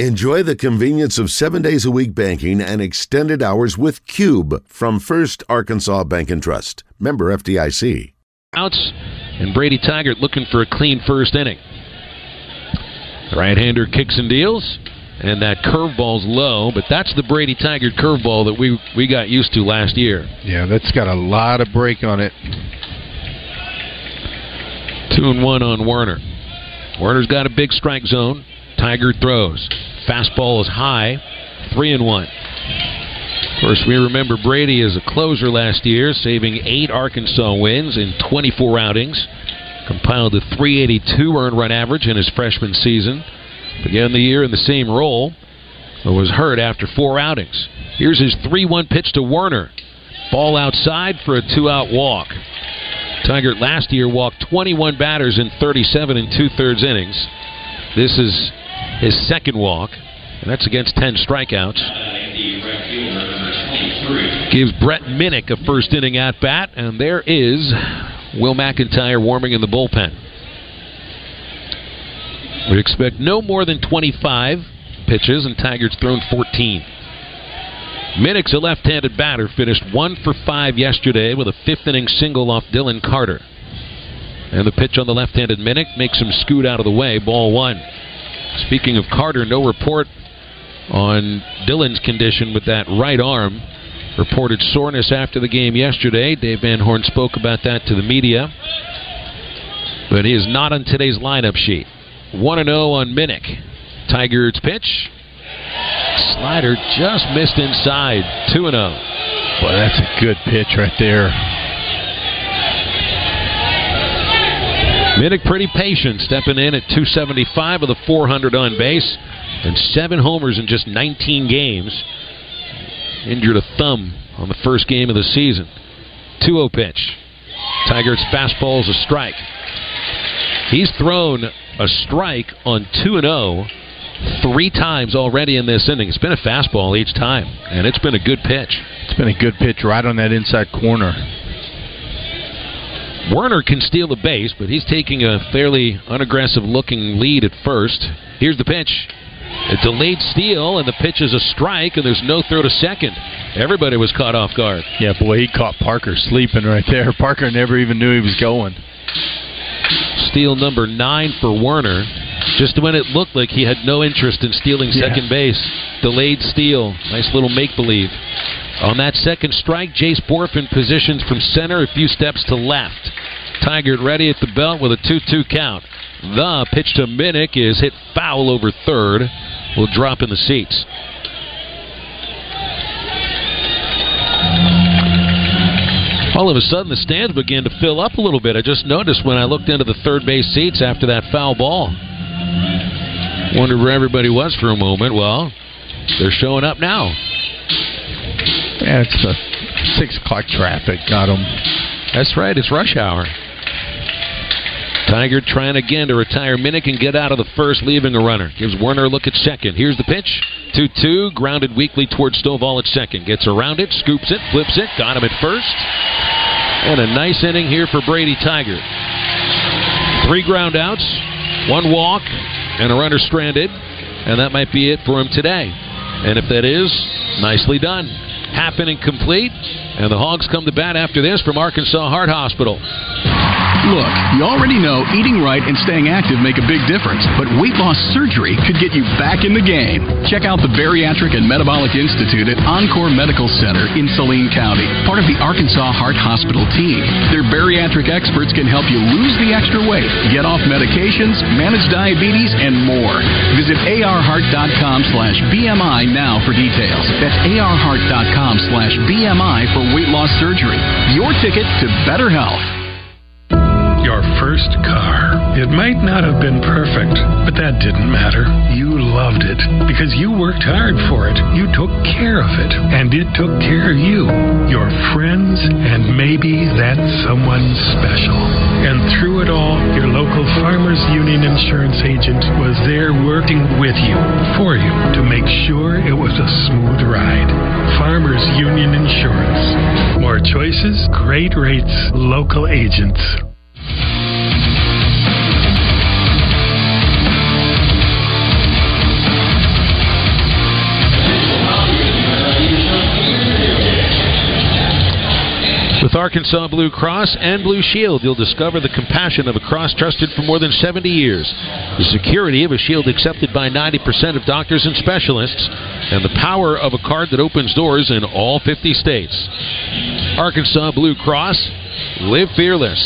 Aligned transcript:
Enjoy 0.00 0.42
the 0.42 0.56
convenience 0.56 1.20
of 1.20 1.30
seven 1.30 1.62
days 1.62 1.84
a 1.84 1.90
week 1.92 2.16
banking 2.16 2.60
and 2.60 2.82
extended 2.82 3.44
hours 3.44 3.78
with 3.78 4.04
Cube 4.08 4.66
from 4.66 4.98
First 4.98 5.44
Arkansas 5.48 6.02
Bank 6.02 6.30
and 6.30 6.42
Trust. 6.42 6.82
Member 6.98 7.26
FDIC. 7.26 8.12
Outs, 8.56 8.92
and 9.38 9.54
Brady 9.54 9.78
Tygart 9.78 10.20
looking 10.20 10.46
for 10.50 10.62
a 10.62 10.66
clean 10.68 11.00
first 11.06 11.36
inning. 11.36 11.58
Right 13.36 13.56
hander 13.56 13.86
kicks 13.86 14.18
and 14.18 14.28
deals, 14.28 14.78
and 15.20 15.40
that 15.42 15.58
curveball's 15.58 16.24
low, 16.26 16.72
but 16.74 16.82
that's 16.90 17.14
the 17.14 17.22
Brady 17.22 17.54
Tygart 17.54 17.96
curveball 17.96 18.46
that 18.46 18.56
we, 18.58 18.76
we 18.96 19.06
got 19.06 19.28
used 19.28 19.52
to 19.52 19.60
last 19.60 19.96
year. 19.96 20.26
Yeah, 20.42 20.66
that's 20.66 20.90
got 20.90 21.06
a 21.06 21.14
lot 21.14 21.60
of 21.60 21.68
break 21.72 22.02
on 22.02 22.18
it. 22.18 22.32
Two 25.16 25.30
and 25.30 25.44
one 25.44 25.62
on 25.62 25.86
Werner. 25.86 26.18
Werner's 27.00 27.28
got 27.28 27.46
a 27.46 27.50
big 27.50 27.70
strike 27.70 28.02
zone. 28.06 28.44
Tygart 28.78 29.20
throws. 29.20 29.68
Fastball 30.08 30.60
is 30.60 30.68
high. 30.68 31.16
Three 31.72 31.92
and 31.92 32.04
one. 32.04 32.26
Of 32.26 33.60
course, 33.60 33.84
we 33.86 33.94
remember 33.94 34.36
Brady 34.42 34.82
as 34.82 34.96
a 34.96 35.10
closer 35.10 35.48
last 35.48 35.86
year, 35.86 36.12
saving 36.12 36.60
eight 36.64 36.90
Arkansas 36.90 37.54
wins 37.54 37.96
in 37.96 38.12
24 38.30 38.78
outings. 38.78 39.26
Compiled 39.86 40.34
a 40.34 40.40
382 40.56 41.36
earned 41.36 41.56
run 41.56 41.72
average 41.72 42.06
in 42.06 42.16
his 42.16 42.28
freshman 42.30 42.74
season. 42.74 43.24
Began 43.84 44.12
the 44.12 44.18
year 44.18 44.42
in 44.42 44.50
the 44.50 44.56
same 44.56 44.90
role, 44.90 45.32
but 46.04 46.12
was 46.12 46.30
hurt 46.30 46.58
after 46.58 46.86
four 46.94 47.18
outings. 47.18 47.68
Here's 47.96 48.20
his 48.20 48.36
3 48.48 48.64
1 48.64 48.86
pitch 48.88 49.12
to 49.12 49.22
Werner. 49.22 49.70
Ball 50.30 50.56
outside 50.56 51.16
for 51.24 51.36
a 51.36 51.42
two 51.54 51.68
out 51.68 51.92
walk. 51.92 52.28
Tygart 53.24 53.60
last 53.60 53.92
year 53.92 54.08
walked 54.08 54.44
21 54.50 54.98
batters 54.98 55.38
in 55.38 55.50
37 55.60 56.16
and 56.16 56.28
two 56.36 56.48
thirds 56.56 56.82
innings. 56.84 57.26
This 57.96 58.18
is 58.18 58.52
his 59.00 59.28
second 59.28 59.56
walk, 59.56 59.90
and 60.40 60.50
that's 60.50 60.66
against 60.66 60.94
10 60.96 61.16
strikeouts. 61.16 61.80
Gives 64.52 64.72
Brett 64.80 65.02
Minnich 65.02 65.50
a 65.50 65.56
first 65.64 65.92
inning 65.92 66.16
at 66.16 66.40
bat, 66.40 66.70
and 66.76 67.00
there 67.00 67.20
is 67.20 67.72
Will 68.38 68.54
McIntyre 68.54 69.22
warming 69.22 69.52
in 69.52 69.60
the 69.60 69.66
bullpen. 69.66 70.20
We 72.70 72.78
expect 72.78 73.16
no 73.18 73.42
more 73.42 73.64
than 73.64 73.80
25 73.80 74.58
pitches, 75.06 75.44
and 75.44 75.56
Tygart's 75.56 75.96
thrown 76.00 76.20
14. 76.30 76.84
Minnich's 78.18 78.54
a 78.54 78.58
left 78.58 78.86
handed 78.86 79.16
batter, 79.16 79.48
finished 79.56 79.82
one 79.92 80.16
for 80.22 80.32
five 80.46 80.78
yesterday 80.78 81.34
with 81.34 81.48
a 81.48 81.52
fifth 81.66 81.86
inning 81.86 82.06
single 82.06 82.50
off 82.50 82.64
Dylan 82.72 83.02
Carter. 83.02 83.40
And 84.52 84.66
the 84.66 84.72
pitch 84.72 84.98
on 84.98 85.06
the 85.06 85.14
left 85.14 85.34
handed 85.34 85.58
Minnich 85.58 85.98
makes 85.98 86.20
him 86.20 86.30
scoot 86.30 86.64
out 86.64 86.78
of 86.78 86.84
the 86.84 86.92
way, 86.92 87.18
ball 87.18 87.52
one. 87.52 87.80
Speaking 88.56 88.96
of 88.96 89.04
Carter, 89.10 89.44
no 89.44 89.64
report 89.64 90.06
on 90.90 91.42
Dylan's 91.66 92.00
condition 92.00 92.54
with 92.54 92.66
that 92.66 92.86
right 92.88 93.20
arm. 93.20 93.60
Reported 94.16 94.60
soreness 94.62 95.10
after 95.10 95.40
the 95.40 95.48
game 95.48 95.74
yesterday. 95.74 96.36
Dave 96.36 96.60
Van 96.60 96.78
Horn 96.78 97.02
spoke 97.02 97.32
about 97.36 97.60
that 97.64 97.84
to 97.86 97.96
the 97.96 98.02
media. 98.02 98.48
But 100.08 100.24
he 100.24 100.34
is 100.34 100.46
not 100.48 100.72
on 100.72 100.84
today's 100.84 101.18
lineup 101.18 101.56
sheet. 101.56 101.86
1 102.32 102.64
0 102.64 102.90
on 102.90 103.08
Minnich. 103.08 103.46
Tygart's 104.08 104.60
pitch. 104.60 105.10
Slider 106.34 106.76
just 106.96 107.26
missed 107.34 107.58
inside. 107.58 108.22
2 108.54 108.70
0. 108.70 108.70
Boy, 108.70 109.72
that's 109.72 109.98
a 109.98 110.20
good 110.20 110.36
pitch 110.46 110.78
right 110.78 110.94
there. 110.98 111.53
Minnich 115.18 115.44
pretty 115.44 115.68
patient, 115.74 116.20
stepping 116.20 116.58
in 116.58 116.74
at 116.74 116.82
275 116.88 117.80
with 117.82 117.90
a 117.90 117.96
400 118.06 118.54
on 118.54 118.76
base 118.76 119.16
and 119.64 119.76
seven 119.78 120.18
homers 120.18 120.58
in 120.58 120.66
just 120.66 120.86
19 120.86 121.48
games. 121.48 122.04
Injured 123.26 123.56
a 123.56 123.62
thumb 123.78 124.12
on 124.36 124.48
the 124.48 124.56
first 124.64 124.88
game 124.88 125.08
of 125.08 125.16
the 125.16 125.22
season. 125.22 125.68
2 126.40 126.46
0 126.46 126.68
pitch. 126.68 127.16
Tygart's 127.88 128.24
fastball 128.32 128.80
is 128.80 128.88
a 128.88 128.94
strike. 129.04 129.34
He's 130.70 130.90
thrown 130.98 131.44
a 131.44 131.88
strike 131.88 132.50
on 132.64 132.86
2 133.04 133.20
0 133.20 133.66
three 134.42 134.70
times 134.70 135.14
already 135.14 135.56
in 135.56 135.66
this 135.66 135.88
inning. 135.88 136.08
It's 136.08 136.18
been 136.18 136.32
a 136.32 136.36
fastball 136.36 136.98
each 136.98 137.14
time, 137.14 137.46
and 137.70 137.86
it's 137.86 137.98
been 137.98 138.14
a 138.14 138.22
good 138.22 138.40
pitch. 138.44 138.80
It's 139.04 139.14
been 139.14 139.28
a 139.28 139.38
good 139.38 139.54
pitch 139.58 139.84
right 139.84 140.04
on 140.04 140.16
that 140.16 140.32
inside 140.32 140.68
corner. 140.72 141.12
Werner 143.32 143.62
can 143.62 143.80
steal 143.80 144.08
the 144.08 144.20
base, 144.20 144.54
but 144.58 144.68
he's 144.68 144.84
taking 144.84 145.22
a 145.22 145.38
fairly 145.52 146.00
unaggressive 146.08 146.62
looking 146.62 147.18
lead 147.18 147.44
at 147.44 147.52
first. 147.64 148.04
Here's 148.38 148.58
the 148.58 148.64
pitch. 148.64 149.08
A 149.70 149.76
delayed 149.82 150.18
steal, 150.20 150.78
and 150.78 150.86
the 150.86 150.96
pitch 151.00 151.22
is 151.22 151.32
a 151.32 151.38
strike, 151.38 151.96
and 151.96 152.04
there's 152.04 152.22
no 152.24 152.42
throw 152.48 152.62
to 152.62 152.68
second. 152.68 153.16
Everybody 153.54 153.96
was 153.96 154.12
caught 154.12 154.34
off 154.34 154.50
guard. 154.56 154.82
Yeah, 155.00 155.14
boy, 155.18 155.38
he 155.38 155.48
caught 155.48 155.76
Parker 155.76 156.14
sleeping 156.16 156.64
right 156.64 156.84
there. 156.90 157.12
Parker 157.18 157.50
never 157.50 157.78
even 157.78 157.98
knew 157.98 158.14
he 158.14 158.20
was 158.20 158.36
going. 158.40 158.74
Steal 160.30 160.56
number 160.56 160.86
nine 160.86 161.32
for 161.40 161.52
Werner. 161.52 162.04
Just 162.58 162.80
when 162.82 162.94
it 162.94 163.06
looked 163.06 163.34
like 163.34 163.50
he 163.50 163.64
had 163.64 163.78
no 163.84 164.02
interest 164.02 164.44
in 164.44 164.52
stealing 164.52 164.90
second 164.90 165.24
yeah. 165.24 165.30
base. 165.30 165.70
Delayed 166.02 166.40
steal. 166.40 166.92
Nice 167.10 167.30
little 167.32 167.48
make 167.48 167.70
believe. 167.76 168.10
On 168.82 168.96
that 168.98 169.14
second 169.14 169.54
strike, 169.54 169.90
Jace 169.90 170.20
Bohrofen 170.28 170.68
positions 170.70 171.22
from 171.28 171.38
center 171.40 171.82
a 171.82 171.86
few 171.94 172.08
steps 172.08 172.44
to 172.48 172.56
left. 172.56 173.10
Tygart 173.62 174.02
ready 174.02 174.28
at 174.28 174.36
the 174.40 174.50
belt 174.54 174.80
with 174.80 174.92
a 174.92 174.96
2 174.96 175.20
2 175.30 175.44
count. 175.48 175.84
The 176.22 176.66
pitch 176.72 176.94
to 176.94 177.06
Minnich 177.06 177.56
is 177.56 177.80
hit 177.80 177.92
foul 178.14 178.50
over 178.50 178.72
third. 178.84 179.22
Will 179.76 179.88
drop 179.92 180.22
in 180.22 180.30
the 180.30 180.36
seats. 180.36 180.84
All 186.36 186.50
of 186.50 186.56
a 186.56 186.60
sudden, 186.60 186.90
the 186.90 186.96
stands 186.96 187.34
began 187.34 187.62
to 187.62 187.70
fill 187.80 188.00
up 188.00 188.14
a 188.14 188.20
little 188.20 188.40
bit. 188.40 188.56
I 188.56 188.62
just 188.62 188.86
noticed 188.86 189.24
when 189.24 189.36
I 189.36 189.44
looked 189.44 189.68
into 189.68 189.84
the 189.84 189.94
third 190.02 190.26
base 190.26 190.46
seats 190.52 190.82
after 190.82 191.06
that 191.06 191.22
foul 191.30 191.54
ball. 191.54 191.94
Wondered 193.54 193.78
where 193.78 193.92
everybody 193.92 194.28
was 194.28 194.56
for 194.60 194.70
a 194.70 194.76
moment. 194.76 195.14
Well, 195.14 195.52
they're 196.18 196.32
showing 196.32 196.64
up 196.64 196.80
now. 196.80 197.14
Yeah, 198.80 199.02
it's 199.02 199.22
the 199.22 199.34
six 199.98 200.18
o'clock 200.18 200.46
traffic 200.46 200.98
got 201.08 201.26
them. 201.26 201.42
That's 202.14 202.36
right. 202.36 202.56
It's 202.56 202.70
rush 202.70 202.96
hour. 202.96 203.24
Tygart 205.08 205.44
trying 205.46 205.76
again 205.76 206.08
to 206.08 206.14
retire 206.14 206.56
Minnich 206.56 206.88
and 206.88 206.98
get 206.98 207.14
out 207.14 207.30
of 207.30 207.38
the 207.38 207.46
first, 207.56 207.82
leaving 207.82 208.14
a 208.14 208.24
runner. 208.24 208.50
Gives 208.58 208.74
Werner 208.80 209.04
a 209.04 209.08
look 209.08 209.26
at 209.26 209.34
second. 209.34 209.76
Here's 209.76 209.96
the 209.96 210.04
pitch. 210.04 210.26
2 210.74 210.88
2, 211.00 211.30
grounded 211.34 211.76
weakly 211.76 212.06
towards 212.06 212.42
Stovall 212.42 212.80
at 212.80 212.86
second. 212.86 213.26
Gets 213.26 213.46
around 213.46 213.80
it, 213.80 213.92
scoops 213.92 214.32
it, 214.32 214.40
flips 214.50 214.76
it, 214.78 214.88
got 214.98 215.16
him 215.16 215.24
at 215.24 215.30
first. 215.40 215.76
And 216.90 217.00
a 217.00 217.06
nice 217.14 217.44
inning 217.44 217.68
here 217.68 217.86
for 217.86 218.00
Brady 218.06 218.34
Tygart. 218.36 218.82
Three 220.26 220.42
ground 220.42 220.74
outs, 220.74 221.04
one 221.68 221.92
walk, 221.92 222.22
and 222.24 222.90
a 222.90 222.94
runner 222.94 223.18
stranded. 223.18 223.70
And 223.70 224.40
that 224.40 224.52
might 224.52 224.72
be 224.72 224.90
it 224.90 225.00
for 225.04 225.20
him 225.20 225.28
today. 225.30 225.70
And 225.70 226.38
if 226.38 226.48
that 226.48 226.64
is, 226.64 226.90
nicely 227.40 227.78
done. 227.78 228.23
Half 228.54 228.78
inning 228.78 228.98
complete, 229.02 229.50
and 229.96 230.10
the 230.10 230.18
Hogs 230.18 230.48
come 230.50 230.64
to 230.66 230.72
bat 230.72 230.96
after 230.96 231.22
this 231.22 231.40
from 231.42 231.58
Arkansas 231.58 232.08
Heart 232.10 232.28
Hospital. 232.28 232.80
Look, 233.84 234.08
you 234.32 234.48
already 234.48 234.80
know 234.80 235.04
eating 235.12 235.44
right 235.44 235.60
and 235.60 235.76
staying 235.84 236.08
active 236.08 236.40
make 236.40 236.56
a 236.56 236.64
big 236.64 236.80
difference, 236.88 237.20
but 237.36 237.44
weight 237.60 237.76
loss 237.76 238.00
surgery 238.16 238.56
could 238.64 238.80
get 238.80 238.96
you 238.96 239.04
back 239.20 239.44
in 239.44 239.52
the 239.52 239.60
game. 239.60 240.08
Check 240.24 240.48
out 240.48 240.64
the 240.64 240.72
Bariatric 240.72 241.36
and 241.36 241.44
Metabolic 241.44 241.92
Institute 241.92 242.48
at 242.48 242.56
Encore 242.64 243.12
Medical 243.12 243.44
Center 243.60 243.84
in 243.92 244.08
Saline 244.16 244.48
County, 244.56 244.88
part 245.04 245.20
of 245.20 245.28
the 245.28 245.36
Arkansas 245.36 245.92
Heart 246.00 246.16
Hospital 246.16 246.64
team. 246.72 247.04
Their 247.28 247.44
bariatric 247.44 248.08
experts 248.08 248.56
can 248.56 248.64
help 248.64 248.88
you 248.88 248.96
lose 248.96 249.36
the 249.36 249.52
extra 249.52 249.84
weight, 249.84 250.08
get 250.32 250.48
off 250.48 250.64
medications, 250.64 251.36
manage 251.60 251.84
diabetes, 251.92 252.56
and 252.56 252.88
more. 252.88 253.20
Visit 253.60 253.76
arheart.com 253.84 255.12
slash 255.12 255.36
BMI 255.52 256.08
now 256.08 256.40
for 256.48 256.56
details. 256.56 257.04
That's 257.20 257.36
arheart.com 257.52 258.64
slash 258.72 258.96
BMI 259.04 259.68
for 259.76 259.83
weight 259.92 260.08
loss 260.08 260.30
surgery. 260.40 260.80
Your 261.12 261.34
ticket 261.42 261.66
to 261.82 261.86
better 262.06 262.30
health 262.30 262.83
your 264.04 264.20
first 264.36 264.68
car. 264.84 265.56
It 265.56 265.72
might 265.72 265.96
not 266.04 266.28
have 266.28 266.36
been 266.36 266.60
perfect, 266.60 267.16
but 267.48 267.56
that 267.56 267.80
didn't 267.80 268.12
matter. 268.12 268.44
You 268.76 269.00
loved 269.00 269.40
it 269.40 269.56
because 269.88 270.12
you 270.20 270.28
worked 270.28 270.60
hard 270.60 270.92
for 271.08 271.32
it. 271.32 271.40
You 271.56 271.64
took 271.72 271.88
care 272.04 272.44
of 272.44 272.52
it, 272.60 272.68
and 272.68 273.08
it 273.16 273.24
took 273.32 273.48
care 273.64 273.96
of 273.96 273.98
you, 273.98 274.28
your 274.68 274.92
friends, 275.16 275.56
and 275.64 276.12
maybe 276.20 276.68
that 276.76 277.00
someone 277.24 277.64
special. 277.96 278.36
And 278.84 279.00
through 279.16 279.48
it 279.48 279.50
all, 279.50 279.80
your 279.96 280.12
local 280.12 280.44
Farmers 280.60 281.00
Union 281.16 281.40
insurance 281.40 281.96
agent 282.04 282.44
was 282.60 282.76
there 282.84 283.16
working 283.24 283.64
with 283.80 283.96
you, 284.04 284.16
for 284.60 284.76
you, 284.76 284.92
to 285.16 285.22
make 285.24 285.48
sure 285.64 285.96
it 285.96 286.12
was 286.12 286.36
a 286.36 286.48
smooth 286.68 287.08
ride. 287.08 287.48
Farmers 287.96 288.44
Union 288.60 288.92
Insurance. 288.92 290.20
More 290.20 290.44
choices, 290.44 291.08
great 291.24 291.56
rates, 291.56 292.12
local 292.12 292.68
agents. 292.68 293.53
With 306.04 306.20
Arkansas 306.20 306.68
Blue 306.68 306.90
Cross 306.90 307.34
and 307.40 307.64
Blue 307.64 307.82
Shield, 307.82 308.22
you'll 308.22 308.36
discover 308.36 308.78
the 308.78 308.88
compassion 308.90 309.48
of 309.48 309.56
a 309.56 309.60
cross 309.60 309.92
trusted 309.94 310.30
for 310.36 310.42
more 310.42 310.60
than 310.60 310.70
70 310.70 311.08
years, 311.08 311.52
the 311.98 312.04
security 312.04 312.62
of 312.62 312.70
a 312.70 312.78
shield 312.78 313.08
accepted 313.08 313.52
by 313.52 313.70
90% 313.70 314.36
of 314.36 314.44
doctors 314.44 314.86
and 314.86 314.94
specialists, 314.96 315.66
and 316.12 316.22
the 316.22 316.38
power 316.40 316.78
of 316.78 316.92
a 316.92 317.02
card 317.02 317.30
that 317.32 317.40
opens 317.40 317.74
doors 317.74 318.12
in 318.12 318.22
all 318.22 318.60
50 318.60 318.92
states. 318.92 319.48
Arkansas 320.38 320.92
Blue 320.92 321.16
Cross, 321.16 321.58
live 322.20 322.48
fearless. 322.54 323.00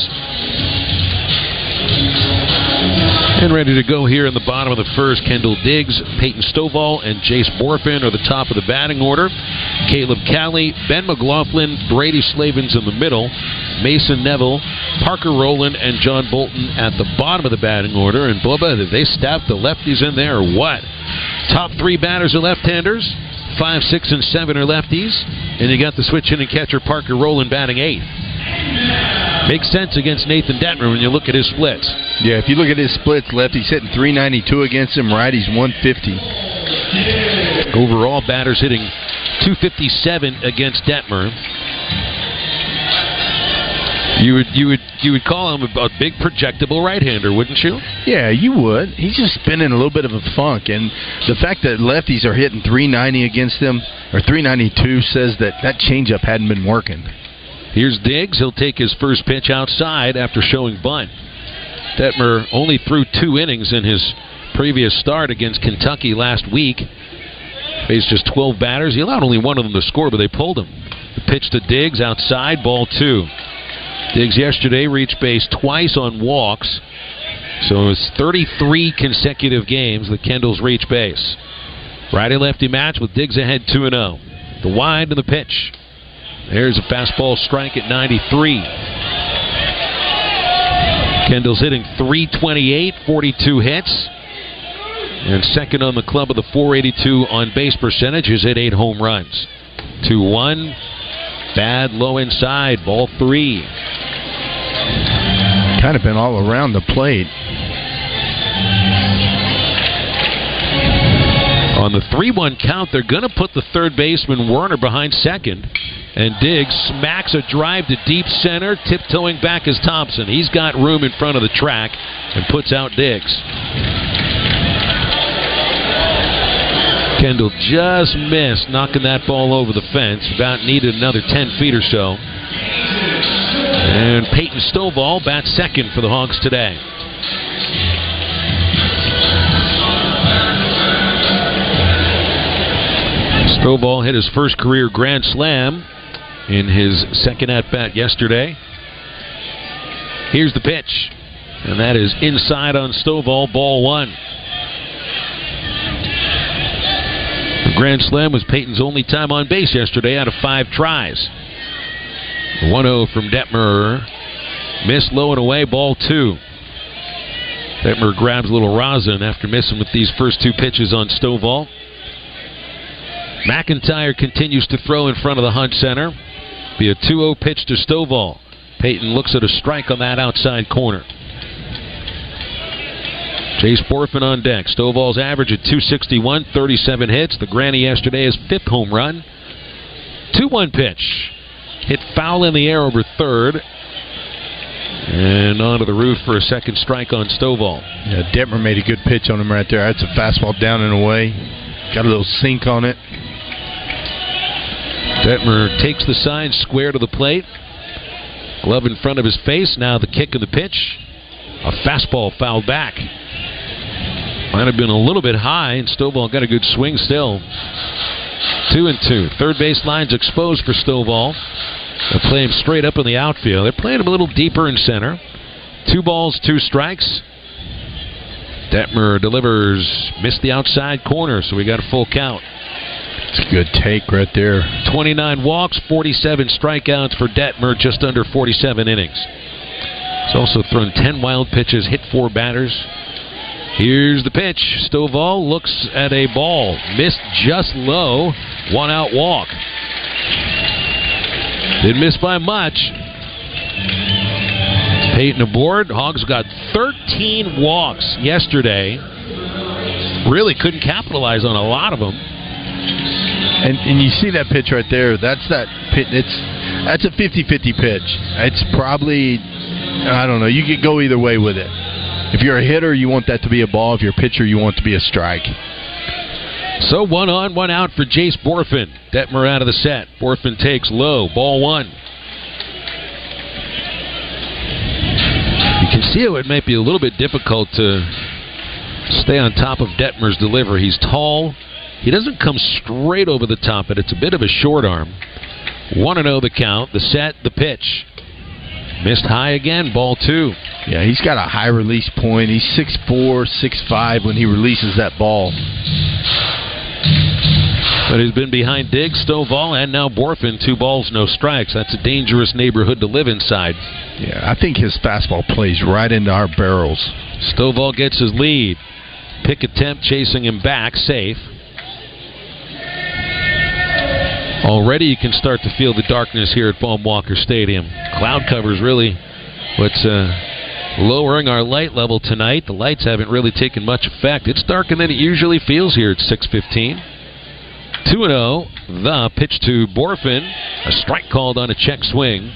And 3.38 3.54
ready 3.54 3.70
to 3.78 3.86
go 3.86 4.02
here 4.04 4.26
in 4.26 4.34
the 4.34 4.42
bottom 4.42 4.74
of 4.74 4.82
the 4.82 4.90
first. 4.98 5.22
Kendall 5.22 5.54
Diggs, 5.62 6.02
Peyton 6.18 6.42
Stovall, 6.42 7.06
and 7.06 7.22
Jace 7.22 7.46
Bohrofen 7.54 8.02
are 8.02 8.10
the 8.10 8.26
top 8.26 8.50
of 8.50 8.58
the 8.58 8.66
batting 8.66 8.98
order. 8.98 9.30
Caleb 9.86 10.18
Cali, 10.26 10.74
Ben 10.90 11.06
McLaughlin, 11.06 11.78
Brady 11.86 12.20
Slavens 12.20 12.74
in 12.74 12.82
the 12.82 12.90
middle. 12.90 13.30
Mason 13.78 14.26
Neville, 14.26 14.58
Parker 15.06 15.30
Rowland, 15.30 15.78
and 15.78 16.02
John 16.02 16.26
Bolton 16.34 16.66
at 16.74 16.98
the 16.98 17.06
bottom 17.14 17.46
of 17.46 17.54
the 17.54 17.62
batting 17.62 17.94
order. 17.94 18.26
And 18.26 18.42
Bubba, 18.42 18.74
did 18.74 18.90
they 18.90 19.06
staff 19.06 19.46
the 19.46 19.54
lefties 19.54 20.02
in 20.02 20.18
there 20.18 20.42
or 20.42 20.46
what? 20.58 20.82
Top 21.54 21.70
three 21.78 21.96
batters 21.96 22.34
are 22.34 22.42
left-handers. 22.42 23.06
Five, 23.54 23.86
six, 23.86 24.10
and 24.10 24.22
seven 24.34 24.58
are 24.58 24.66
lefties. 24.66 25.14
And 25.62 25.70
you 25.70 25.78
got 25.78 25.94
the 25.94 26.02
switch 26.02 26.26
hitting 26.26 26.50
catcher 26.50 26.82
Parker 26.82 27.14
Rowland 27.14 27.50
batting 27.54 27.78
eighth. 27.78 28.27
Makes 29.48 29.72
sense 29.72 29.96
against 29.96 30.28
Nathan 30.28 30.60
Dettmer 30.60 30.92
when 30.92 31.00
you 31.00 31.08
look 31.08 31.24
at 31.24 31.34
his 31.34 31.48
splits. 31.48 31.88
Yeah, 32.20 32.36
if 32.36 32.52
you 32.52 32.54
look 32.54 32.68
at 32.68 32.76
his 32.76 32.92
splits, 32.94 33.32
lefty's 33.32 33.70
hitting 33.70 33.88
392 33.96 34.44
against 34.62 34.92
him, 34.92 35.08
righty's 35.08 35.48
150. 35.48 35.80
Overall, 37.72 38.20
batters 38.28 38.60
hitting 38.60 38.84
257 39.40 40.44
against 40.44 40.84
Dettmer. 40.84 41.32
You 44.20 44.34
would 44.34 44.46
you 44.52 44.66
would 44.68 44.84
you 45.00 45.12
would 45.12 45.24
call 45.24 45.54
him 45.54 45.62
a, 45.62 45.70
a 45.80 45.88
big 45.98 46.14
projectable 46.20 46.84
right-hander, 46.84 47.32
wouldn't 47.32 47.64
you? 47.64 47.78
Yeah, 48.04 48.28
you 48.28 48.52
would. 48.52 48.90
He's 49.00 49.16
just 49.16 49.38
been 49.46 49.62
in 49.62 49.72
a 49.72 49.76
little 49.76 49.94
bit 49.94 50.04
of 50.04 50.12
a 50.12 50.20
funk, 50.36 50.68
and 50.68 50.90
the 51.24 51.36
fact 51.40 51.62
that 51.62 51.78
lefties 51.78 52.26
are 52.26 52.34
hitting 52.34 52.60
390 52.60 53.24
against 53.24 53.62
him 53.62 53.80
or 54.12 54.20
392 54.20 55.00
says 55.02 55.36
that 55.40 55.62
that 55.62 55.78
changeup 55.78 56.20
hadn't 56.20 56.48
been 56.48 56.66
working. 56.66 57.04
Here's 57.78 58.00
Diggs. 58.02 58.38
He'll 58.38 58.50
take 58.50 58.76
his 58.76 58.92
first 58.98 59.24
pitch 59.24 59.50
outside 59.50 60.16
after 60.16 60.42
showing 60.42 60.80
bunt. 60.82 61.10
Dettmer 61.96 62.44
only 62.52 62.76
threw 62.76 63.04
two 63.20 63.38
innings 63.38 63.72
in 63.72 63.84
his 63.84 64.14
previous 64.56 64.98
start 64.98 65.30
against 65.30 65.62
Kentucky 65.62 66.12
last 66.12 66.52
week. 66.52 66.78
Faced 67.86 68.08
just 68.08 68.28
12 68.34 68.58
batters. 68.58 68.96
He 68.96 69.00
allowed 69.00 69.22
only 69.22 69.38
one 69.38 69.58
of 69.58 69.64
them 69.64 69.74
to 69.74 69.82
score, 69.82 70.10
but 70.10 70.16
they 70.16 70.26
pulled 70.26 70.58
him. 70.58 70.66
The 71.14 71.30
pitch 71.30 71.50
to 71.50 71.60
Diggs 71.60 72.00
outside, 72.00 72.64
ball 72.64 72.84
two. 72.98 73.28
Diggs 74.12 74.36
yesterday 74.36 74.88
reached 74.88 75.20
base 75.20 75.46
twice 75.60 75.96
on 75.96 76.20
walks. 76.20 76.80
So 77.68 77.90
it's 77.90 78.10
33 78.18 78.92
consecutive 78.98 79.68
games 79.68 80.10
that 80.10 80.24
Kendall's 80.24 80.60
reached 80.60 80.88
base. 80.90 81.36
Righty 82.12 82.38
lefty 82.38 82.66
match 82.66 82.98
with 83.00 83.14
Diggs 83.14 83.36
ahead 83.36 83.68
2 83.72 83.88
0. 83.88 84.18
The 84.64 84.74
wide 84.74 85.10
and 85.10 85.16
the 85.16 85.22
pitch. 85.22 85.70
There's 86.50 86.78
a 86.78 86.82
fastball 86.82 87.36
strike 87.36 87.76
at 87.76 87.88
93. 87.88 88.62
Kendall's 91.28 91.60
hitting 91.60 91.84
328, 91.98 92.94
42 93.06 93.58
hits. 93.60 94.08
And 95.26 95.44
second 95.44 95.82
on 95.82 95.94
the 95.94 96.02
club 96.02 96.30
of 96.30 96.36
the 96.36 96.44
482 96.54 97.26
on 97.28 97.52
base 97.54 97.76
percentage. 97.76 98.28
Has 98.28 98.44
hit 98.44 98.56
eight 98.56 98.72
home 98.72 99.02
runs. 99.02 99.46
2 100.08 100.22
1. 100.22 100.74
Bad 101.54 101.90
low 101.90 102.16
inside. 102.16 102.78
Ball 102.84 103.10
three. 103.18 103.62
Kind 105.82 105.96
of 105.96 106.02
been 106.02 106.16
all 106.16 106.48
around 106.48 106.72
the 106.72 106.80
plate. 106.80 107.26
On 111.78 111.92
the 111.92 112.00
3 112.10 112.30
1 112.30 112.56
count, 112.56 112.88
they're 112.90 113.02
going 113.02 113.22
to 113.22 113.34
put 113.36 113.52
the 113.52 113.62
third 113.72 113.96
baseman 113.96 114.50
Werner 114.50 114.78
behind 114.78 115.12
second. 115.12 115.68
And 116.18 116.34
Diggs 116.40 116.74
smacks 116.90 117.32
a 117.34 117.42
drive 117.48 117.86
to 117.86 117.96
deep 118.04 118.26
center, 118.26 118.74
tiptoeing 118.74 119.40
back 119.40 119.68
is 119.68 119.78
Thompson. 119.84 120.26
He's 120.26 120.48
got 120.48 120.74
room 120.74 121.04
in 121.04 121.12
front 121.16 121.36
of 121.36 121.44
the 121.44 121.48
track 121.54 121.92
and 121.94 122.44
puts 122.50 122.72
out 122.72 122.90
Diggs. 122.96 123.30
Kendall 127.22 127.54
just 127.70 128.18
missed 128.18 128.68
knocking 128.68 129.04
that 129.04 129.22
ball 129.28 129.54
over 129.54 129.72
the 129.72 129.86
fence. 129.92 130.28
About 130.34 130.66
needed 130.66 130.96
another 130.96 131.22
10 131.22 131.54
feet 131.60 131.72
or 131.72 131.82
so. 131.82 132.18
And 133.94 134.26
Peyton 134.34 134.58
Stovall 134.74 135.24
bats 135.24 135.54
second 135.54 135.92
for 135.94 136.00
the 136.00 136.08
Hogs 136.08 136.40
today. 136.42 136.74
Stovall 143.62 144.04
hit 144.04 144.16
his 144.16 144.28
first 144.34 144.58
career 144.58 144.90
grand 144.92 145.24
slam 145.24 145.84
in 146.48 146.68
his 146.68 147.04
second 147.24 147.50
at 147.50 147.70
bat 147.70 147.94
yesterday. 147.94 148.56
Here's 150.30 150.52
the 150.52 150.60
pitch, 150.60 151.10
and 151.64 151.80
that 151.80 151.96
is 151.96 152.14
inside 152.20 152.76
on 152.76 152.92
Stovall, 152.92 153.52
ball 153.52 153.84
one. 153.84 154.08
The 157.64 157.74
grand 157.76 158.02
slam 158.02 158.32
was 158.32 158.44
Peyton's 158.48 158.80
only 158.80 159.02
time 159.02 159.30
on 159.30 159.48
base 159.48 159.74
yesterday 159.74 160.16
out 160.16 160.28
of 160.28 160.34
five 160.42 160.66
tries. 160.70 161.28
1 162.62 162.84
0 162.84 163.06
from 163.12 163.28
Dettmer. 163.30 164.04
Missed 164.86 165.12
low 165.12 165.30
and 165.32 165.38
away, 165.38 165.64
ball 165.64 165.94
two. 165.94 166.36
Dettmer 167.82 168.16
grabs 168.16 168.50
a 168.50 168.52
little 168.52 168.76
rosin 168.76 169.22
after 169.22 169.46
missing 169.46 169.78
with 169.78 169.88
these 169.92 170.10
first 170.18 170.40
two 170.42 170.52
pitches 170.52 170.92
on 170.92 171.08
Stovall. 171.08 171.68
McIntyre 173.46 174.16
continues 174.16 174.66
to 174.68 174.78
throw 174.78 175.08
in 175.08 175.14
front 175.16 175.38
of 175.38 175.44
the 175.44 175.52
Hunt 175.52 175.72
Center. 175.74 176.12
Be 176.78 176.90
a 176.90 176.94
2 176.94 177.00
0 177.02 177.34
pitch 177.40 177.66
to 177.66 177.74
Stovall. 177.74 178.38
Peyton 178.80 179.08
looks 179.14 179.34
at 179.34 179.42
a 179.42 179.48
strike 179.48 179.90
on 179.90 179.98
that 179.98 180.18
outside 180.18 180.68
corner. 180.70 181.02
Jace 183.58 183.82
Bohrofen 183.90 184.22
on 184.22 184.42
deck. 184.42 184.66
Stovall's 184.66 185.18
average 185.18 185.50
at 185.50 185.64
261, 185.64 186.46
37 186.54 187.08
hits. 187.08 187.36
The 187.38 187.46
granny 187.46 187.82
yesterday 187.82 188.24
is 188.24 188.38
fifth 188.48 188.66
home 188.66 188.94
run. 188.94 189.24
2 190.38 190.46
1 190.48 190.70
pitch. 190.70 191.32
Hit 191.86 191.98
foul 192.14 192.44
in 192.44 192.54
the 192.54 192.68
air 192.68 192.82
over 192.82 193.02
third. 193.18 193.56
And 195.08 195.60
onto 195.60 195.84
the 195.86 195.94
roof 195.94 196.18
for 196.24 196.36
a 196.36 196.40
second 196.40 196.76
strike 196.76 197.12
on 197.12 197.26
Stovall. 197.26 197.80
Yeah, 198.06 198.30
Dettmer 198.32 198.62
made 198.62 198.78
a 198.78 198.86
good 198.86 198.98
pitch 199.04 199.30
on 199.30 199.40
him 199.40 199.50
right 199.50 199.66
there. 199.68 199.80
That's 199.80 200.02
a 200.02 200.14
fastball 200.18 200.58
down 200.60 200.82
and 200.82 200.92
away. 200.92 201.30
Got 201.94 202.04
a 202.04 202.08
little 202.08 202.24
sink 202.24 202.66
on 202.66 202.84
it. 202.84 202.96
Dettmer 205.28 205.78
takes 205.82 206.06
the 206.06 206.14
sign 206.14 206.52
square 206.52 206.90
to 206.90 206.98
the 206.98 207.06
plate. 207.06 207.44
Glove 208.64 208.86
in 208.86 208.96
front 208.96 209.18
of 209.18 209.26
his 209.26 209.38
face. 209.44 209.76
Now 209.78 209.98
the 209.98 210.06
kick 210.06 210.34
of 210.34 210.40
the 210.40 210.46
pitch. 210.46 210.96
A 211.64 211.72
fastball 211.84 212.32
fouled 212.38 212.64
back. 212.66 212.94
Might 214.54 214.64
have 214.64 214.78
been 214.78 214.88
a 214.88 214.96
little 214.96 215.20
bit 215.20 215.34
high, 215.34 215.74
and 215.74 215.86
Stovall 215.86 216.32
got 216.32 216.42
a 216.42 216.46
good 216.46 216.64
swing 216.64 216.96
still. 216.96 217.40
Two 218.72 218.86
and 218.86 218.96
two. 219.06 219.28
Third 219.38 219.56
base 219.58 219.82
line's 219.84 220.14
exposed 220.14 220.64
for 220.64 220.72
Stovall. 220.72 221.34
They 222.10 222.20
play 222.30 222.44
him 222.44 222.52
straight 222.52 222.86
up 222.86 222.96
in 222.96 223.04
the 223.04 223.18
outfield. 223.18 223.66
They're 223.66 223.72
playing 223.72 224.00
him 224.00 224.06
a 224.06 224.10
little 224.10 224.28
deeper 224.28 224.66
in 224.66 224.78
center. 224.78 225.20
Two 225.92 226.02
balls, 226.02 226.40
two 226.42 226.58
strikes. 226.58 227.20
Dettmer 228.72 229.20
delivers, 229.20 230.10
missed 230.22 230.40
the 230.40 230.52
outside 230.52 231.04
corner, 231.04 231.42
so 231.42 231.54
we 231.54 231.66
got 231.66 231.80
a 231.80 231.90
full 231.90 232.06
count. 232.10 232.42
It's 233.18 233.40
a 233.40 233.50
good 233.50 233.66
take 233.82 234.10
right 234.10 234.28
there. 234.34 234.62
29 234.92 235.44
walks, 235.44 235.80
47 235.88 236.48
strikeouts 236.48 237.16
for 237.18 237.28
Dettmer, 237.28 237.76
just 237.76 238.02
under 238.02 238.24
47 238.24 238.88
innings. 238.88 239.18
He's 240.26 240.36
also 240.36 240.62
thrown 240.70 240.92
10 240.94 241.20
wild 241.22 241.48
pitches, 241.48 241.88
hit 241.88 242.00
four 242.12 242.30
batters. 242.30 242.72
Here's 243.76 244.24
the 244.24 244.30
pitch. 244.30 244.58
Stovall 244.90 245.48
looks 245.48 245.88
at 245.94 246.12
a 246.12 246.26
ball. 246.34 246.76
Missed 246.96 247.20
just 247.46 247.74
low. 247.76 248.32
One 248.72 248.90
out 248.90 249.10
walk. 249.12 249.48
Didn't 251.82 252.00
miss 252.00 252.16
by 252.16 252.38
much. 252.38 252.74
Peyton 255.14 255.42
aboard. 255.42 255.90
Hogs 255.90 256.24
got 256.24 256.44
13 256.74 257.62
walks 257.62 258.16
yesterday. 258.20 258.98
Really 260.28 260.56
couldn't 260.58 260.80
capitalize 260.80 261.44
on 261.44 261.54
a 261.54 261.62
lot 261.62 261.92
of 261.92 262.00
them. 262.00 262.37
And 263.58 263.76
and 263.76 264.00
you 264.00 264.08
see 264.10 264.30
that 264.30 264.46
pitch 264.50 264.70
right 264.72 264.86
there. 264.90 265.18
That's 265.18 265.46
that 265.48 265.66
pitch. 265.94 266.08
It's 266.10 266.34
that's 266.86 267.04
a 267.04 267.10
50-50 267.10 267.76
pitch. 267.76 268.08
It's 268.46 268.64
probably 268.72 269.38
I 269.38 270.26
don't 270.26 270.40
know. 270.40 270.46
You 270.46 270.64
could 270.64 270.82
go 270.82 271.00
either 271.00 271.18
way 271.18 271.38
with 271.38 271.56
it. 271.56 271.70
If 272.32 272.42
you're 272.42 272.58
a 272.58 272.64
hitter, 272.64 272.94
you 272.94 273.08
want 273.08 273.26
that 273.26 273.42
to 273.42 273.48
be 273.48 273.62
a 273.62 273.66
ball. 273.66 273.94
If 273.94 274.02
you're 274.02 274.12
a 274.12 274.20
pitcher, 274.20 274.44
you 274.44 274.58
want 274.58 274.76
it 274.76 274.78
to 274.80 274.84
be 274.84 274.94
a 274.94 275.00
strike. 275.00 275.46
So 276.92 277.02
one 277.02 277.28
on, 277.28 277.54
one 277.54 277.70
out 277.70 277.90
for 277.92 278.04
Jace 278.04 278.38
Bohrofen. 278.44 278.86
Dettmer 279.12 279.48
out 279.48 279.62
of 279.62 279.66
the 279.66 279.72
set. 279.72 280.06
Bohrofen 280.20 280.56
takes 280.58 280.90
low. 280.92 281.28
Ball 281.34 281.60
one. 281.60 281.86
You 285.82 285.88
can 285.90 286.02
see 286.12 286.24
how 286.24 286.36
it 286.36 286.46
might 286.46 286.66
be 286.66 286.74
a 286.74 286.80
little 286.80 287.00
bit 287.00 287.14
difficult 287.18 287.68
to 287.74 288.04
stay 289.24 289.38
on 289.38 289.52
top 289.52 289.80
of 289.80 289.88
Dettmer's 289.98 290.36
delivery. 290.36 290.82
He's 290.82 290.98
tall. 290.98 291.54
He 292.00 292.10
doesn't 292.10 292.40
come 292.40 292.56
straight 292.58 293.28
over 293.28 293.46
the 293.46 293.56
top, 293.56 293.86
but 293.88 293.98
it's 293.98 294.12
a 294.12 294.20
bit 294.20 294.34
of 294.34 294.42
a 294.42 294.48
short 294.48 294.84
arm. 294.84 295.12
1 295.96 296.22
0 296.22 296.40
the 296.40 296.50
count, 296.50 296.92
the 296.92 297.00
set, 297.00 297.34
the 297.42 297.50
pitch. 297.50 298.04
Missed 299.04 299.26
high 299.26 299.50
again, 299.50 299.92
ball 299.92 300.16
two. 300.16 300.52
Yeah, 300.86 301.04
he's 301.04 301.20
got 301.20 301.36
a 301.36 301.48
high 301.48 301.68
release 301.68 302.10
point. 302.16 302.50
He's 302.50 302.66
6'4, 302.76 303.46
6'5 303.46 304.26
when 304.26 304.36
he 304.36 304.44
releases 304.44 304.96
that 304.96 305.12
ball. 305.18 305.52
But 308.10 308.20
he's 308.20 308.32
been 308.32 308.50
behind 308.50 308.90
Diggs, 308.90 309.24
Stovall, 309.24 309.80
and 309.80 309.92
now 309.92 310.08
Bohrofen. 310.08 310.64
Two 310.64 310.76
balls, 310.76 311.10
no 311.12 311.26
strikes. 311.26 311.74
That's 311.74 311.94
a 311.94 312.02
dangerous 312.02 312.54
neighborhood 312.54 313.00
to 313.00 313.06
live 313.06 313.28
inside. 313.28 313.74
Yeah, 314.18 314.50
I 314.50 314.58
think 314.58 314.78
his 314.78 314.98
fastball 315.04 315.46
plays 315.46 315.82
right 315.86 316.10
into 316.10 316.30
our 316.30 316.48
barrels. 316.56 316.98
Stovall 317.54 317.94
gets 317.94 318.18
his 318.18 318.32
lead. 318.34 318.78
Pick 319.44 319.62
attempt 319.62 320.02
chasing 320.02 320.44
him 320.44 320.60
back, 320.60 320.96
safe. 320.96 321.36
Already 324.64 325.06
you 325.06 325.16
can 325.16 325.32
start 325.32 325.60
to 325.62 325.74
feel 325.78 325.94
the 325.94 326.02
darkness 326.08 326.52
here 326.52 326.68
at 326.68 326.80
Baum 326.80 327.04
Walker 327.04 327.36
Stadium. 327.36 327.86
Cloud 328.18 328.42
cover's 328.50 328.80
really 328.82 329.16
what's 329.78 330.04
uh, 330.04 330.98
lowering 330.98 331.46
our 331.46 331.62
light 331.62 331.92
level 331.92 332.18
tonight. 332.18 332.64
The 332.66 332.72
lights 332.72 333.04
haven't 333.04 333.30
really 333.30 333.52
taken 333.52 333.84
much 333.84 334.04
effect. 334.04 334.48
It's 334.48 334.64
darker 334.64 334.96
than 334.96 335.10
it 335.10 335.16
usually 335.16 335.60
feels 335.64 335.94
here 335.94 336.10
at 336.10 336.18
615. 336.18 337.00
2 338.12 338.26
0. 338.26 338.66
The 338.88 339.30
pitch 339.36 339.60
to 339.62 339.86
Bohrofen. 339.94 340.42
A 340.86 340.92
strike 340.92 341.30
called 341.30 341.56
on 341.56 341.70
a 341.70 341.74
check 341.74 342.00
swing. 342.02 342.52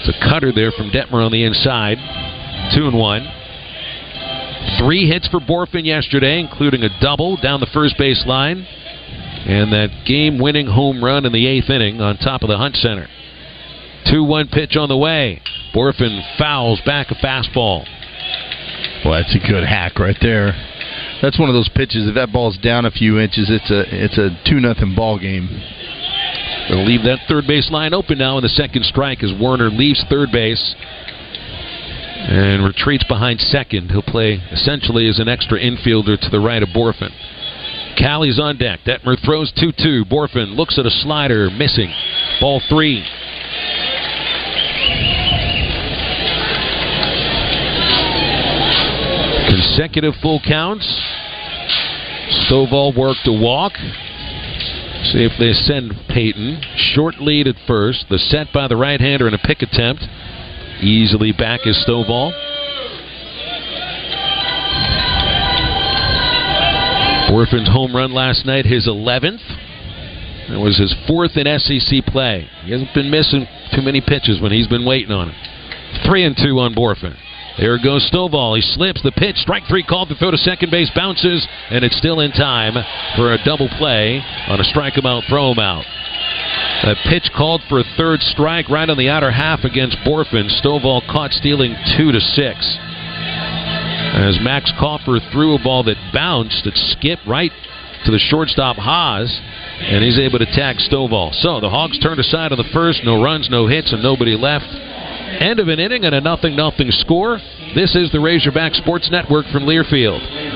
It's 0.00 0.10
a 0.10 0.28
cutter 0.28 0.50
there 0.52 0.72
from 0.72 0.90
Dettmer 0.90 1.24
on 1.24 1.30
the 1.30 1.44
inside. 1.44 1.98
2 2.74 2.88
and 2.88 2.98
1. 2.98 3.32
Three 4.80 5.08
hits 5.08 5.28
for 5.28 5.38
Bohrofen 5.38 5.86
yesterday, 5.86 6.40
including 6.40 6.82
a 6.82 7.00
double 7.00 7.36
down 7.36 7.60
the 7.60 7.70
first 7.72 7.96
base 7.96 8.24
line 8.26 8.66
and 9.46 9.72
that 9.72 10.04
game 10.04 10.38
winning 10.38 10.66
home 10.66 11.02
run 11.04 11.24
in 11.24 11.32
the 11.32 11.46
eighth 11.46 11.70
inning 11.70 12.00
on 12.00 12.16
top 12.18 12.42
of 12.42 12.48
the 12.48 12.58
Hunt 12.58 12.74
Center. 12.76 13.06
2 14.10 14.24
1 14.24 14.48
pitch 14.48 14.76
on 14.76 14.88
the 14.88 14.96
way. 14.96 15.40
Bohrofen 15.74 16.20
fouls 16.36 16.80
back 16.84 17.10
a 17.10 17.14
fastball. 17.14 17.86
Well, 19.04 19.14
that's 19.14 19.34
a 19.34 19.46
good 19.46 19.64
hack 19.64 19.98
right 19.98 20.16
there. 20.20 20.52
That's 21.22 21.38
one 21.38 21.48
of 21.48 21.54
those 21.54 21.68
pitches. 21.68 22.08
If 22.08 22.14
that 22.16 22.32
ball's 22.32 22.58
down 22.58 22.86
a 22.86 22.90
few 22.90 23.18
inches, 23.18 23.48
it's 23.48 23.70
a 23.70 23.84
it's 23.88 24.18
a 24.18 24.30
two 24.48 24.60
nothing 24.60 24.94
ball 24.94 25.18
game. 25.18 25.48
They'll 26.68 26.84
leave 26.84 27.04
that 27.04 27.20
third 27.28 27.46
base 27.46 27.70
line 27.70 27.94
open 27.94 28.18
now 28.18 28.38
in 28.38 28.42
the 28.42 28.48
second 28.48 28.84
strike 28.84 29.22
as 29.22 29.32
Werner 29.32 29.70
leaves 29.70 30.04
third 30.10 30.32
base 30.32 30.74
and 32.28 32.64
retreats 32.64 33.04
behind 33.04 33.40
second. 33.40 33.90
He'll 33.90 34.02
play 34.02 34.42
essentially 34.50 35.08
as 35.08 35.20
an 35.20 35.28
extra 35.28 35.58
infielder 35.58 36.18
to 36.18 36.28
the 36.28 36.40
right 36.40 36.62
of 36.62 36.70
Bohrofen. 36.70 37.12
Cali's 37.96 38.38
on 38.38 38.58
deck. 38.58 38.80
Dettmer 38.86 39.16
throws 39.24 39.52
2 39.52 39.72
2. 39.72 40.04
Bohrofen 40.04 40.56
looks 40.56 40.78
at 40.78 40.86
a 40.86 40.90
slider, 40.90 41.50
missing. 41.50 41.92
Ball 42.40 42.60
three. 42.68 43.02
Consecutive 49.48 50.14
full 50.20 50.40
counts. 50.46 50.86
Stovall 52.46 52.96
worked 52.96 53.26
a 53.26 53.32
walk. 53.32 53.72
See 55.12 55.24
if 55.24 55.32
they 55.38 55.52
send 55.52 55.94
Peyton. 56.08 56.60
Short 56.76 57.20
lead 57.20 57.46
at 57.46 57.56
first. 57.66 58.06
The 58.10 58.18
set 58.18 58.52
by 58.52 58.68
the 58.68 58.76
right 58.76 59.00
hander 59.00 59.26
and 59.26 59.34
a 59.34 59.38
pick 59.38 59.62
attempt. 59.62 60.02
Easily 60.82 61.32
back 61.32 61.60
is 61.66 61.82
Stovall. 61.88 62.32
Bohrofen's 67.28 67.68
home 67.68 67.94
run 67.94 68.12
last 68.12 68.46
night, 68.46 68.66
his 68.66 68.86
11th. 68.86 69.42
It 70.48 70.58
was 70.58 70.78
his 70.78 70.94
fourth 71.06 71.36
in 71.36 71.46
SEC 71.58 72.06
play. 72.06 72.48
He 72.64 72.70
hasn't 72.70 72.94
been 72.94 73.10
missing 73.10 73.46
too 73.74 73.82
many 73.82 74.00
pitches 74.00 74.40
when 74.40 74.52
he's 74.52 74.68
been 74.68 74.84
waiting 74.84 75.10
on 75.10 75.30
it. 75.30 75.34
Three 76.06 76.24
and 76.24 76.36
two 76.36 76.58
on 76.60 76.74
Bohrofen. 76.74 77.16
There 77.58 77.78
goes 77.82 78.08
Stovall. 78.12 78.54
He 78.54 78.62
slips 78.62 79.02
the 79.02 79.12
pitch. 79.12 79.36
Strike 79.36 79.64
three 79.68 79.82
called 79.82 80.10
to 80.10 80.14
throw 80.14 80.30
to 80.30 80.36
second 80.36 80.70
base. 80.70 80.90
Bounces, 80.94 81.46
and 81.70 81.84
it's 81.84 81.96
still 81.96 82.20
in 82.20 82.30
time 82.32 82.74
for 83.16 83.32
a 83.32 83.42
double 83.44 83.68
play 83.78 84.22
on 84.48 84.60
a 84.60 84.64
strike 84.64 84.96
him 84.96 85.06
out, 85.06 85.24
throw 85.28 85.52
him 85.52 85.58
out. 85.58 85.84
A 86.84 86.94
pitch 87.08 87.30
called 87.34 87.62
for 87.68 87.80
a 87.80 87.84
third 87.96 88.20
strike 88.20 88.68
right 88.68 88.88
on 88.88 88.98
the 88.98 89.08
outer 89.08 89.30
half 89.30 89.64
against 89.64 89.96
Bohrofen. 90.06 90.48
Stovall 90.62 91.00
caught 91.10 91.32
stealing 91.32 91.74
two 91.96 92.12
to 92.12 92.20
six. 92.20 92.76
As 94.14 94.38
Max 94.40 94.72
Kaufer 94.78 95.20
threw 95.32 95.54
a 95.54 95.62
ball 95.62 95.82
that 95.84 95.96
bounced, 96.12 96.64
that 96.64 96.76
skipped 96.76 97.26
right 97.26 97.52
to 98.04 98.10
the 98.10 98.18
shortstop 98.18 98.76
Haas, 98.76 99.40
and 99.80 100.02
he's 100.02 100.18
able 100.18 100.38
to 100.38 100.46
tag 100.46 100.76
Stovall. 100.76 101.34
So 101.34 101.60
the 101.60 101.70
Hogs 101.70 101.98
turned 101.98 102.20
aside 102.20 102.52
on 102.52 102.58
the 102.58 102.70
first, 102.72 103.00
no 103.04 103.22
runs, 103.22 103.50
no 103.50 103.66
hits, 103.66 103.92
and 103.92 104.02
nobody 104.02 104.36
left. 104.36 104.66
End 104.66 105.60
of 105.60 105.68
an 105.68 105.80
inning 105.80 106.04
and 106.04 106.14
a 106.14 106.20
nothing 106.20 106.56
nothing 106.56 106.90
score. 106.90 107.38
This 107.74 107.94
is 107.94 108.10
the 108.12 108.20
Razorback 108.20 108.74
Sports 108.74 109.10
Network 109.10 109.46
from 109.52 109.64
Learfield. 109.64 110.55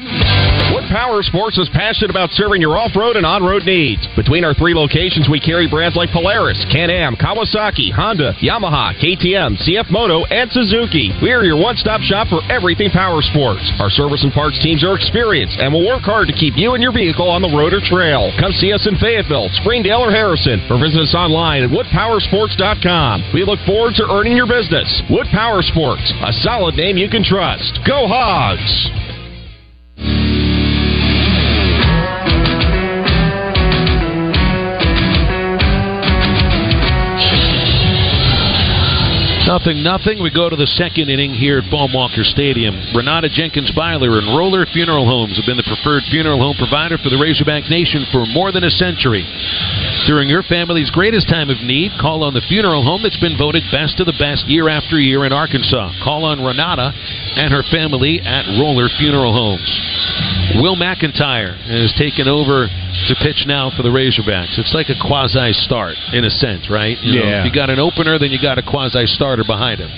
Wood 0.00 0.88
Power 0.88 1.20
Sports 1.20 1.60
is 1.60 1.68
passionate 1.76 2.08
about 2.08 2.32
serving 2.32 2.64
your 2.64 2.78
off-road 2.78 3.20
and 3.20 3.26
on-road 3.26 3.68
needs. 3.68 4.00
Between 4.16 4.48
our 4.48 4.56
three 4.56 4.72
locations, 4.72 5.28
we 5.28 5.36
carry 5.36 5.68
brands 5.68 5.92
like 5.92 6.08
Polaris, 6.08 6.56
Can-Am, 6.72 7.20
Kawasaki, 7.20 7.92
Honda, 7.92 8.32
Yamaha, 8.40 8.96
KTM, 8.96 9.60
CF 9.60 9.90
Moto, 9.92 10.24
and 10.32 10.48
Suzuki. 10.52 11.12
We 11.20 11.36
are 11.36 11.44
your 11.44 11.60
one-stop 11.60 12.00
shop 12.00 12.32
for 12.32 12.40
everything 12.48 12.88
power 12.88 13.20
sports. 13.20 13.60
Our 13.76 13.90
service 13.92 14.24
and 14.24 14.32
parts 14.32 14.56
teams 14.64 14.80
are 14.80 14.96
experienced 14.96 15.60
and 15.60 15.68
will 15.68 15.84
work 15.84 16.08
hard 16.08 16.32
to 16.32 16.34
keep 16.34 16.56
you 16.56 16.72
and 16.72 16.82
your 16.82 16.96
vehicle 16.96 17.28
on 17.28 17.44
the 17.44 17.52
road 17.52 17.76
or 17.76 17.84
trail. 17.84 18.32
Come 18.40 18.56
see 18.56 18.72
us 18.72 18.88
in 18.88 18.96
Fayetteville, 18.96 19.52
Springdale, 19.60 20.00
or 20.00 20.10
Harrison, 20.10 20.64
or 20.72 20.80
visit 20.80 21.04
us 21.04 21.12
online 21.12 21.60
at 21.60 21.68
woodpowersports.com. 21.68 23.36
We 23.36 23.44
look 23.44 23.60
forward 23.68 24.00
to 24.00 24.08
earning 24.08 24.32
your 24.32 24.48
business. 24.48 24.88
Wood 25.12 25.28
Power 25.28 25.60
Sports, 25.60 26.08
a 26.24 26.32
solid 26.40 26.80
name 26.80 26.96
you 26.96 27.10
can 27.12 27.20
trust. 27.20 27.84
Go 27.84 28.08
Hogs! 28.08 29.09
Nothing, 39.50 39.82
nothing. 39.82 40.22
We 40.22 40.30
go 40.30 40.46
to 40.46 40.54
the 40.54 40.70
second 40.78 41.10
inning 41.10 41.34
here 41.34 41.58
at 41.58 41.66
Baumwalker 41.74 42.22
Stadium. 42.22 42.78
Renata 42.94 43.26
Jenkins 43.26 43.74
Byler 43.74 44.22
and 44.22 44.30
Roller 44.30 44.62
Funeral 44.70 45.10
Homes 45.10 45.34
have 45.42 45.44
been 45.44 45.58
the 45.58 45.66
preferred 45.66 46.06
funeral 46.06 46.38
home 46.38 46.54
provider 46.54 46.94
for 47.02 47.10
the 47.10 47.18
Razorback 47.18 47.66
Nation 47.66 48.06
for 48.14 48.22
more 48.30 48.54
than 48.54 48.62
a 48.62 48.70
century. 48.70 49.26
During 50.06 50.30
your 50.30 50.46
family's 50.46 50.94
greatest 50.94 51.26
time 51.26 51.50
of 51.50 51.58
need, 51.66 51.90
call 51.98 52.22
on 52.22 52.30
the 52.32 52.46
funeral 52.46 52.86
home 52.86 53.02
that's 53.02 53.18
been 53.18 53.34
voted 53.34 53.66
best 53.74 53.98
of 53.98 54.06
the 54.06 54.14
best 54.22 54.46
year 54.46 54.70
after 54.70 55.02
year 55.02 55.26
in 55.26 55.34
Arkansas. 55.34 55.98
Call 55.98 56.22
on 56.30 56.38
Renata 56.38 56.94
and 57.34 57.50
her 57.50 57.66
family 57.74 58.22
at 58.22 58.46
Roller 58.54 58.86
Funeral 59.02 59.34
Homes. 59.34 59.66
Will 60.62 60.78
McIntyre 60.78 61.58
has 61.66 61.90
taken 61.98 62.26
over 62.26 62.66
to 62.66 63.14
pitch 63.22 63.46
now 63.46 63.70
for 63.74 63.82
the 63.82 63.88
Razorbacks. 63.88 64.58
It's 64.58 64.74
like 64.74 64.90
a 64.90 64.98
quasi 64.98 65.52
start 65.54 65.94
in 66.12 66.24
a 66.24 66.30
sense, 66.30 66.68
right? 66.68 66.98
You 67.02 67.18
know, 67.20 67.26
Yeah. 67.26 67.40
if 67.40 67.46
you 67.46 67.52
got 67.52 67.70
an 67.70 67.78
opener, 67.78 68.18
then 68.18 68.30
you 68.30 68.38
got 68.38 68.58
a 68.58 68.62
quasi 68.62 69.06
starter 69.06 69.39
behind 69.44 69.80
him. 69.80 69.90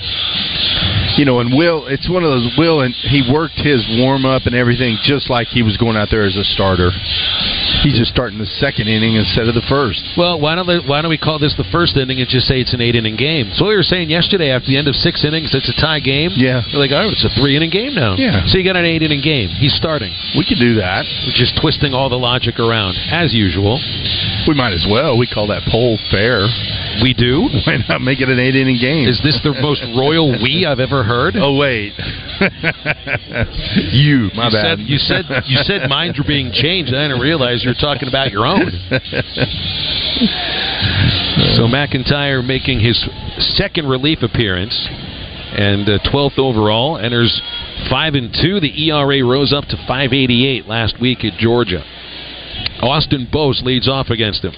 You 1.17 1.25
know, 1.25 1.39
and 1.39 1.53
Will, 1.53 1.85
it's 1.85 2.09
one 2.09 2.23
of 2.23 2.31
those 2.31 2.49
Will, 2.57 2.81
and 2.81 2.93
he 2.95 3.21
worked 3.29 3.61
his 3.61 3.85
warm 4.01 4.25
up 4.25 4.49
and 4.49 4.55
everything 4.55 4.97
just 5.03 5.29
like 5.29 5.47
he 5.47 5.61
was 5.61 5.77
going 5.77 5.95
out 5.95 6.09
there 6.09 6.25
as 6.25 6.35
a 6.35 6.43
starter. 6.43 6.89
He's 7.85 7.99
just 7.99 8.09
starting 8.09 8.39
the 8.39 8.49
second 8.49 8.87
inning 8.87 9.13
instead 9.15 9.45
of 9.45 9.53
the 9.53 9.65
first. 9.69 10.01
Well, 10.17 10.39
why 10.41 10.55
don't 10.55 10.65
they, 10.65 10.79
why 10.81 11.01
don't 11.03 11.13
we 11.13 11.21
call 11.21 11.37
this 11.37 11.53
the 11.53 11.67
first 11.69 11.97
inning 11.97 12.17
and 12.17 12.27
just 12.27 12.47
say 12.47 12.61
it's 12.61 12.73
an 12.73 12.81
eight 12.81 12.95
inning 12.95 13.15
game? 13.15 13.51
So 13.53 13.67
we 13.67 13.75
were 13.75 13.85
saying 13.85 14.09
yesterday 14.09 14.49
after 14.49 14.67
the 14.67 14.77
end 14.77 14.87
of 14.87 14.95
six 14.95 15.21
innings, 15.23 15.53
it's 15.53 15.69
a 15.69 15.77
tie 15.77 15.99
game. 15.99 16.31
Yeah. 16.33 16.65
You're 16.73 16.81
like, 16.81 16.95
oh, 16.95 17.13
it's 17.13 17.25
a 17.27 17.33
three 17.37 17.55
inning 17.55 17.69
game 17.69 17.93
now. 17.93 18.15
Yeah. 18.17 18.41
So 18.47 18.57
you 18.57 18.63
got 18.65 18.77
an 18.79 18.85
eight 18.85 19.03
inning 19.03 19.21
game. 19.21 19.49
He's 19.49 19.75
starting. 19.75 20.09
We 20.33 20.45
could 20.47 20.57
do 20.57 20.81
that. 20.81 21.05
We're 21.27 21.37
just 21.37 21.59
twisting 21.61 21.93
all 21.93 22.09
the 22.09 22.17
logic 22.17 22.57
around 22.57 22.97
as 23.11 23.33
usual. 23.35 23.77
We 24.47 24.55
might 24.55 24.73
as 24.73 24.87
well. 24.89 25.17
We 25.17 25.27
call 25.27 25.47
that 25.53 25.61
poll 25.69 25.99
fair. 26.09 26.47
We 27.01 27.13
do. 27.13 27.49
Why 27.65 27.77
not 27.87 28.01
make 28.01 28.21
it 28.21 28.29
an 28.29 28.39
eight 28.39 28.55
inning 28.55 28.77
game? 28.79 29.07
Is 29.07 29.21
this 29.23 29.39
the 29.43 29.53
most 29.61 29.83
royal 29.95 30.31
we 30.31 30.65
I've 30.65 30.79
ever 30.79 31.03
heard? 31.03 31.35
Oh 31.35 31.55
wait, 31.57 31.93
you. 33.93 34.29
My 34.35 34.47
you 34.47 34.53
bad. 34.53 34.77
Said, 34.77 34.85
you 34.85 34.97
said 34.97 35.25
you 35.45 35.57
said 35.63 35.89
minds 35.89 36.17
were 36.17 36.27
being 36.27 36.51
changed. 36.51 36.93
I 36.93 37.07
didn't 37.07 37.21
realize 37.21 37.63
you're 37.63 37.73
talking 37.73 38.07
about 38.07 38.31
your 38.31 38.45
own. 38.45 38.69
so 41.55 41.63
McIntyre 41.65 42.45
making 42.45 42.79
his 42.79 42.99
second 43.55 43.87
relief 43.87 44.21
appearance 44.21 44.75
and 45.53 45.87
uh, 45.87 45.99
12th 46.11 46.39
overall 46.39 46.97
enters 46.97 47.41
five 47.89 48.15
and 48.15 48.33
two. 48.33 48.59
The 48.59 48.89
ERA 48.89 49.23
rose 49.23 49.53
up 49.53 49.65
to 49.65 49.77
5.88 49.77 50.67
last 50.67 50.99
week 50.99 51.23
at 51.23 51.37
Georgia. 51.37 51.83
Austin 52.81 53.27
Bost 53.31 53.63
leads 53.63 53.87
off 53.87 54.09
against 54.09 54.43
him. 54.43 54.53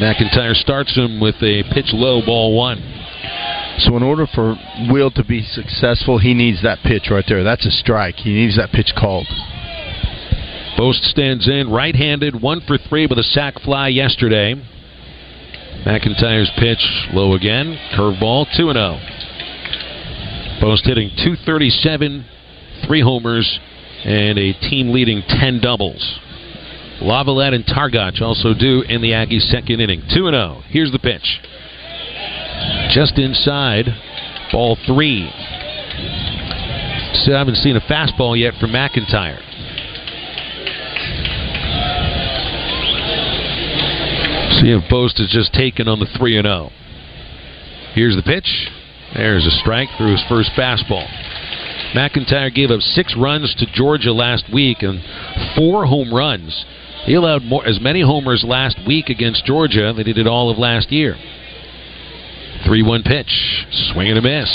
McIntyre 0.00 0.54
starts 0.54 0.94
him 0.94 1.20
with 1.20 1.36
a 1.36 1.64
pitch 1.72 1.92
low, 1.92 2.24
ball 2.24 2.56
one. 2.56 2.78
So 3.78 3.96
in 3.96 4.02
order 4.02 4.26
for 4.26 4.56
Will 4.90 5.10
to 5.12 5.24
be 5.24 5.42
successful, 5.42 6.18
he 6.18 6.34
needs 6.34 6.62
that 6.62 6.78
pitch 6.82 7.08
right 7.10 7.24
there. 7.26 7.44
That's 7.44 7.66
a 7.66 7.70
strike. 7.70 8.16
He 8.16 8.32
needs 8.32 8.56
that 8.56 8.72
pitch 8.72 8.92
called. 8.96 9.26
Bost 10.76 11.04
stands 11.04 11.48
in, 11.48 11.70
right-handed, 11.70 12.40
one 12.42 12.60
for 12.66 12.76
three 12.76 13.06
with 13.06 13.18
a 13.18 13.22
sac 13.22 13.60
fly 13.60 13.88
yesterday. 13.88 14.54
McIntyre's 15.86 16.50
pitch 16.58 16.84
low 17.12 17.34
again, 17.34 17.78
curveball, 17.94 18.46
two 18.56 18.68
and 18.68 18.78
oh. 18.78 18.98
zero. 18.98 20.60
Bost 20.60 20.86
hitting 20.86 21.08
237, 21.16 22.24
three 22.86 23.00
homers, 23.00 23.60
and 24.04 24.38
a 24.38 24.52
team-leading 24.52 25.22
10 25.28 25.60
doubles. 25.60 26.20
LaViolette 27.00 27.54
and 27.54 27.64
Targac 27.64 28.20
also 28.22 28.54
do 28.54 28.82
in 28.82 29.02
the 29.02 29.10
Aggies' 29.10 29.50
second 29.50 29.80
inning. 29.80 30.02
2 30.14 30.30
0. 30.30 30.62
Here's 30.68 30.92
the 30.92 30.98
pitch. 30.98 31.40
Just 32.90 33.18
inside, 33.18 33.86
ball 34.50 34.76
three. 34.86 35.30
Still 37.22 37.36
haven't 37.36 37.56
seen 37.56 37.76
a 37.76 37.80
fastball 37.80 38.38
yet 38.38 38.54
from 38.60 38.70
McIntyre. 38.70 39.40
See 44.60 44.70
if 44.70 44.88
Bost 44.88 45.20
is 45.20 45.28
just 45.30 45.52
taken 45.52 45.86
on 45.86 46.00
the 46.00 46.06
3 46.18 46.40
0. 46.40 46.70
Here's 47.94 48.16
the 48.16 48.22
pitch. 48.22 48.70
There's 49.14 49.46
a 49.46 49.50
strike 49.50 49.88
through 49.96 50.12
his 50.12 50.24
first 50.28 50.50
fastball. 50.56 51.06
McIntyre 51.94 52.52
gave 52.54 52.70
up 52.70 52.80
six 52.80 53.14
runs 53.16 53.54
to 53.56 53.66
Georgia 53.72 54.12
last 54.12 54.44
week 54.52 54.78
and 54.82 55.00
four 55.56 55.86
home 55.86 56.12
runs. 56.12 56.64
He 57.06 57.14
allowed 57.14 57.44
more, 57.44 57.64
as 57.64 57.80
many 57.80 58.02
homers 58.02 58.44
last 58.46 58.76
week 58.84 59.08
against 59.08 59.46
Georgia 59.46 59.92
than 59.96 60.06
he 60.06 60.12
did 60.12 60.26
all 60.26 60.50
of 60.50 60.58
last 60.58 60.90
year. 60.90 61.14
3 62.66 62.82
1 62.82 63.02
pitch. 63.04 63.30
Swing 63.92 64.08
and 64.08 64.18
a 64.18 64.22
miss. 64.22 64.50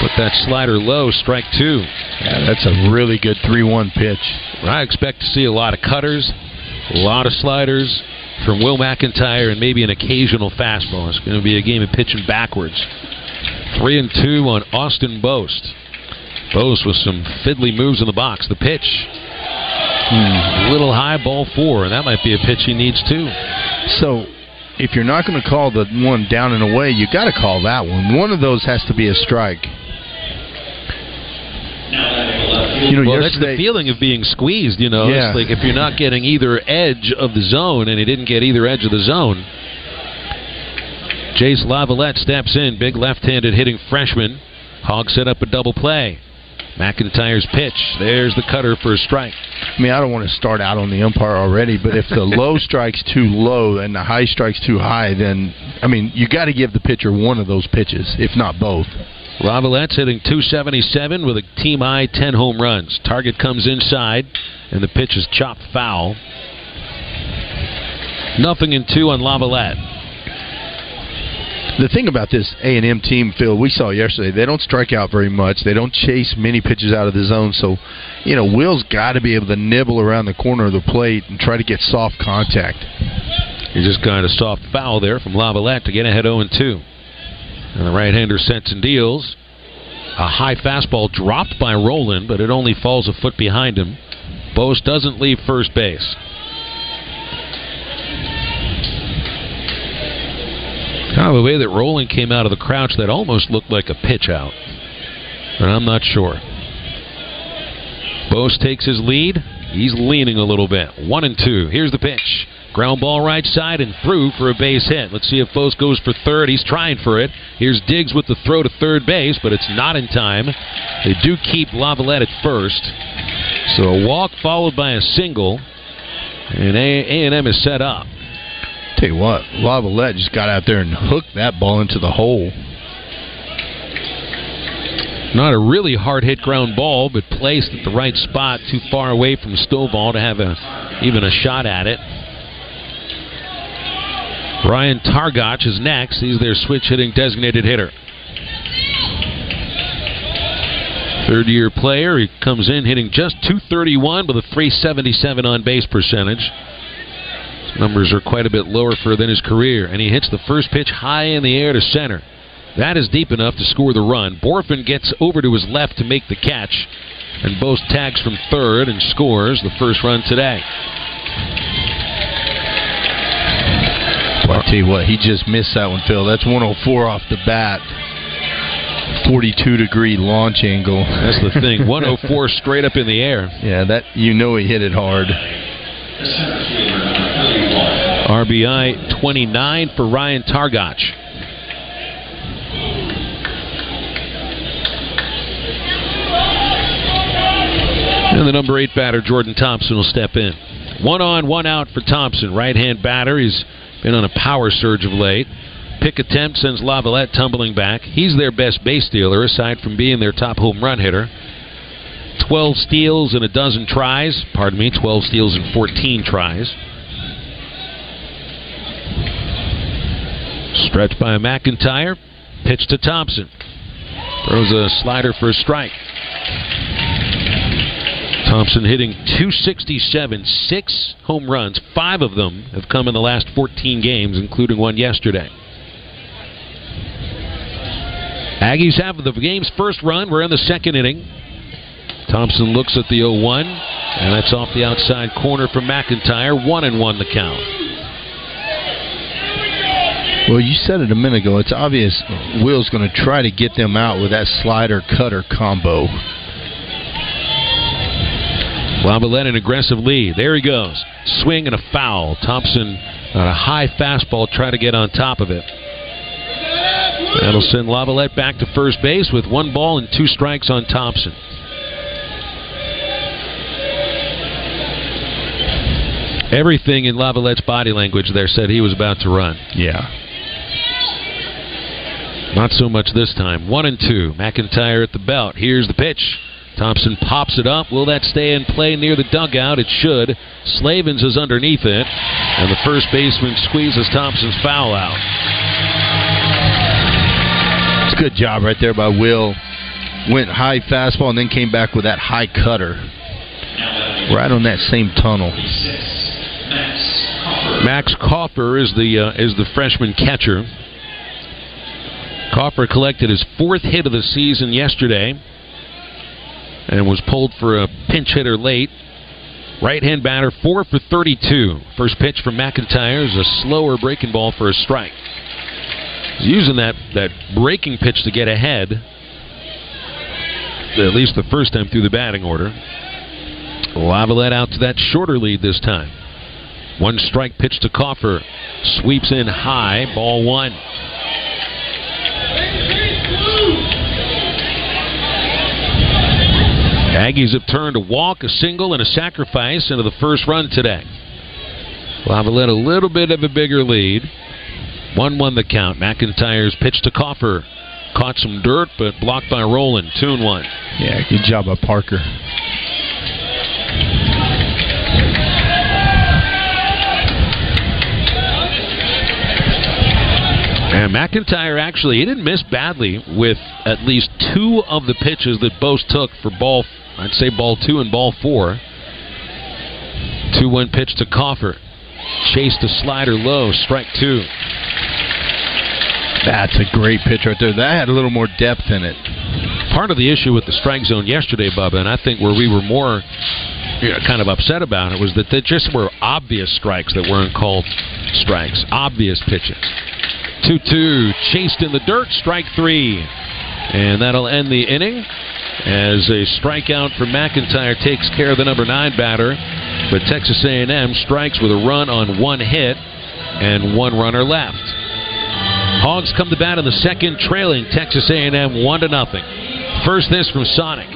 Put 0.00 0.12
that 0.16 0.32
slider 0.46 0.78
low, 0.78 1.10
strike 1.10 1.44
two. 1.58 1.82
Yeah, 2.22 2.46
that's 2.46 2.64
a 2.66 2.90
really 2.90 3.18
good 3.18 3.36
3 3.44 3.64
1 3.64 3.90
pitch. 3.96 4.22
I 4.62 4.82
expect 4.82 5.20
to 5.20 5.26
see 5.26 5.44
a 5.44 5.52
lot 5.52 5.74
of 5.74 5.80
cutters, 5.80 6.30
a 6.94 6.98
lot 6.98 7.26
of 7.26 7.32
sliders 7.32 8.02
from 8.46 8.62
Will 8.62 8.78
McIntyre, 8.78 9.50
and 9.50 9.58
maybe 9.58 9.82
an 9.82 9.90
occasional 9.90 10.50
fastball. 10.50 11.08
It's 11.08 11.18
going 11.20 11.36
to 11.36 11.42
be 11.42 11.58
a 11.58 11.62
game 11.62 11.82
of 11.82 11.90
pitching 11.90 12.24
backwards. 12.28 12.78
3 13.78 13.98
and 13.98 14.10
2 14.22 14.46
on 14.46 14.62
Austin 14.72 15.20
Bost. 15.20 15.74
Bost 16.54 16.86
with 16.86 16.96
some 16.96 17.24
fiddly 17.44 17.74
moves 17.74 18.00
in 18.00 18.06
the 18.06 18.12
box. 18.12 18.46
The 18.48 18.54
pitch 18.54 18.86
Hmm. 20.10 20.72
Little 20.72 20.92
high 20.92 21.22
ball 21.22 21.46
four, 21.54 21.84
and 21.84 21.92
that 21.92 22.04
might 22.04 22.22
be 22.24 22.34
a 22.34 22.38
pitch 22.38 22.64
he 22.66 22.74
needs 22.74 23.02
too. 23.08 23.28
So, 24.00 24.26
if 24.78 24.94
you're 24.94 25.04
not 25.04 25.26
going 25.26 25.40
to 25.40 25.48
call 25.48 25.70
the 25.70 25.84
one 26.04 26.26
down 26.30 26.52
and 26.52 26.62
away, 26.62 26.90
you 26.90 27.06
got 27.12 27.24
to 27.24 27.32
call 27.32 27.62
that 27.62 27.86
one. 27.86 28.16
One 28.16 28.30
of 28.30 28.40
those 28.40 28.64
has 28.64 28.84
to 28.88 28.94
be 28.94 29.08
a 29.08 29.14
strike. 29.14 29.64
You 32.82 33.04
know, 33.04 33.10
well, 33.10 33.20
that's 33.20 33.38
the 33.38 33.54
feeling 33.56 33.88
of 33.90 34.00
being 34.00 34.24
squeezed. 34.24 34.80
You 34.80 34.90
know, 34.90 35.08
yeah. 35.08 35.28
it's 35.28 35.36
like 35.36 35.50
if 35.50 35.62
you're 35.62 35.74
not 35.74 35.96
getting 35.96 36.24
either 36.24 36.60
edge 36.66 37.12
of 37.16 37.34
the 37.34 37.42
zone, 37.42 37.88
and 37.88 37.98
he 37.98 38.04
didn't 38.04 38.26
get 38.26 38.42
either 38.42 38.66
edge 38.66 38.84
of 38.84 38.90
the 38.90 39.02
zone. 39.02 39.44
Jace 41.38 41.64
LaViolette 41.64 42.18
steps 42.18 42.56
in, 42.56 42.78
big 42.78 42.96
left-handed 42.96 43.54
hitting 43.54 43.78
freshman. 43.88 44.40
Hog 44.82 45.08
set 45.10 45.28
up 45.28 45.40
a 45.42 45.46
double 45.46 45.72
play. 45.72 46.18
McIntyre's 46.78 47.46
pitch. 47.52 47.76
There's 47.98 48.34
the 48.34 48.42
cutter 48.50 48.76
for 48.82 48.94
a 48.94 48.96
strike. 48.96 49.34
I 49.34 49.80
mean, 49.80 49.92
I 49.92 50.00
don't 50.00 50.12
want 50.12 50.28
to 50.28 50.34
start 50.34 50.60
out 50.60 50.78
on 50.78 50.90
the 50.90 51.02
umpire 51.02 51.36
already, 51.36 51.78
but 51.82 51.96
if 51.96 52.06
the 52.08 52.24
low 52.24 52.56
strike's 52.58 53.02
too 53.12 53.24
low 53.24 53.78
and 53.78 53.94
the 53.94 54.02
high 54.02 54.24
strike's 54.24 54.64
too 54.66 54.78
high, 54.78 55.14
then 55.14 55.54
I 55.82 55.86
mean, 55.86 56.10
you 56.14 56.28
got 56.28 56.46
to 56.46 56.52
give 56.52 56.72
the 56.72 56.80
pitcher 56.80 57.12
one 57.12 57.38
of 57.38 57.46
those 57.46 57.66
pitches, 57.66 58.16
if 58.18 58.36
not 58.36 58.58
both. 58.58 58.86
LaViolette's 59.40 59.96
hitting 59.96 60.20
277 60.20 61.26
with 61.26 61.36
a 61.36 61.42
team 61.56 61.80
high 61.80 62.06
10 62.06 62.34
home 62.34 62.60
runs. 62.60 63.00
Target 63.04 63.38
comes 63.38 63.66
inside, 63.66 64.26
and 64.70 64.82
the 64.82 64.88
pitch 64.88 65.16
is 65.16 65.26
chopped 65.32 65.62
foul. 65.72 66.14
Nothing 68.38 68.72
in 68.72 68.86
two 68.88 69.10
on 69.10 69.20
LaViolette 69.20 70.01
the 71.78 71.88
thing 71.88 72.08
about 72.08 72.30
this 72.30 72.54
A 72.62 72.76
and 72.76 72.84
M 72.84 73.00
team, 73.00 73.32
Phil, 73.38 73.58
we 73.58 73.68
saw 73.68 73.90
yesterday, 73.90 74.30
they 74.30 74.46
don't 74.46 74.60
strike 74.60 74.92
out 74.92 75.10
very 75.10 75.28
much. 75.28 75.62
They 75.64 75.74
don't 75.74 75.92
chase 75.92 76.34
many 76.36 76.60
pitches 76.60 76.92
out 76.92 77.06
of 77.06 77.14
the 77.14 77.24
zone. 77.24 77.52
So, 77.52 77.76
you 78.24 78.36
know, 78.36 78.44
Will's 78.44 78.84
got 78.84 79.12
to 79.12 79.20
be 79.20 79.34
able 79.34 79.46
to 79.46 79.56
nibble 79.56 80.00
around 80.00 80.26
the 80.26 80.34
corner 80.34 80.66
of 80.66 80.72
the 80.72 80.80
plate 80.80 81.24
and 81.28 81.38
try 81.38 81.56
to 81.56 81.64
get 81.64 81.80
soft 81.80 82.16
contact. 82.20 82.78
He 83.72 83.84
just 83.84 84.04
got 84.04 84.24
a 84.24 84.28
soft 84.28 84.62
foul 84.72 85.00
there 85.00 85.18
from 85.18 85.32
LaViolette 85.32 85.84
to 85.84 85.92
get 85.92 86.04
ahead 86.04 86.24
0 86.24 86.44
2. 86.44 86.80
And 87.74 87.86
the 87.86 87.92
right-hander 87.92 88.38
sets 88.38 88.70
and 88.70 88.82
deals. 88.82 89.36
A 90.18 90.28
high 90.28 90.56
fastball 90.56 91.10
dropped 91.10 91.54
by 91.58 91.72
Rowland, 91.74 92.28
but 92.28 92.40
it 92.40 92.50
only 92.50 92.74
falls 92.74 93.08
a 93.08 93.14
foot 93.14 93.38
behind 93.38 93.78
him. 93.78 93.96
Bost 94.54 94.84
doesn't 94.84 95.20
leave 95.20 95.38
first 95.46 95.74
base. 95.74 96.14
The 101.32 101.40
way 101.40 101.56
that 101.56 101.68
Rowland 101.68 102.10
came 102.10 102.30
out 102.30 102.44
of 102.44 102.50
the 102.50 102.60
crouch, 102.60 102.92
that 102.98 103.08
almost 103.08 103.50
looked 103.50 103.70
like 103.70 103.88
a 103.88 103.94
pitch 103.94 104.28
out. 104.28 104.52
But 105.58 105.68
I'm 105.68 105.86
not 105.86 106.04
sure. 106.04 106.34
Bost 108.30 108.60
takes 108.60 108.84
his 108.84 109.00
lead. 109.00 109.38
He's 109.72 109.94
leaning 109.96 110.36
a 110.36 110.44
little 110.44 110.68
bit. 110.68 110.90
One 111.08 111.24
and 111.24 111.36
two. 111.36 111.68
Here's 111.72 111.90
the 111.90 111.98
pitch. 111.98 112.46
Ground 112.74 113.00
ball 113.00 113.24
right 113.24 113.44
side 113.44 113.80
and 113.80 113.94
through 114.04 114.32
for 114.36 114.50
a 114.50 114.54
base 114.58 114.86
hit. 114.88 115.10
Let's 115.10 115.28
see 115.28 115.40
if 115.40 115.48
Bost 115.54 115.78
goes 115.78 115.98
for 116.00 116.12
third. 116.24 116.50
He's 116.50 116.64
trying 116.64 116.98
for 117.02 117.18
it. 117.18 117.30
Here's 117.58 117.80
Diggs 117.86 118.12
with 118.12 118.26
the 118.26 118.36
throw 118.44 118.62
to 118.62 118.70
third 118.80 119.06
base, 119.06 119.38
but 119.42 119.54
it's 119.54 119.68
not 119.70 119.96
in 119.96 120.08
time. 120.08 120.46
They 121.04 121.14
do 121.22 121.36
keep 121.50 121.68
LaViolette 121.68 122.22
at 122.22 122.42
first. 122.42 122.82
So 123.76 123.84
a 123.84 124.06
walk 124.06 124.32
followed 124.42 124.76
by 124.76 124.92
a 124.92 125.00
single, 125.00 125.60
and 126.50 126.76
A&M 126.76 127.46
is 127.46 127.62
set 127.62 127.80
up. 127.80 128.06
Tell 128.96 129.08
you 129.08 129.16
what, 129.16 129.42
LaViolette 129.54 130.16
just 130.16 130.32
got 130.32 130.48
out 130.48 130.62
there 130.66 130.80
and 130.80 130.94
hooked 130.94 131.34
that 131.34 131.58
ball 131.58 131.80
into 131.80 131.98
the 131.98 132.10
hole. 132.10 132.50
Not 135.34 135.54
a 135.54 135.58
really 135.58 135.96
hard 135.96 136.24
hit 136.24 136.40
ground 136.40 136.76
ball, 136.76 137.08
but 137.08 137.24
placed 137.30 137.72
at 137.72 137.84
the 137.84 137.90
right 137.90 138.14
spot, 138.14 138.60
too 138.70 138.80
far 138.90 139.10
away 139.10 139.36
from 139.36 139.54
Stovall 139.54 140.12
to 140.12 140.20
have 140.20 140.40
a 140.40 141.00
even 141.02 141.24
a 141.24 141.30
shot 141.30 141.64
at 141.66 141.86
it. 141.86 141.98
Ryan 144.68 145.00
Targac 145.00 145.66
is 145.66 145.80
next. 145.80 146.20
He's 146.20 146.38
their 146.38 146.54
switch 146.54 146.84
hitting 146.88 147.12
designated 147.14 147.64
hitter. 147.64 147.90
Third 151.28 151.46
year 151.46 151.70
player. 151.70 152.18
He 152.18 152.28
comes 152.42 152.68
in 152.68 152.84
hitting 152.84 153.10
just 153.10 153.36
231 153.42 154.26
with 154.26 154.36
a 154.36 154.42
377 154.42 155.46
on 155.46 155.64
base 155.64 155.86
percentage. 155.86 156.50
Numbers 157.78 158.12
are 158.12 158.20
quite 158.20 158.46
a 158.46 158.50
bit 158.50 158.66
lower 158.66 158.94
for 159.02 159.16
than 159.16 159.28
his 159.28 159.40
career, 159.40 159.86
and 159.86 160.00
he 160.00 160.08
hits 160.08 160.28
the 160.30 160.38
first 160.46 160.70
pitch 160.70 160.90
high 160.90 161.24
in 161.24 161.42
the 161.42 161.56
air 161.56 161.72
to 161.72 161.80
center. 161.80 162.22
That 162.76 162.96
is 162.96 163.08
deep 163.08 163.30
enough 163.30 163.56
to 163.56 163.64
score 163.64 163.92
the 163.92 164.00
run. 164.00 164.38
Bohrofen 164.42 164.84
gets 164.86 165.12
over 165.20 165.42
to 165.42 165.52
his 165.52 165.66
left 165.68 165.98
to 165.98 166.04
make 166.04 166.22
the 166.28 166.36
catch, 166.36 166.86
and 167.42 167.60
Bost 167.60 167.82
tags 167.88 168.20
from 168.22 168.38
third 168.50 168.88
and 168.88 169.00
scores 169.02 169.60
the 169.62 169.70
first 169.78 170.02
run 170.04 170.22
today. 170.26 170.60
Well, 174.48 174.58
I 174.58 174.62
tell 174.64 174.74
you 174.74 174.86
what, 174.86 175.06
he 175.06 175.16
just 175.16 175.46
missed 175.46 175.74
that 175.74 175.86
one, 175.86 176.02
Phil. 176.06 176.24
That's 176.24 176.44
104 176.44 177.06
off 177.06 177.22
the 177.30 177.38
bat. 177.46 177.80
42 179.28 179.76
degree 179.76 180.16
launch 180.16 180.64
angle. 180.64 181.04
That's 181.04 181.40
the 181.42 181.60
thing. 181.60 181.86
104 181.86 182.48
straight 182.48 182.84
up 182.84 182.96
in 182.96 183.06
the 183.06 183.22
air. 183.22 183.48
Yeah, 183.62 183.84
that 183.84 184.04
you 184.14 184.34
know 184.34 184.56
he 184.56 184.66
hit 184.66 184.82
it 184.82 184.92
hard. 184.92 185.28
RBI 188.28 189.20
29 189.20 189.90
for 189.96 190.08
Ryan 190.08 190.42
Targac. 190.42 190.96
And 198.32 198.48
the 198.48 198.52
number 198.52 198.78
eight 198.78 198.90
batter, 198.96 199.20
Jordan 199.20 199.54
Thompson, 199.54 199.96
will 199.96 200.04
step 200.04 200.36
in. 200.36 200.52
One 201.02 201.20
on, 201.20 201.46
one 201.46 201.66
out 201.66 201.88
for 201.88 202.00
Thompson. 202.00 202.54
Right 202.54 202.74
hand 202.74 203.02
batter. 203.02 203.38
He's 203.38 203.64
been 204.02 204.14
on 204.14 204.24
a 204.24 204.30
power 204.34 204.70
surge 204.70 205.04
of 205.04 205.12
late. 205.12 205.46
pick 206.00 206.18
attempt 206.18 206.58
sends 206.58 206.80
LaViolette 206.80 207.32
tumbling 207.32 207.74
back. 207.74 208.00
He's 208.00 208.36
their 208.36 208.50
best 208.50 208.82
base 208.84 209.06
stealer, 209.06 209.44
aside 209.44 209.78
from 209.78 209.96
being 209.96 210.18
their 210.18 210.32
top 210.32 210.58
home 210.58 210.82
run 210.82 210.98
hitter. 210.98 211.28
12 212.48 212.76
steals 212.76 213.34
and 213.34 213.44
a 213.44 213.48
dozen 213.48 213.86
tries. 213.86 214.44
Pardon 214.54 214.78
me, 214.78 214.90
12 214.90 215.24
steals 215.24 215.54
and 215.54 215.72
14 215.72 216.24
tries. 216.24 216.68
Stretch 220.88 221.18
by 221.18 221.38
McIntyre. 221.38 222.16
Pitch 222.64 222.86
to 222.88 222.98
Thompson. 222.98 223.48
Throws 224.48 224.70
a 224.70 224.88
slider 225.02 225.32
for 225.38 225.50
a 225.50 225.52
strike. 225.52 225.92
Thompson 228.46 228.84
hitting 228.84 229.12
267, 229.12 230.44
six 230.44 231.14
home 231.24 231.50
runs. 231.50 231.80
Five 231.94 232.20
of 232.20 232.34
them 232.34 232.64
have 232.72 232.88
come 232.90 233.08
in 233.08 233.14
the 233.14 233.20
last 233.20 233.46
14 233.54 234.02
games, 234.02 234.38
including 234.38 234.76
one 234.76 234.98
yesterday. 234.98 235.48
Aggies 238.60 239.00
have 239.00 239.16
the 239.16 239.32
game's 239.32 239.70
first 239.76 240.02
run. 240.02 240.30
We're 240.30 240.42
in 240.42 240.50
the 240.50 240.58
second 240.58 240.94
inning. 240.94 241.26
Thompson 242.32 242.72
looks 242.72 242.96
at 242.96 243.04
the 243.10 243.18
0 243.18 243.44
1, 243.44 243.66
and 243.66 244.32
that's 244.32 244.54
off 244.54 244.72
the 244.72 244.84
outside 244.84 245.28
corner 245.36 245.68
from 245.68 245.84
McIntyre. 245.84 246.56
1 246.56 246.84
and 246.84 246.98
1 246.98 247.18
the 247.18 247.26
count. 247.28 247.60
Well, 250.48 250.60
you 250.60 250.74
said 250.74 251.00
it 251.00 251.12
a 251.12 251.14
minute 251.14 251.42
ago. 251.42 251.58
It's 251.58 251.72
obvious 251.72 252.22
Will's 252.64 252.88
going 252.88 253.06
to 253.06 253.14
try 253.14 253.42
to 253.42 253.50
get 253.50 253.76
them 253.76 253.96
out 253.96 254.20
with 254.20 254.30
that 254.30 254.46
slider 254.46 255.02
cutter 255.16 255.44
combo. 255.52 256.06
LaViolette 259.04 259.46
an 259.46 259.56
aggressive 259.56 259.98
lead. 259.98 260.34
There 260.36 260.56
he 260.56 260.62
goes. 260.62 261.04
Swing 261.42 261.66
and 261.66 261.74
a 261.74 261.82
foul. 261.92 262.36
Thompson 262.36 262.96
on 263.34 263.46
a 263.46 263.54
high 263.54 263.88
fastball, 264.00 264.48
try 264.50 264.70
to 264.70 264.78
get 264.78 264.94
on 264.94 265.10
top 265.10 265.40
of 265.40 265.50
it. 265.50 265.64
That'll 267.40 267.60
send 267.60 267.88
LaViolette 267.88 268.34
back 268.34 268.58
to 268.58 268.66
first 268.74 269.02
base 269.02 269.30
with 269.32 269.46
one 269.46 269.72
ball 269.74 269.98
and 269.98 270.08
two 270.16 270.26
strikes 270.26 270.70
on 270.70 270.86
Thompson. 270.86 271.34
Everything 276.52 277.06
in 277.06 277.16
LaViolette's 277.16 277.62
body 277.62 277.92
language 277.92 278.30
there 278.34 278.46
said 278.46 278.68
he 278.68 278.82
was 278.82 278.92
about 278.92 279.18
to 279.20 279.30
run. 279.30 279.56
Yeah. 279.74 280.04
Not 282.54 282.70
so 282.72 282.90
much 282.90 283.08
this 283.14 283.32
time. 283.32 283.68
One 283.70 283.86
and 283.86 283.98
two. 283.98 284.34
McIntyre 284.36 285.02
at 285.02 285.12
the 285.12 285.18
belt. 285.18 285.56
Here's 285.56 285.88
the 285.88 285.94
pitch. 285.94 286.20
Thompson 286.76 287.16
pops 287.16 287.58
it 287.58 287.66
up. 287.66 287.90
Will 287.90 288.04
that 288.06 288.22
stay 288.22 288.52
in 288.52 288.64
play 288.64 288.96
near 288.96 289.16
the 289.16 289.24
dugout? 289.32 289.78
It 289.78 289.88
should. 289.88 290.36
Slavens 290.64 291.22
is 291.22 291.38
underneath 291.38 291.84
it. 291.84 292.06
And 292.06 292.70
the 292.70 292.80
first 292.84 293.06
baseman 293.12 293.56
squeezes 293.68 294.08
Thompson's 294.12 294.56
foul 294.62 294.92
out. 294.92 295.16
It's 298.04 298.20
a 298.20 298.22
good 298.22 298.34
job 298.34 298.62
right 298.62 298.76
there 298.78 298.94
by 298.94 299.08
Will. 299.08 299.54
Went 300.30 300.50
high 300.50 300.80
fastball 300.80 301.30
and 301.30 301.38
then 301.38 301.48
came 301.48 301.72
back 301.72 301.94
with 301.94 302.04
that 302.04 302.18
high 302.18 302.46
cutter. 302.46 303.00
Right 304.32 304.52
on 304.52 304.62
that 304.64 304.78
same 304.78 305.10
tunnel. 305.16 305.50
Max 307.84 308.14
Kaufer 308.14 308.80
is 308.80 308.94
the 308.94 309.18
uh, 309.18 309.42
is 309.42 309.56
the 309.56 309.66
freshman 309.74 310.14
catcher. 310.14 310.64
Kaufer 312.54 312.88
collected 312.88 313.28
his 313.28 313.44
fourth 313.58 313.82
hit 313.82 314.06
of 314.06 314.12
the 314.12 314.22
season 314.22 314.72
yesterday 314.72 315.34
and 316.88 317.06
was 317.06 317.20
pulled 317.28 317.52
for 317.58 317.82
a 317.82 317.88
pinch 318.08 318.28
hitter 318.34 318.56
late. 318.56 318.90
Right 319.82 320.02
hand 320.02 320.22
batter, 320.22 320.52
four 320.62 320.84
for 320.84 321.00
32. 321.10 321.80
First 321.96 322.18
pitch 322.20 322.40
from 322.44 322.56
McIntyre 322.56 323.24
is 323.24 323.34
a 323.34 323.62
slower 323.62 323.96
breaking 323.98 324.30
ball 324.30 324.52
for 324.56 324.68
a 324.68 324.72
strike. 324.72 325.12
He's 326.38 326.46
using 326.46 326.76
that, 326.76 326.94
that 327.14 327.30
breaking 327.56 327.98
pitch 327.98 328.22
to 328.22 328.30
get 328.30 328.46
ahead, 328.46 328.92
at 330.98 331.14
least 331.14 331.34
the 331.34 331.42
first 331.50 331.72
time 331.72 331.88
through 331.88 332.02
the 332.02 332.10
batting 332.10 332.44
order. 332.44 332.70
LaViolette 333.96 334.52
out 334.52 334.70
to 334.70 334.78
that 334.78 334.94
shorter 334.98 335.36
lead 335.38 335.62
this 335.62 335.80
time. 335.80 336.21
One 337.00 337.18
strike 337.18 337.58
pitch 337.58 337.80
to 337.80 337.88
Kaufer. 337.88 338.40
Sweeps 339.00 339.32
in 339.32 339.46
high, 339.46 340.06
ball 340.14 340.44
one. 340.44 340.72
Aggies 347.12 347.52
have 347.52 347.66
turned 347.66 347.96
a 347.96 348.00
walk, 348.00 348.42
a 348.42 348.48
single, 348.48 348.94
and 348.94 349.02
a 349.02 349.04
sacrifice 349.04 349.90
into 349.90 350.02
the 350.02 350.12
first 350.18 350.46
run 350.48 350.70
today. 350.70 351.04
LaViolette 352.26 352.68
a 352.68 352.72
little 352.72 353.08
bit 353.08 353.30
of 353.30 353.42
a 353.42 353.48
bigger 353.48 353.84
lead. 353.84 354.22
1 355.16 355.38
1 355.38 355.54
the 355.54 355.64
count. 355.64 355.98
McIntyre's 355.98 356.76
pitch 356.80 357.00
to 357.02 357.10
Kaufer. 357.10 357.64
Caught 358.16 358.38
some 358.38 358.62
dirt, 358.62 358.88
but 358.98 359.14
blocked 359.20 359.50
by 359.50 359.62
Rowland. 359.62 360.10
2 360.20 360.34
and 360.34 360.44
1. 360.44 360.64
Yeah, 361.00 361.20
good 361.28 361.42
job 361.44 361.66
by 361.66 361.76
Parker. 361.82 362.18
And 370.92 371.12
McIntyre 371.12 371.80
actually 371.80 372.18
he 372.18 372.24
didn't 372.24 372.44
miss 372.44 372.62
badly 372.70 373.24
with 373.36 373.58
at 373.84 374.02
least 374.02 374.30
two 374.54 374.82
of 374.86 375.06
the 375.06 375.14
pitches 375.14 375.58
that 375.60 375.80
Bost 375.80 376.04
took 376.10 376.30
for 376.42 376.50
ball 376.58 376.84
I'd 377.18 377.32
say 377.32 377.50
ball 377.50 377.76
two 377.76 378.00
and 378.00 378.10
ball 378.10 378.34
four. 378.40 378.80
Two 380.58 380.68
one 380.68 380.88
pitch 380.88 381.14
to 381.16 381.26
Kaufer. 381.26 381.76
Chased 382.54 382.82
a 382.82 382.88
slider 382.88 383.32
low, 383.34 383.72
strike 383.72 384.06
two. 384.18 384.42
That's 386.44 386.74
a 386.78 386.84
great 386.92 387.20
pitch 387.26 387.46
right 387.46 387.56
there. 387.60 387.74
That 387.74 387.98
had 387.98 388.08
a 388.08 388.12
little 388.12 388.30
more 388.30 388.48
depth 388.58 388.90
in 388.90 389.04
it. 389.04 389.16
Part 389.94 390.10
of 390.10 390.16
the 390.16 390.32
issue 390.32 390.52
with 390.52 390.66
the 390.66 390.72
strike 390.72 391.04
zone 391.04 391.26
yesterday, 391.26 391.70
Bubba, 391.70 391.96
and 391.96 392.08
I 392.08 392.16
think 392.16 392.40
where 392.40 392.54
we 392.54 392.66
were 392.68 392.82
more 392.82 393.22
you 394.00 394.08
know, 394.08 394.18
kind 394.26 394.40
of 394.40 394.48
upset 394.48 394.82
about 394.82 395.12
it 395.12 395.20
was 395.20 395.32
that 395.36 395.46
there 395.50 395.60
just 395.62 395.94
were 395.94 396.10
obvious 396.20 396.74
strikes 396.76 397.14
that 397.14 397.28
weren't 397.30 397.54
called 397.54 397.84
strikes. 398.42 398.84
Obvious 398.90 399.42
pitches. 399.46 399.78
2 400.66 400.78
2, 400.78 401.32
chased 401.52 401.82
in 401.82 401.92
the 401.92 402.00
dirt, 402.06 402.28
strike 402.30 402.66
three. 402.76 403.18
And 403.18 404.22
that'll 404.22 404.48
end 404.48 404.70
the 404.70 404.82
inning 404.82 405.24
as 405.84 406.30
a 406.30 406.46
strikeout 406.60 407.16
for 407.18 407.26
McIntyre 407.26 407.98
takes 408.04 408.30
care 408.36 408.52
of 408.52 408.58
the 408.58 408.64
number 408.64 408.84
nine 408.84 409.16
batter. 409.16 409.56
But 410.10 410.22
Texas 410.30 410.64
A&M 410.64 411.14
strikes 411.24 411.60
with 411.60 411.72
a 411.72 411.82
run 411.86 412.08
on 412.08 412.40
one 412.40 412.60
hit 412.60 412.96
and 412.96 413.96
one 413.96 414.14
runner 414.14 414.44
left. 414.44 414.78
Hogs 416.02 416.32
come 416.36 416.50
to 416.50 416.56
bat 416.56 416.78
in 416.78 416.84
the 416.84 416.98
second, 417.02 417.38
trailing 417.38 417.86
Texas 417.90 418.30
A&M 418.30 418.84
one 418.84 419.00
to 419.00 419.08
nothing. 419.08 419.44
First, 420.06 420.30
this 420.30 420.50
from 420.50 420.64
Sonic. 420.64 421.10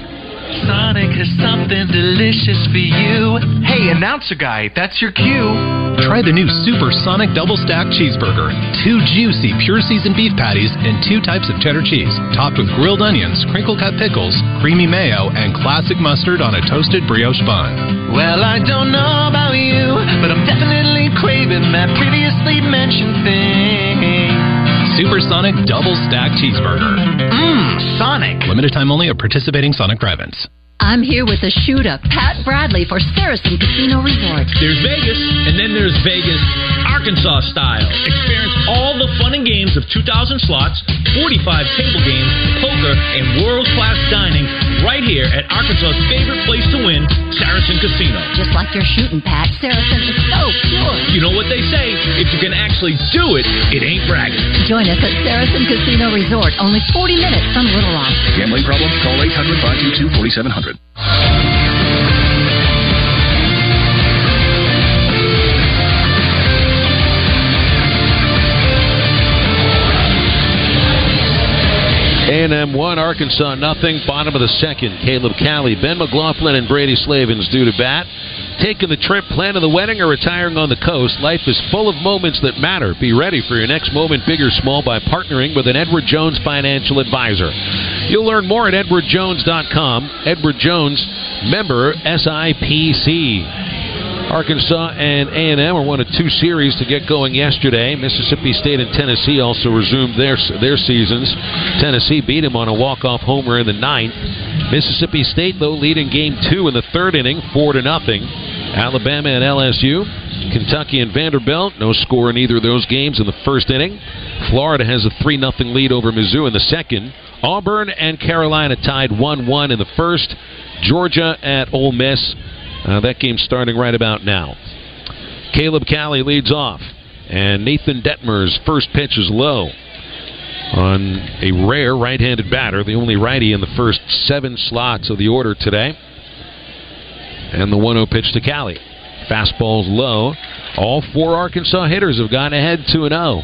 Sonic 0.66 1.11
has 1.16 1.30
something 1.42 1.87
delicious 1.90 2.66
for 2.70 2.78
you. 2.78 3.38
Hey, 3.64 3.90
announcer 3.90 4.35
guy, 4.35 4.70
that's 4.74 5.00
your 5.00 5.12
cue. 5.12 5.86
Try 6.04 6.20
the 6.20 6.32
new 6.32 6.44
Supersonic 6.62 7.32
Double 7.32 7.56
Stack 7.56 7.88
Cheeseburger. 7.88 8.52
Two 8.85 9.00
juicy, 9.16 9.56
pure 9.64 9.80
seasoned 9.80 10.12
beef 10.12 10.37
patties 10.37 10.68
and 10.76 11.00
two 11.00 11.24
types 11.24 11.48
of 11.48 11.56
cheddar 11.59 11.80
cheese, 11.80 12.12
topped 12.37 12.61
with 12.61 12.68
grilled 12.76 13.00
onions, 13.00 13.40
crinkle 13.48 13.74
cut 13.80 13.96
pickles, 13.96 14.37
creamy 14.61 14.85
mayo, 14.85 15.32
and 15.32 15.56
classic 15.56 15.96
mustard 15.96 16.44
on 16.44 16.52
a 16.52 16.62
toasted 16.68 17.09
brioche 17.09 17.40
bun. 17.48 18.12
Well, 18.12 18.44
I 18.44 18.61
don't 18.61 18.92
know 18.92 19.32
about 19.32 19.56
you, 19.56 19.96
but 20.20 20.28
I'm 20.28 20.44
definitely 20.44 21.09
craving 21.16 21.72
that 21.72 21.88
previously 21.96 22.61
mentioned 22.61 23.24
thing. 23.24 24.37
Supersonic 25.00 25.56
Double 25.64 25.96
Stack 26.09 26.32
Cheeseburger. 26.37 26.96
Mmm, 27.32 27.98
Sonic. 27.98 28.44
Limited 28.48 28.72
time 28.72 28.92
only 28.92 29.09
at 29.09 29.16
participating 29.16 29.72
Sonic 29.72 29.98
drive-ins. 29.98 30.48
I'm 30.80 31.00
here 31.00 31.24
with 31.24 31.40
the 31.40 31.48
shooter, 31.64 31.96
Pat 32.12 32.44
Bradley, 32.44 32.84
for 32.84 33.00
Saracen 33.16 33.56
Casino 33.56 34.04
Resort. 34.04 34.44
There's 34.60 34.76
Vegas, 34.84 35.20
and 35.48 35.56
then 35.56 35.72
there's 35.72 35.96
Vegas 36.04 36.40
Arkansas 36.84 37.48
style. 37.48 37.86
Experience 38.04 38.52
all 38.68 38.98
the 38.98 39.08
fun 39.16 39.32
and 39.32 39.46
games 39.46 39.78
of 39.78 39.88
2,000 39.88 40.04
slots, 40.44 40.80
45 41.16 41.64
table 41.80 42.02
games, 42.04 42.32
poker, 42.60 42.92
and 42.92 43.24
world 43.40 43.64
class 43.72 43.96
dining 44.12 44.44
right 44.82 45.04
here 45.06 45.24
at 45.32 45.46
Arkansas's 45.48 45.96
favorite 46.12 46.42
place 46.44 46.66
to 46.74 46.78
win, 46.82 47.06
Saracen 47.36 47.78
Casino. 47.78 48.18
Just 48.36 48.52
like 48.52 48.68
your 48.76 48.84
shooting, 48.84 49.22
Pat, 49.22 49.48
Saracen 49.62 50.00
is 50.02 50.16
so 50.28 50.42
pure. 50.66 50.94
You 51.14 51.20
know 51.22 51.32
what 51.32 51.48
they 51.48 51.62
say 51.72 51.94
if 52.20 52.28
you 52.34 52.40
can 52.42 52.52
actually 52.52 52.98
do 53.14 53.38
it, 53.38 53.46
it 53.72 53.86
ain't 53.86 54.04
bragging. 54.10 54.42
Join 54.66 54.84
us 54.90 54.98
at 54.98 55.14
Saracen 55.22 55.64
Casino 55.68 56.10
Resort, 56.10 56.52
only 56.58 56.82
40 56.90 57.16
minutes 57.16 57.46
from 57.54 57.64
Little 57.70 57.92
Rock. 57.94 58.12
Gambling 58.34 58.66
problem? 58.66 58.88
Call 59.06 59.14
800 59.20 59.62
522 59.62 60.10
4700. 60.16 60.65
A&M 72.26 72.74
one, 72.74 72.98
Arkansas 72.98 73.55
nothing. 73.55 74.00
Bottom 74.07 74.35
of 74.35 74.40
the 74.40 74.48
second, 74.48 74.98
Caleb 75.02 75.33
Cali, 75.38 75.74
Ben 75.74 75.98
McLaughlin, 75.98 76.57
and 76.57 76.66
Brady 76.68 76.96
Slavens 76.96 77.48
due 77.48 77.64
to 77.64 77.72
bat. 77.79 78.07
taking 78.59 78.88
the 78.88 78.96
trip, 78.96 79.24
planning 79.31 79.62
the 79.62 79.68
wedding, 79.68 80.00
or 80.00 80.09
retiring 80.09 80.57
on 80.57 80.68
the 80.68 80.76
coast, 80.76 81.20
life 81.20 81.42
is 81.46 81.61
full 81.70 81.88
of 81.88 81.94
moments 82.02 82.40
that 82.42 82.59
matter. 82.59 82.94
Be 83.00 83.12
ready 83.12 83.42
for 83.46 83.55
your 83.55 83.66
next 83.66 83.92
moment, 83.92 84.24
big 84.26 84.40
or 84.40 84.50
small, 84.50 84.83
by 84.83 84.98
partnering 84.98 85.55
with 85.55 85.68
an 85.68 85.76
Edward 85.76 86.05
Jones 86.07 86.40
financial 86.42 86.98
advisor. 86.98 87.50
You'll 88.08 88.26
learn 88.26 88.46
more 88.46 88.68
at 88.68 88.74
edwardjones.com. 88.74 90.22
Edward 90.26 90.56
Jones, 90.58 91.04
member 91.50 91.94
SIPC. 92.06 93.42
Arkansas 94.30 94.90
and 94.98 95.28
A&M 95.30 95.76
are 95.76 95.82
one 95.82 96.00
of 96.00 96.06
two 96.18 96.28
series 96.28 96.74
to 96.76 96.84
get 96.84 97.08
going 97.08 97.34
yesterday. 97.34 97.94
Mississippi 97.94 98.52
State 98.52 98.80
and 98.80 98.92
Tennessee 98.92 99.40
also 99.40 99.70
resumed 99.70 100.18
their 100.18 100.34
their 100.58 100.76
seasons. 100.76 101.34
Tennessee 101.78 102.20
beat 102.20 102.42
them 102.42 102.56
on 102.56 102.66
a 102.66 102.74
walk-off 102.74 103.22
homer 103.22 103.58
in 103.58 103.66
the 103.66 103.72
ninth. 103.72 104.14
Mississippi 104.70 105.22
State, 105.22 105.56
though, 105.58 105.74
leading 105.74 106.10
game 106.10 106.38
two 106.50 106.66
in 106.66 106.74
the 106.74 106.82
third 106.92 107.14
inning, 107.14 107.40
four 107.54 107.72
to 107.72 107.82
nothing. 107.82 108.22
Alabama 108.22 109.30
and 109.30 109.42
LSU. 109.42 110.02
Kentucky 110.52 111.00
and 111.00 111.12
Vanderbilt, 111.12 111.74
no 111.78 111.92
score 111.92 112.30
in 112.30 112.37
either 112.37 112.56
of 112.56 112.62
those 112.62 112.87
games 112.87 113.20
in 113.20 113.26
the 113.26 113.37
first 113.44 113.70
inning. 113.70 113.98
Florida 114.50 114.85
has 114.85 115.04
a 115.04 115.22
3 115.22 115.38
0 115.38 115.52
lead 115.72 115.92
over 115.92 116.12
Mizzou 116.12 116.46
in 116.46 116.52
the 116.52 116.61
second. 116.61 117.12
Auburn 117.42 117.90
and 117.90 118.18
Carolina 118.18 118.76
tied 118.76 119.11
1 119.11 119.46
1 119.46 119.70
in 119.70 119.78
the 119.78 119.87
first. 119.96 120.35
Georgia 120.82 121.37
at 121.42 121.72
Ole 121.72 121.92
Miss. 121.92 122.35
Uh, 122.85 123.00
that 123.00 123.18
game's 123.18 123.42
starting 123.42 123.76
right 123.76 123.94
about 123.94 124.24
now. 124.24 124.54
Caleb 125.54 125.85
Cali 125.87 126.22
leads 126.22 126.52
off, 126.52 126.80
and 127.28 127.64
Nathan 127.64 128.02
Dettmer's 128.02 128.59
first 128.66 128.88
pitch 128.92 129.18
is 129.18 129.30
low 129.30 129.70
on 130.72 131.18
a 131.42 131.52
rare 131.66 131.96
right 131.96 132.20
handed 132.20 132.50
batter, 132.50 132.82
the 132.85 132.94
only 132.94 133.16
righty 133.16 133.52
in 133.52 133.61
the 133.61 133.72
first 133.76 134.00
seven 134.26 134.56
slots 134.56 135.11
of 135.11 135.18
the 135.18 135.28
order 135.28 135.54
today. 135.59 135.96
And 137.52 137.72
the 137.72 137.76
1 137.76 137.96
0 137.96 138.06
pitch 138.06 138.32
to 138.32 138.40
Cali. 138.40 138.78
Fastball's 139.30 139.88
low. 139.88 140.34
All 140.76 141.02
four 141.12 141.34
Arkansas 141.34 141.86
hitters 141.86 142.18
have 142.20 142.30
gone 142.30 142.52
ahead 142.52 142.84
2 142.92 143.08
0. 143.08 143.42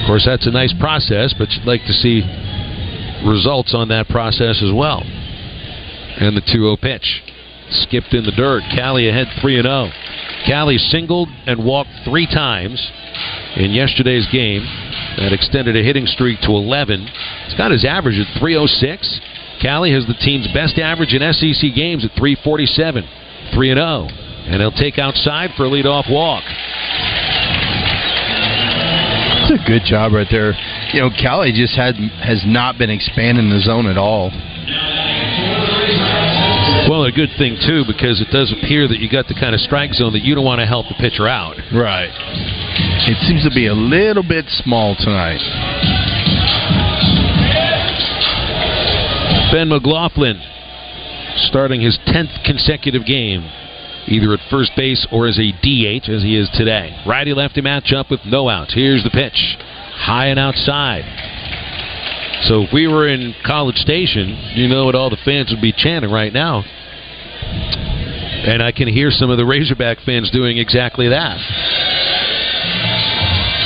Of 0.00 0.06
course, 0.06 0.24
that's 0.24 0.46
a 0.46 0.50
nice 0.50 0.72
process, 0.80 1.34
but 1.36 1.50
you'd 1.50 1.66
like 1.66 1.84
to 1.86 1.92
see 1.92 2.22
results 3.26 3.74
on 3.74 3.88
that 3.88 4.08
process 4.08 4.62
as 4.62 4.72
well. 4.72 5.02
And 6.20 6.36
the 6.36 6.40
2 6.40 6.46
0 6.46 6.76
pitch. 6.76 7.22
Skipped 7.70 8.14
in 8.14 8.24
the 8.24 8.32
dirt. 8.32 8.62
Cali 8.74 9.08
ahead 9.08 9.28
3 9.40 9.60
0. 9.60 9.90
Cali 10.46 10.78
singled 10.78 11.28
and 11.46 11.64
walked 11.64 11.90
three 12.04 12.26
times 12.26 12.80
in 13.56 13.72
yesterday's 13.72 14.26
game. 14.32 14.62
That 15.18 15.32
extended 15.32 15.76
a 15.76 15.82
hitting 15.82 16.06
streak 16.06 16.40
to 16.42 16.52
11. 16.52 17.06
He's 17.46 17.58
got 17.58 17.70
his 17.70 17.84
average 17.84 18.18
at 18.18 18.40
306. 18.40 19.20
Cali 19.60 19.92
has 19.92 20.06
the 20.06 20.14
team's 20.14 20.46
best 20.54 20.78
average 20.78 21.12
in 21.12 21.20
SEC 21.32 21.74
games 21.74 22.04
at 22.04 22.12
347. 22.16 23.04
3 23.54 23.74
0. 23.74 24.08
And 24.48 24.62
oh, 24.62 24.70
he'll 24.70 24.72
take 24.72 24.98
outside 24.98 25.50
for 25.56 25.66
a 25.66 25.68
leadoff 25.68 26.10
walk. 26.10 26.42
It's 29.44 29.60
a 29.60 29.64
good 29.68 29.82
job 29.84 30.12
right 30.12 30.28
there. 30.30 30.52
You 30.92 31.00
know, 31.00 31.10
Cali 31.10 31.52
just 31.52 31.76
had 31.76 31.96
has 32.24 32.44
not 32.46 32.78
been 32.78 32.88
expanding 32.88 33.50
the 33.50 33.60
zone 33.60 33.86
at 33.86 33.98
all. 33.98 34.32
Well, 36.88 37.04
a 37.04 37.12
good 37.12 37.28
thing 37.36 37.60
too 37.60 37.84
because 37.84 38.20
it 38.20 38.32
does 38.32 38.52
appear 38.52 38.88
that 38.88 39.00
you 39.00 39.10
got 39.10 39.28
the 39.28 39.34
kind 39.34 39.54
of 39.54 39.60
strike 39.60 39.92
zone 39.92 40.12
that 40.14 40.24
you 40.24 40.34
don't 40.34 40.44
want 40.44 40.60
to 40.60 40.66
help 40.66 40.88
the 40.88 40.96
pitcher 40.96 41.28
out. 41.28 41.56
Right. 41.72 42.08
It 43.08 43.20
seems 43.28 43.44
to 43.44 43.52
be 43.52 43.66
a 43.66 43.74
little 43.74 44.22
bit 44.22 44.46
small 44.64 44.96
tonight. 44.96 45.44
Ben 49.52 49.68
McLaughlin 49.68 50.40
starting 51.46 51.80
his 51.80 51.98
10th 52.06 52.44
consecutive 52.44 53.06
game, 53.06 53.48
either 54.06 54.32
at 54.32 54.40
first 54.50 54.72
base 54.76 55.06
or 55.12 55.26
as 55.26 55.38
a 55.38 55.52
DH, 55.52 56.08
as 56.08 56.22
he 56.22 56.36
is 56.36 56.48
today. 56.54 56.96
Righty 57.06 57.34
lefty 57.34 57.60
matchup 57.60 58.10
with 58.10 58.20
no 58.26 58.48
outs. 58.48 58.74
Here's 58.74 59.04
the 59.04 59.10
pitch. 59.10 59.56
High 59.94 60.28
and 60.28 60.38
outside. 60.38 61.04
So 62.46 62.62
if 62.62 62.72
we 62.72 62.86
were 62.86 63.08
in 63.08 63.34
College 63.44 63.76
Station, 63.76 64.28
you 64.54 64.68
know 64.68 64.86
what 64.86 64.94
all 64.94 65.10
the 65.10 65.18
fans 65.24 65.50
would 65.50 65.60
be 65.60 65.72
chanting 65.72 66.10
right 66.10 66.32
now. 66.32 66.62
And 68.46 68.62
I 68.62 68.72
can 68.72 68.88
hear 68.88 69.10
some 69.10 69.30
of 69.30 69.36
the 69.36 69.44
Razorback 69.44 69.98
fans 70.06 70.30
doing 70.30 70.58
exactly 70.58 71.08
that. 71.08 71.38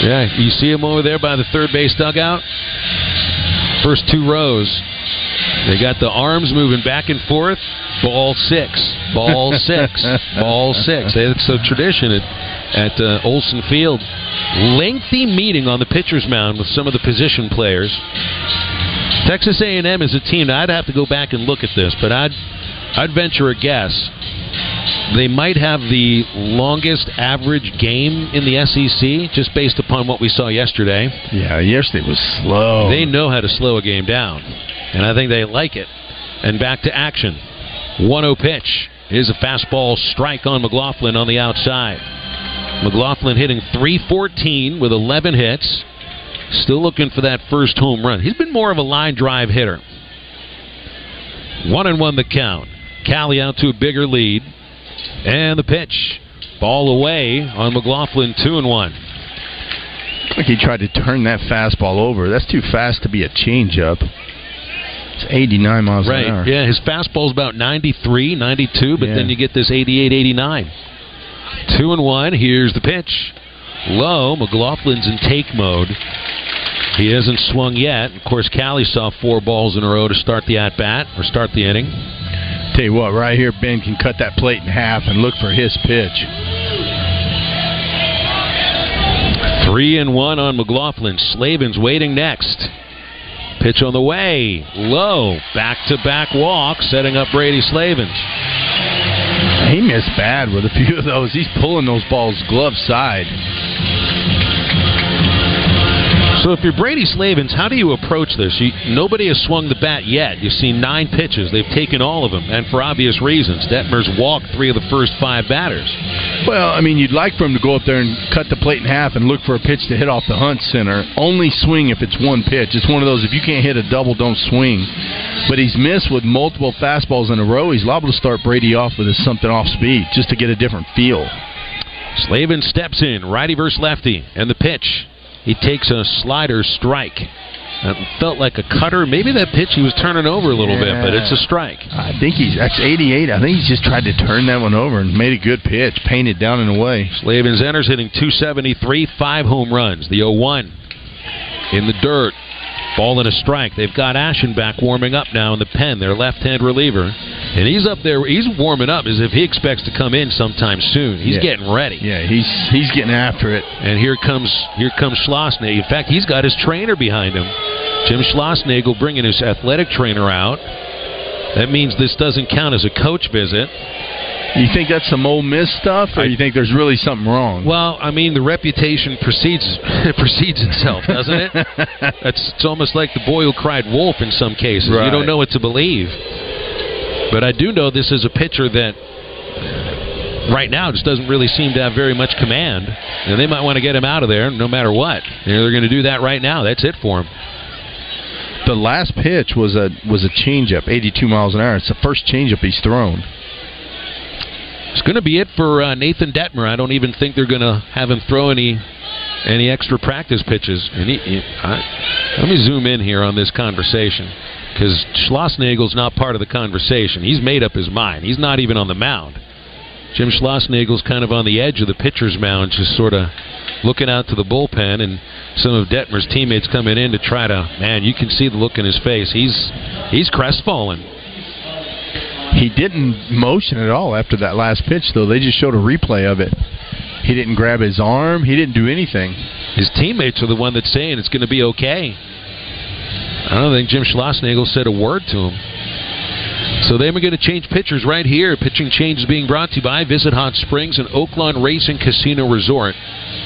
Yeah, 0.02 0.26
you 0.36 0.50
see 0.50 0.72
them 0.72 0.84
over 0.84 1.02
there 1.02 1.18
by 1.18 1.36
the 1.36 1.44
third 1.52 1.70
base 1.72 1.94
dugout? 1.96 2.42
First 3.84 4.08
two 4.10 4.28
rows. 4.28 4.66
They 5.68 5.78
got 5.80 6.00
the 6.00 6.10
arms 6.10 6.52
moving 6.52 6.82
back 6.84 7.08
and 7.08 7.20
forth. 7.28 7.58
Ball 8.02 8.34
six, 8.34 8.74
ball 9.14 9.52
six, 9.56 10.02
ball 10.40 10.74
six. 10.74 11.12
It's 11.14 11.48
a 11.48 11.58
tradition 11.62 12.10
at, 12.10 12.24
at 12.74 13.00
uh, 13.00 13.20
Olsen 13.24 13.62
Field. 13.68 14.02
Lengthy 14.78 15.26
meeting 15.26 15.68
on 15.68 15.78
the 15.78 15.86
pitcher's 15.86 16.26
mound 16.28 16.58
with 16.58 16.66
some 16.66 16.86
of 16.86 16.92
the 16.92 16.98
position 17.04 17.48
players. 17.48 17.94
Texas 19.26 19.62
A&M 19.62 20.02
is 20.02 20.14
a 20.14 20.20
team. 20.20 20.50
I'd 20.50 20.68
have 20.68 20.86
to 20.86 20.92
go 20.92 21.06
back 21.06 21.32
and 21.32 21.44
look 21.44 21.62
at 21.62 21.70
this, 21.76 21.94
but 22.00 22.10
I'd 22.10 22.32
I'd 22.94 23.14
venture 23.14 23.48
a 23.48 23.54
guess. 23.54 24.10
They 25.16 25.28
might 25.28 25.56
have 25.56 25.80
the 25.80 26.24
longest 26.34 27.08
average 27.16 27.72
game 27.78 28.28
in 28.34 28.44
the 28.44 28.60
SEC, 28.66 29.32
just 29.32 29.54
based 29.54 29.78
upon 29.78 30.06
what 30.06 30.20
we 30.20 30.28
saw 30.28 30.48
yesterday. 30.48 31.08
Yeah, 31.32 31.60
yesterday 31.60 32.06
was 32.06 32.18
slow. 32.42 32.90
They 32.90 33.04
know 33.04 33.30
how 33.30 33.40
to 33.40 33.48
slow 33.48 33.76
a 33.76 33.82
game 33.82 34.04
down, 34.04 34.42
and 34.92 35.04
I 35.04 35.14
think 35.14 35.30
they 35.30 35.44
like 35.44 35.76
it. 35.76 35.88
And 36.42 36.58
back 36.58 36.82
to 36.82 36.96
action. 36.96 37.38
1 38.00 38.24
0 38.24 38.36
pitch. 38.36 38.88
Is 39.10 39.28
a 39.28 39.34
fastball 39.44 39.98
strike 40.12 40.46
on 40.46 40.62
McLaughlin 40.62 41.16
on 41.16 41.28
the 41.28 41.38
outside. 41.38 41.98
McLaughlin 42.82 43.36
hitting 43.36 43.60
314 43.72 44.80
with 44.80 44.90
11 44.90 45.34
hits. 45.34 45.84
Still 46.62 46.82
looking 46.82 47.10
for 47.10 47.20
that 47.20 47.40
first 47.50 47.78
home 47.78 48.04
run. 48.04 48.20
He's 48.20 48.34
been 48.34 48.52
more 48.52 48.70
of 48.70 48.78
a 48.78 48.82
line 48.82 49.14
drive 49.14 49.50
hitter. 49.50 49.80
One 51.66 51.86
and 51.86 52.00
one 52.00 52.16
the 52.16 52.24
count. 52.24 52.68
Cali 53.04 53.40
out 53.40 53.56
to 53.58 53.68
a 53.68 53.74
bigger 53.78 54.06
lead. 54.06 54.42
And 55.24 55.58
the 55.58 55.64
pitch. 55.64 56.20
Ball 56.58 56.96
away 56.96 57.40
on 57.40 57.74
McLaughlin, 57.74 58.34
two 58.42 58.56
and 58.56 58.66
one. 58.66 58.92
Like 60.36 60.46
he 60.46 60.56
tried 60.56 60.80
to 60.80 60.88
turn 60.88 61.24
that 61.24 61.40
fastball 61.40 61.98
over. 61.98 62.30
That's 62.30 62.50
too 62.50 62.62
fast 62.72 63.02
to 63.02 63.08
be 63.08 63.24
a 63.24 63.28
changeup. 63.28 64.02
It's 65.22 65.32
89 65.32 65.84
miles 65.84 66.08
right. 66.08 66.26
an 66.26 66.32
hour. 66.34 66.46
Yeah, 66.46 66.66
his 66.66 66.80
fastball's 66.80 67.32
about 67.32 67.54
93, 67.54 68.34
92, 68.34 68.96
but 68.98 69.08
Yeah. 69.08 69.14
then 69.14 69.28
you 69.28 69.36
get 69.36 69.54
this 69.54 69.70
88, 69.70 70.12
89. 70.12 70.70
Two 71.78 71.92
and 71.92 72.02
one. 72.02 72.32
Here's 72.32 72.72
the 72.72 72.80
pitch. 72.80 73.32
Low. 73.88 74.36
McLaughlin's 74.36 75.06
in 75.06 75.18
take 75.18 75.54
mode. 75.54 75.88
He 76.96 77.10
hasn't 77.12 77.38
swung 77.38 77.74
yet. 77.76 78.14
Of 78.14 78.24
course, 78.24 78.48
Cali 78.48 78.84
saw 78.84 79.10
four 79.10 79.40
balls 79.40 79.76
in 79.76 79.84
a 79.84 79.88
row 79.88 80.08
to 80.08 80.14
start 80.14 80.44
the 80.46 80.58
at 80.58 80.76
bat 80.76 81.06
or 81.16 81.22
start 81.24 81.50
the 81.52 81.64
inning. 81.64 81.86
Tell 82.74 82.84
you 82.84 82.92
what, 82.92 83.12
right 83.12 83.38
here, 83.38 83.52
Ben 83.60 83.80
can 83.80 83.96
cut 83.96 84.16
that 84.18 84.36
plate 84.36 84.62
in 84.62 84.68
half 84.68 85.02
and 85.06 85.18
look 85.20 85.34
for 85.40 85.50
his 85.52 85.76
pitch. 85.84 86.24
Three 89.66 89.98
and 89.98 90.12
one 90.14 90.38
on 90.38 90.56
McLaughlin. 90.56 91.16
Slavens 91.18 91.78
waiting 91.78 92.14
next. 92.14 92.68
Pitch 93.62 93.80
on 93.80 93.92
the 93.92 94.02
way. 94.02 94.66
Low. 94.74 95.38
Back 95.54 95.78
to 95.86 95.96
back 96.02 96.34
walk, 96.34 96.82
setting 96.82 97.16
up 97.16 97.28
Brady 97.32 97.60
Slavens. 97.60 98.10
He 99.70 99.80
missed 99.80 100.10
bad 100.16 100.50
with 100.50 100.64
a 100.64 100.70
few 100.74 100.98
of 100.98 101.04
those. 101.04 101.32
He's 101.32 101.48
pulling 101.60 101.86
those 101.86 102.02
balls 102.10 102.42
glove 102.48 102.74
side. 102.74 103.26
So 106.42 106.50
if 106.50 106.58
you're 106.64 106.74
Brady 106.74 107.06
Slavens, 107.06 107.54
how 107.54 107.68
do 107.68 107.76
you 107.76 107.92
approach 107.92 108.34
this? 108.36 108.58
You, 108.58 108.72
nobody 108.92 109.28
has 109.28 109.40
swung 109.46 109.68
the 109.68 109.78
bat 109.78 110.06
yet. 110.06 110.42
You've 110.42 110.58
seen 110.58 110.80
nine 110.80 111.06
pitches. 111.06 111.52
They've 111.52 111.64
taken 111.72 112.02
all 112.02 112.24
of 112.24 112.32
them, 112.32 112.50
and 112.50 112.66
for 112.66 112.82
obvious 112.82 113.22
reasons. 113.22 113.64
Dettmer's 113.70 114.10
walked 114.18 114.46
three 114.52 114.68
of 114.68 114.74
the 114.74 114.82
first 114.90 115.12
five 115.20 115.46
batters. 115.48 115.86
Well, 116.46 116.70
I 116.70 116.80
mean, 116.80 116.98
you'd 116.98 117.12
like 117.12 117.34
for 117.38 117.44
him 117.44 117.54
to 117.54 117.62
go 117.62 117.76
up 117.76 117.82
there 117.86 118.00
and 118.00 118.16
cut 118.34 118.48
the 118.50 118.56
plate 118.56 118.82
in 118.82 118.88
half 118.88 119.14
and 119.14 119.26
look 119.26 119.42
for 119.42 119.54
a 119.54 119.62
pitch 119.62 119.86
to 119.88 119.96
hit 119.96 120.08
off 120.08 120.24
the 120.26 120.34
hunt 120.34 120.60
center. 120.62 121.04
Only 121.16 121.50
swing 121.50 121.90
if 121.90 122.02
it's 122.02 122.18
one 122.18 122.42
pitch. 122.42 122.74
It's 122.74 122.88
one 122.88 123.02
of 123.02 123.06
those, 123.06 123.24
if 123.24 123.32
you 123.32 123.40
can't 123.44 123.64
hit 123.64 123.76
a 123.76 123.88
double, 123.88 124.14
don't 124.14 124.38
swing. 124.50 124.82
But 125.48 125.58
he's 125.58 125.76
missed 125.78 126.10
with 126.10 126.24
multiple 126.24 126.74
fastballs 126.82 127.30
in 127.30 127.38
a 127.38 127.44
row. 127.44 127.70
He's 127.70 127.84
liable 127.84 128.10
to 128.10 128.16
start 128.16 128.40
Brady 128.42 128.74
off 128.74 128.92
with 128.98 129.06
a 129.06 129.14
something 129.14 129.50
off 129.50 129.66
speed 129.68 130.06
just 130.12 130.30
to 130.30 130.36
get 130.36 130.50
a 130.50 130.56
different 130.56 130.86
feel. 130.96 131.28
Slavin 132.26 132.60
steps 132.60 133.02
in, 133.02 133.24
righty 133.24 133.54
versus 133.54 133.78
lefty, 133.80 134.24
and 134.34 134.50
the 134.50 134.54
pitch. 134.54 135.06
He 135.44 135.54
takes 135.54 135.90
a 135.90 136.04
slider 136.04 136.62
strike. 136.62 137.18
It 137.84 137.96
felt 138.20 138.38
like 138.38 138.58
a 138.58 138.62
cutter. 138.62 139.06
Maybe 139.06 139.32
that 139.32 139.48
pitch 139.52 139.70
he 139.74 139.82
was 139.82 139.92
turning 140.00 140.26
over 140.26 140.50
a 140.50 140.54
little 140.54 140.78
bit, 140.78 140.94
but 141.02 141.14
it's 141.14 141.32
a 141.32 141.36
strike. 141.36 141.80
I 141.90 142.14
think 142.20 142.34
he's 142.36 142.54
that's 142.56 142.78
88. 142.78 143.30
I 143.30 143.40
think 143.40 143.56
he's 143.58 143.68
just 143.68 143.82
tried 143.82 144.04
to 144.04 144.14
turn 144.16 144.46
that 144.46 144.60
one 144.60 144.74
over 144.74 145.00
and 145.00 145.12
made 145.12 145.32
a 145.34 145.42
good 145.42 145.62
pitch, 145.64 145.98
painted 146.06 146.38
down 146.38 146.60
and 146.60 146.76
away. 146.76 147.10
Slavens 147.22 147.60
enters 147.60 147.88
hitting 147.88 148.08
273, 148.14 149.08
five 149.18 149.46
home 149.46 149.72
runs. 149.74 150.08
The 150.08 150.20
0-1 150.20 150.70
in 151.72 151.86
the 151.86 151.94
dirt. 152.02 152.34
Ball 152.96 153.18
and 153.20 153.28
a 153.28 153.32
strike. 153.32 153.72
They've 153.74 153.94
got 153.96 154.16
Aschenbeck 154.16 154.82
warming 154.82 155.14
up 155.14 155.26
now 155.32 155.54
in 155.54 155.58
the 155.58 155.64
pen, 155.64 155.98
their 155.98 156.14
left-hand 156.14 156.62
reliever. 156.62 157.04
And 157.08 157.66
he's 157.66 157.86
up 157.86 157.98
there. 158.04 158.22
He's 158.26 158.46
warming 158.58 158.90
up 158.90 159.06
as 159.06 159.18
if 159.18 159.30
he 159.32 159.42
expects 159.42 159.82
to 159.84 159.90
come 159.96 160.12
in 160.12 160.30
sometime 160.30 160.78
soon. 160.92 161.16
He's 161.18 161.36
Yeah. 161.36 161.40
getting 161.40 161.72
ready. 161.72 161.96
Yeah, 162.02 162.20
he's 162.26 162.46
he's 162.70 162.90
getting 162.92 163.10
after 163.14 163.54
it. 163.54 163.64
And 163.80 163.98
here 163.98 164.16
comes 164.16 164.52
here 164.76 164.90
comes 164.98 165.18
Schlossnagle. 165.26 165.78
In 165.82 165.84
fact, 165.88 166.10
he's 166.10 166.26
got 166.26 166.44
his 166.44 166.54
trainer 166.56 166.94
behind 166.94 167.34
him. 167.34 167.46
Jim 168.06 168.20
Schlossnagle 168.22 168.98
bringing 168.98 169.24
his 169.24 169.40
athletic 169.42 169.88
trainer 169.88 170.30
out. 170.30 170.58
That 171.54 171.68
means 171.70 171.96
this 171.98 172.16
doesn't 172.16 172.48
count 172.48 172.74
as 172.74 172.84
a 172.84 172.90
coach 172.90 173.28
visit. 173.30 173.68
You 174.56 174.68
think 174.72 174.88
that's 174.90 175.08
some 175.08 175.24
Ole 175.24 175.42
Miss 175.42 175.72
stuff, 175.80 176.10
or 176.16 176.26
you 176.26 176.36
think 176.36 176.52
there's 176.54 176.72
really 176.74 176.96
something 176.96 177.26
wrong? 177.26 177.64
Well, 177.64 177.96
I 178.00 178.10
mean, 178.10 178.34
the 178.34 178.42
reputation 178.42 179.16
precedes 179.22 179.64
it 179.64 180.16
precedes 180.20 180.60
itself, 180.60 181.04
doesn't 181.08 181.32
it? 181.32 181.52
That's 182.20 182.52
it's 182.52 182.64
almost 182.64 182.94
like 182.94 183.14
the 183.14 183.24
boy 183.24 183.44
who 183.44 183.52
cried 183.56 183.86
wolf 183.86 184.16
in 184.20 184.30
some 184.30 184.54
cases. 184.54 184.90
You 184.90 185.10
don't 185.10 185.24
know 185.24 185.38
what 185.38 185.48
to 185.50 185.60
believe. 185.60 186.08
But 187.32 187.44
I 187.44 187.52
do 187.52 187.72
know 187.72 187.90
this 187.90 188.12
is 188.12 188.26
a 188.26 188.30
pitcher 188.30 188.68
that 188.68 188.92
right 190.52 190.70
now 190.70 190.92
just 190.92 191.04
doesn't 191.04 191.28
really 191.28 191.48
seem 191.48 191.72
to 191.74 191.80
have 191.80 191.94
very 191.94 192.14
much 192.14 192.36
command. 192.38 192.88
And 192.88 193.40
they 193.40 193.46
might 193.46 193.62
want 193.62 193.76
to 193.76 193.80
get 193.82 193.96
him 193.96 194.04
out 194.04 194.22
of 194.22 194.28
there 194.28 194.50
no 194.50 194.68
matter 194.68 194.92
what. 194.92 195.22
You 195.46 195.54
know, 195.54 195.62
they're 195.62 195.72
going 195.72 195.88
to 195.88 195.88
do 195.88 196.02
that 196.02 196.20
right 196.20 196.42
now. 196.42 196.62
That's 196.62 196.84
it 196.84 196.96
for 197.00 197.22
him. 197.22 197.28
The 198.66 198.74
last 198.74 199.14
pitch 199.16 199.54
was 199.56 199.74
a 199.74 199.90
was 200.08 200.24
a 200.24 200.28
changeup, 200.28 200.88
82 200.88 201.26
miles 201.26 201.54
an 201.54 201.60
hour. 201.60 201.76
It's 201.76 201.88
the 201.88 201.96
first 202.02 202.26
changeup 202.26 202.58
he's 202.58 202.80
thrown. 202.80 203.22
It's 204.92 205.02
going 205.02 205.16
to 205.16 205.22
be 205.22 205.38
it 205.40 205.48
for 205.56 205.82
uh, 205.82 205.94
Nathan 205.94 206.32
Dettmer. 206.32 206.68
I 206.68 206.76
don't 206.76 206.92
even 206.92 207.12
think 207.18 207.34
they're 207.34 207.46
going 207.46 207.62
to 207.62 207.82
have 207.92 208.10
him 208.10 208.20
throw 208.28 208.50
any 208.50 208.78
any 209.44 209.68
extra 209.68 209.98
practice 209.98 210.42
pitches. 210.46 210.88
And 210.92 211.08
he, 211.08 211.16
he- 211.18 211.40
I, 211.62 212.38
let 212.40 212.48
me 212.48 212.56
zoom 212.56 212.86
in 212.86 213.00
here 213.00 213.22
on 213.22 213.34
this 213.34 213.50
conversation 213.50 214.30
because 214.72 215.04
Schlossnagle's 215.28 215.94
not 215.96 216.14
part 216.14 216.36
of 216.36 216.40
the 216.40 216.46
conversation. 216.46 217.22
He's 217.22 217.42
made 217.42 217.62
up 217.62 217.72
his 217.72 217.90
mind. 217.90 218.24
He's 218.24 218.38
not 218.38 218.60
even 218.60 218.76
on 218.76 218.86
the 218.88 218.94
mound. 218.94 219.36
Jim 220.14 220.30
Schlossnagel's 220.30 221.02
kind 221.02 221.24
of 221.24 221.32
on 221.32 221.44
the 221.46 221.60
edge 221.60 221.80
of 221.80 221.88
the 221.88 221.94
pitcher's 221.94 222.36
mound, 222.38 222.70
just 222.70 222.96
sort 222.96 223.14
of 223.14 223.28
looking 223.84 224.08
out 224.08 224.26
to 224.28 224.34
the 224.34 224.44
bullpen, 224.44 225.00
and 225.00 225.20
some 225.56 225.74
of 225.74 225.88
Dettmer's 225.88 226.26
teammates 226.30 226.68
coming 226.68 226.98
in 226.98 227.12
to 227.12 227.18
try 227.18 227.46
to. 227.46 227.68
Man, 227.80 228.02
you 228.02 228.14
can 228.14 228.28
see 228.28 228.48
the 228.48 228.56
look 228.56 228.78
in 228.78 228.84
his 228.84 228.98
face. 229.02 229.32
He's 229.32 229.70
he's 230.10 230.30
crestfallen. 230.30 231.00
He 232.54 232.68
didn't 232.68 233.32
motion 233.32 233.78
at 233.78 233.90
all 233.90 234.14
after 234.14 234.36
that 234.38 234.56
last 234.56 234.84
pitch, 234.86 235.12
though. 235.14 235.26
They 235.26 235.40
just 235.40 235.58
showed 235.58 235.74
a 235.74 235.78
replay 235.78 236.30
of 236.30 236.38
it. 236.38 236.52
He 237.22 237.34
didn't 237.34 237.54
grab 237.54 237.80
his 237.80 237.98
arm. 237.98 238.44
He 238.44 238.56
didn't 238.56 238.74
do 238.74 238.88
anything. 238.88 239.32
His 239.74 239.90
teammates 239.94 240.42
are 240.42 240.46
the 240.48 240.56
one 240.56 240.74
that's 240.74 240.92
saying 240.92 241.18
it's 241.18 241.28
going 241.28 241.40
to 241.42 241.48
be 241.48 241.62
okay. 241.62 242.14
I 243.48 243.60
don't 243.60 243.72
think 243.72 243.88
Jim 243.88 244.04
Schlossnagle 244.04 244.66
said 244.66 244.86
a 244.86 244.92
word 244.92 245.22
to 245.28 245.38
him. 245.38 245.56
So 246.88 246.98
then 246.98 247.14
we're 247.14 247.20
going 247.20 247.36
to 247.36 247.38
change 247.38 247.68
pitchers 247.70 248.04
right 248.04 248.26
here. 248.26 248.56
Pitching 248.56 248.90
change 248.90 249.20
is 249.20 249.26
being 249.26 249.46
brought 249.46 249.70
to 249.70 249.76
you 249.76 249.82
by 249.82 250.04
Visit 250.04 250.34
Hot 250.34 250.54
Springs 250.54 250.98
and 250.98 251.08
Oaklawn 251.08 251.62
Racing 251.62 251.98
Casino 251.98 252.48
Resort. 252.50 252.94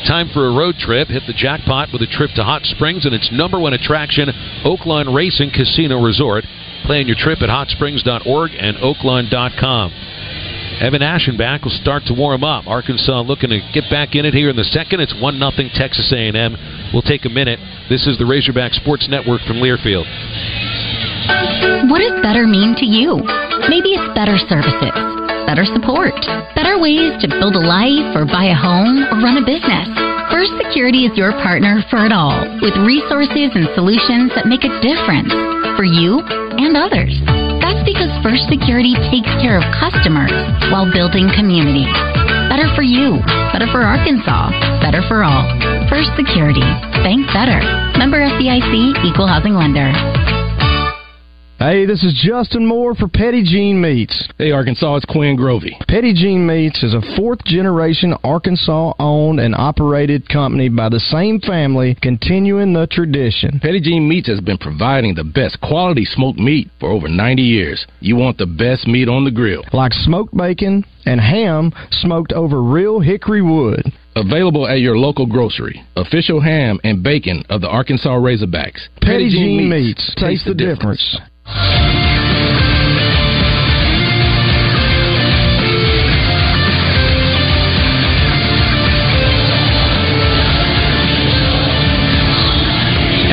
Time 0.07 0.31
for 0.33 0.47
a 0.47 0.55
road 0.55 0.77
trip. 0.79 1.09
Hit 1.09 1.25
the 1.27 1.35
jackpot 1.35 1.89
with 1.93 2.01
a 2.01 2.07
trip 2.07 2.31
to 2.37 2.45
Hot 2.45 2.63
Springs 2.63 3.05
and 3.07 3.15
its 3.15 3.31
number 3.33 3.59
one 3.59 3.75
attraction, 3.75 4.29
Oaklawn 4.63 5.13
Racing 5.13 5.51
Casino 5.51 6.01
Resort. 6.01 6.45
Plan 6.85 7.09
your 7.09 7.17
trip 7.19 7.43
at 7.43 7.51
hotsprings.org 7.51 8.51
and 8.55 8.77
oaklawn.com. 8.77 9.91
Evan 10.79 11.03
Aschenbeck 11.03 11.65
will 11.65 11.75
start 11.83 12.05
to 12.07 12.15
warm 12.15 12.45
up. 12.45 12.69
Arkansas 12.69 13.23
looking 13.23 13.51
to 13.51 13.59
get 13.75 13.91
back 13.91 14.15
in 14.15 14.25
it 14.25 14.35
here 14.35 14.49
in 14.49 14.57
the 14.57 14.65
second. 14.65 15.01
It's 15.01 15.15
one 15.19 15.39
0 15.39 15.51
Texas 15.75 16.13
A&M. 16.15 16.93
We'll 16.93 17.03
take 17.03 17.25
a 17.25 17.31
minute. 17.31 17.59
This 17.89 18.07
is 18.07 18.17
the 18.19 18.27
Razorback 18.27 18.75
Sports 18.75 19.09
Network 19.09 19.41
from 19.43 19.57
Learfield. 19.57 20.07
What 21.91 21.99
does 21.99 22.23
better 22.23 22.47
mean 22.47 22.77
to 22.77 22.87
you? 22.87 23.17
Maybe 23.67 23.91
it's 23.97 24.15
better 24.15 24.39
services, 24.39 25.26
better 25.47 25.65
support, 25.65 26.13
better 26.59 26.77
ways 26.77 27.15
to 27.23 27.31
build 27.31 27.55
a 27.55 27.63
life 27.63 28.13
or 28.19 28.27
buy 28.27 28.51
a 28.51 28.59
home 28.59 29.07
or 29.09 29.23
run 29.23 29.39
a 29.39 29.47
business. 29.47 29.89
First 30.29 30.53
Security 30.59 31.07
is 31.07 31.15
your 31.15 31.31
partner 31.39 31.87
for 31.87 32.03
it 32.03 32.11
all, 32.11 32.35
with 32.59 32.75
resources 32.83 33.55
and 33.55 33.71
solutions 33.79 34.35
that 34.35 34.51
make 34.51 34.67
a 34.67 34.73
difference 34.83 35.31
for 35.79 35.87
you 35.87 36.19
and 36.59 36.75
others. 36.75 37.15
That's 37.63 37.81
because 37.87 38.11
First 38.27 38.51
Security 38.51 38.99
takes 39.09 39.31
care 39.39 39.57
of 39.57 39.65
customers 39.79 40.35
while 40.75 40.91
building 40.91 41.31
communities. 41.31 41.95
Better 42.51 42.67
for 42.75 42.83
you, 42.83 43.23
better 43.55 43.71
for 43.71 43.87
Arkansas, 43.87 44.51
better 44.83 45.01
for 45.07 45.23
all. 45.23 45.47
First 45.87 46.11
Security. 46.19 46.67
Bank 47.07 47.23
better. 47.31 47.63
Member 47.95 48.19
FDIC, 48.19 48.99
Equal 49.07 49.31
Housing 49.31 49.55
Lender. 49.55 49.95
Hey, 51.59 51.87
this 51.87 52.05
is 52.05 52.23
Justin 52.23 52.67
Moore 52.67 52.95
for 52.95 53.09
Petit 53.09 53.43
Jean 53.43 53.81
Meats. 53.81 54.29
Hey, 54.37 54.51
Arkansas, 54.51 54.97
it's 54.97 55.07
Quinn 55.07 55.39
Grovey. 55.39 55.73
Petit 55.89 56.13
Jean 56.13 56.47
Meats 56.47 56.83
is 56.83 56.93
a 56.93 57.01
fourth 57.17 57.43
generation 57.47 58.15
Arkansas 58.23 58.93
owned 58.99 59.41
and 59.41 59.55
operated 59.55 60.29
company 60.29 60.69
by 60.69 60.91
the 60.91 61.01
same 61.01 61.41
family, 61.41 61.97
continuing 62.03 62.75
the 62.75 62.87
tradition. 62.89 63.59
Petit 63.59 63.81
Jean 63.81 64.07
Meats 64.07 64.29
has 64.29 64.41
been 64.41 64.59
providing 64.59 65.15
the 65.15 65.25
best 65.25 65.59
quality 65.63 66.05
smoked 66.05 66.39
meat 66.39 66.71
for 66.79 66.91
over 66.91 67.09
90 67.09 67.41
years. 67.41 67.87
You 68.01 68.17
want 68.17 68.37
the 68.37 68.47
best 68.47 68.87
meat 68.87 69.09
on 69.09 69.25
the 69.25 69.31
grill. 69.31 69.65
Like 69.73 69.95
smoked 69.95 70.37
bacon 70.37 70.85
and 71.07 71.19
ham 71.19 71.73
smoked 71.91 72.35
over 72.35 72.63
real 72.63 73.01
hickory 73.01 73.41
wood. 73.41 73.83
Available 74.15 74.69
at 74.69 74.81
your 74.81 74.99
local 74.99 75.25
grocery. 75.25 75.83
Official 75.97 76.39
ham 76.39 76.79
and 76.85 77.03
bacon 77.03 77.45
of 77.49 77.63
the 77.63 77.69
Arkansas 77.69 78.11
Razorbacks. 78.11 78.89
Petit 79.01 79.31
Jean 79.31 79.71
Meats. 79.71 80.15
Taste 80.19 80.45
the 80.45 80.55
difference. 80.55 81.19